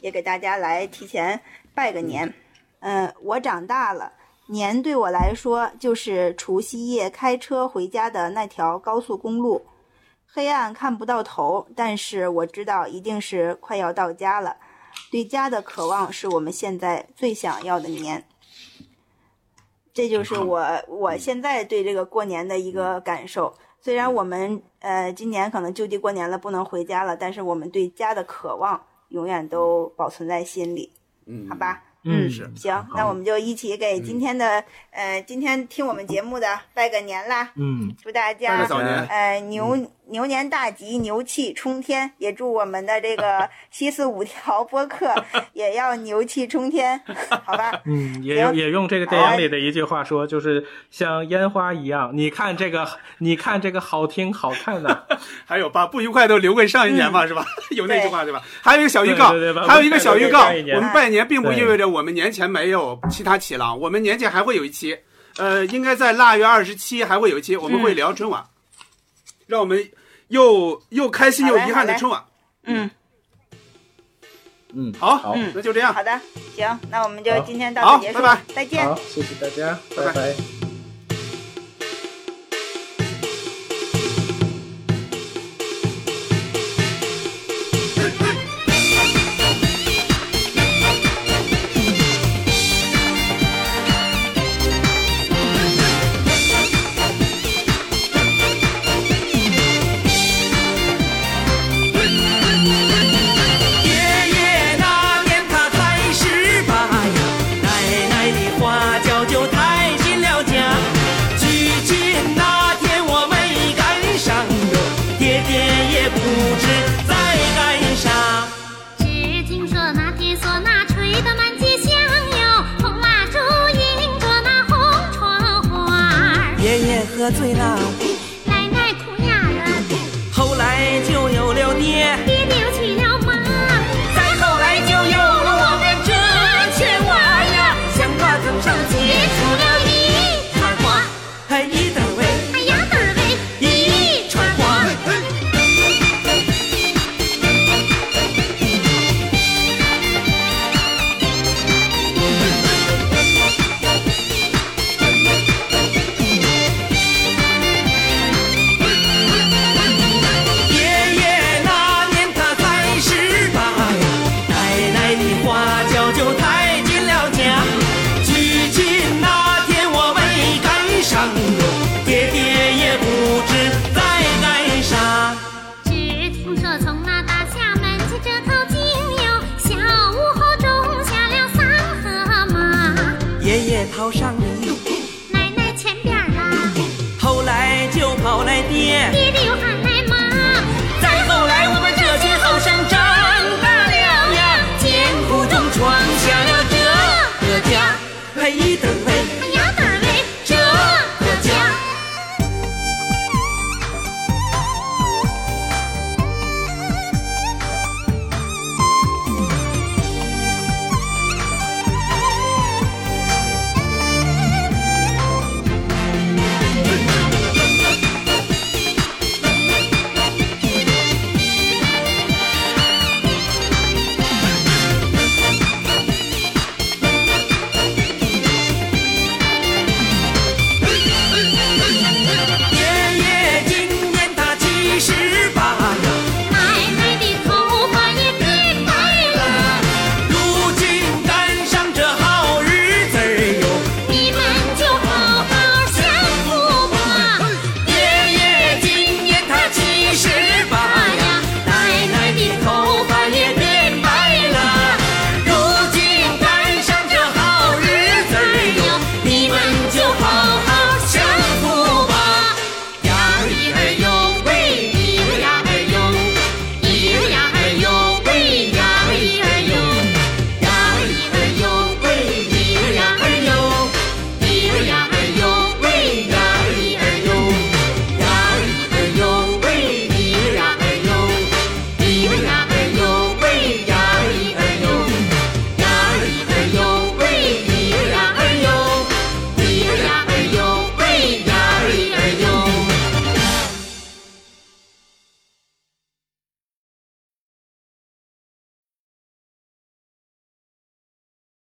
[0.00, 1.40] 也给大家来提前
[1.74, 2.32] 拜个年。
[2.80, 4.12] 嗯，我长大了，
[4.46, 9.64] 年对我来说就是除夕夜开车回家的那条高速公路，
[10.26, 14.56] 黑暗看不到头，但是我知道一定是快要到家了。
[15.10, 18.24] 对家的渴望是我们现在最想要的年。
[19.92, 23.54] 这就是我我现在对这个过年的一个感受。
[23.80, 30.92] 虽然我们呃今年可能就地过年了，不能回家了，但是我们对家的渴望永远都保存在心里，
[31.26, 31.82] 嗯，好吧？
[32.04, 32.28] 嗯？
[32.30, 37.52] 是行，那我们就一起给今天的、呃今天听我们节目的拜个年啦！
[37.54, 39.76] 嗯，祝大拜家个早年，呃牛
[40.12, 42.12] 牛年大吉，牛气冲天！
[42.18, 45.12] 也祝我们的这个 七四五条播客
[45.54, 47.00] 也要牛气冲天，
[47.44, 47.72] 好吧？
[47.86, 52.86] 嗯，也用也用这个电影里的一句话说，就是像烟花一样，你看这个，
[53.18, 55.06] 你看这个好听好看的，
[55.46, 57.44] 还有把不愉快都留给上一年嘛，是吧？
[57.70, 58.42] 有那句话对吧？
[58.60, 64.94] 还有一个小预告对对把，还有一个小预告我们拜年并不意味着我们年前没有其他期了，我们年前还会有一期，
[65.38, 68.44] 呃，应该在腊月二十七还会有一期，我们会聊春晚，
[69.46, 69.82] 让我们
[70.32, 72.24] 又又开心又遗憾的春晚。
[72.64, 72.90] 嗯，
[74.72, 76.20] 嗯，好好，那就这样，好的，
[76.56, 78.40] 行，那我们就今天到此结束，拜拜。
[78.54, 78.84] 再见。
[78.86, 80.12] 好，谢谢大家，拜拜。
[80.12, 80.61] 拜拜
[127.04, 127.78] 喝醉了，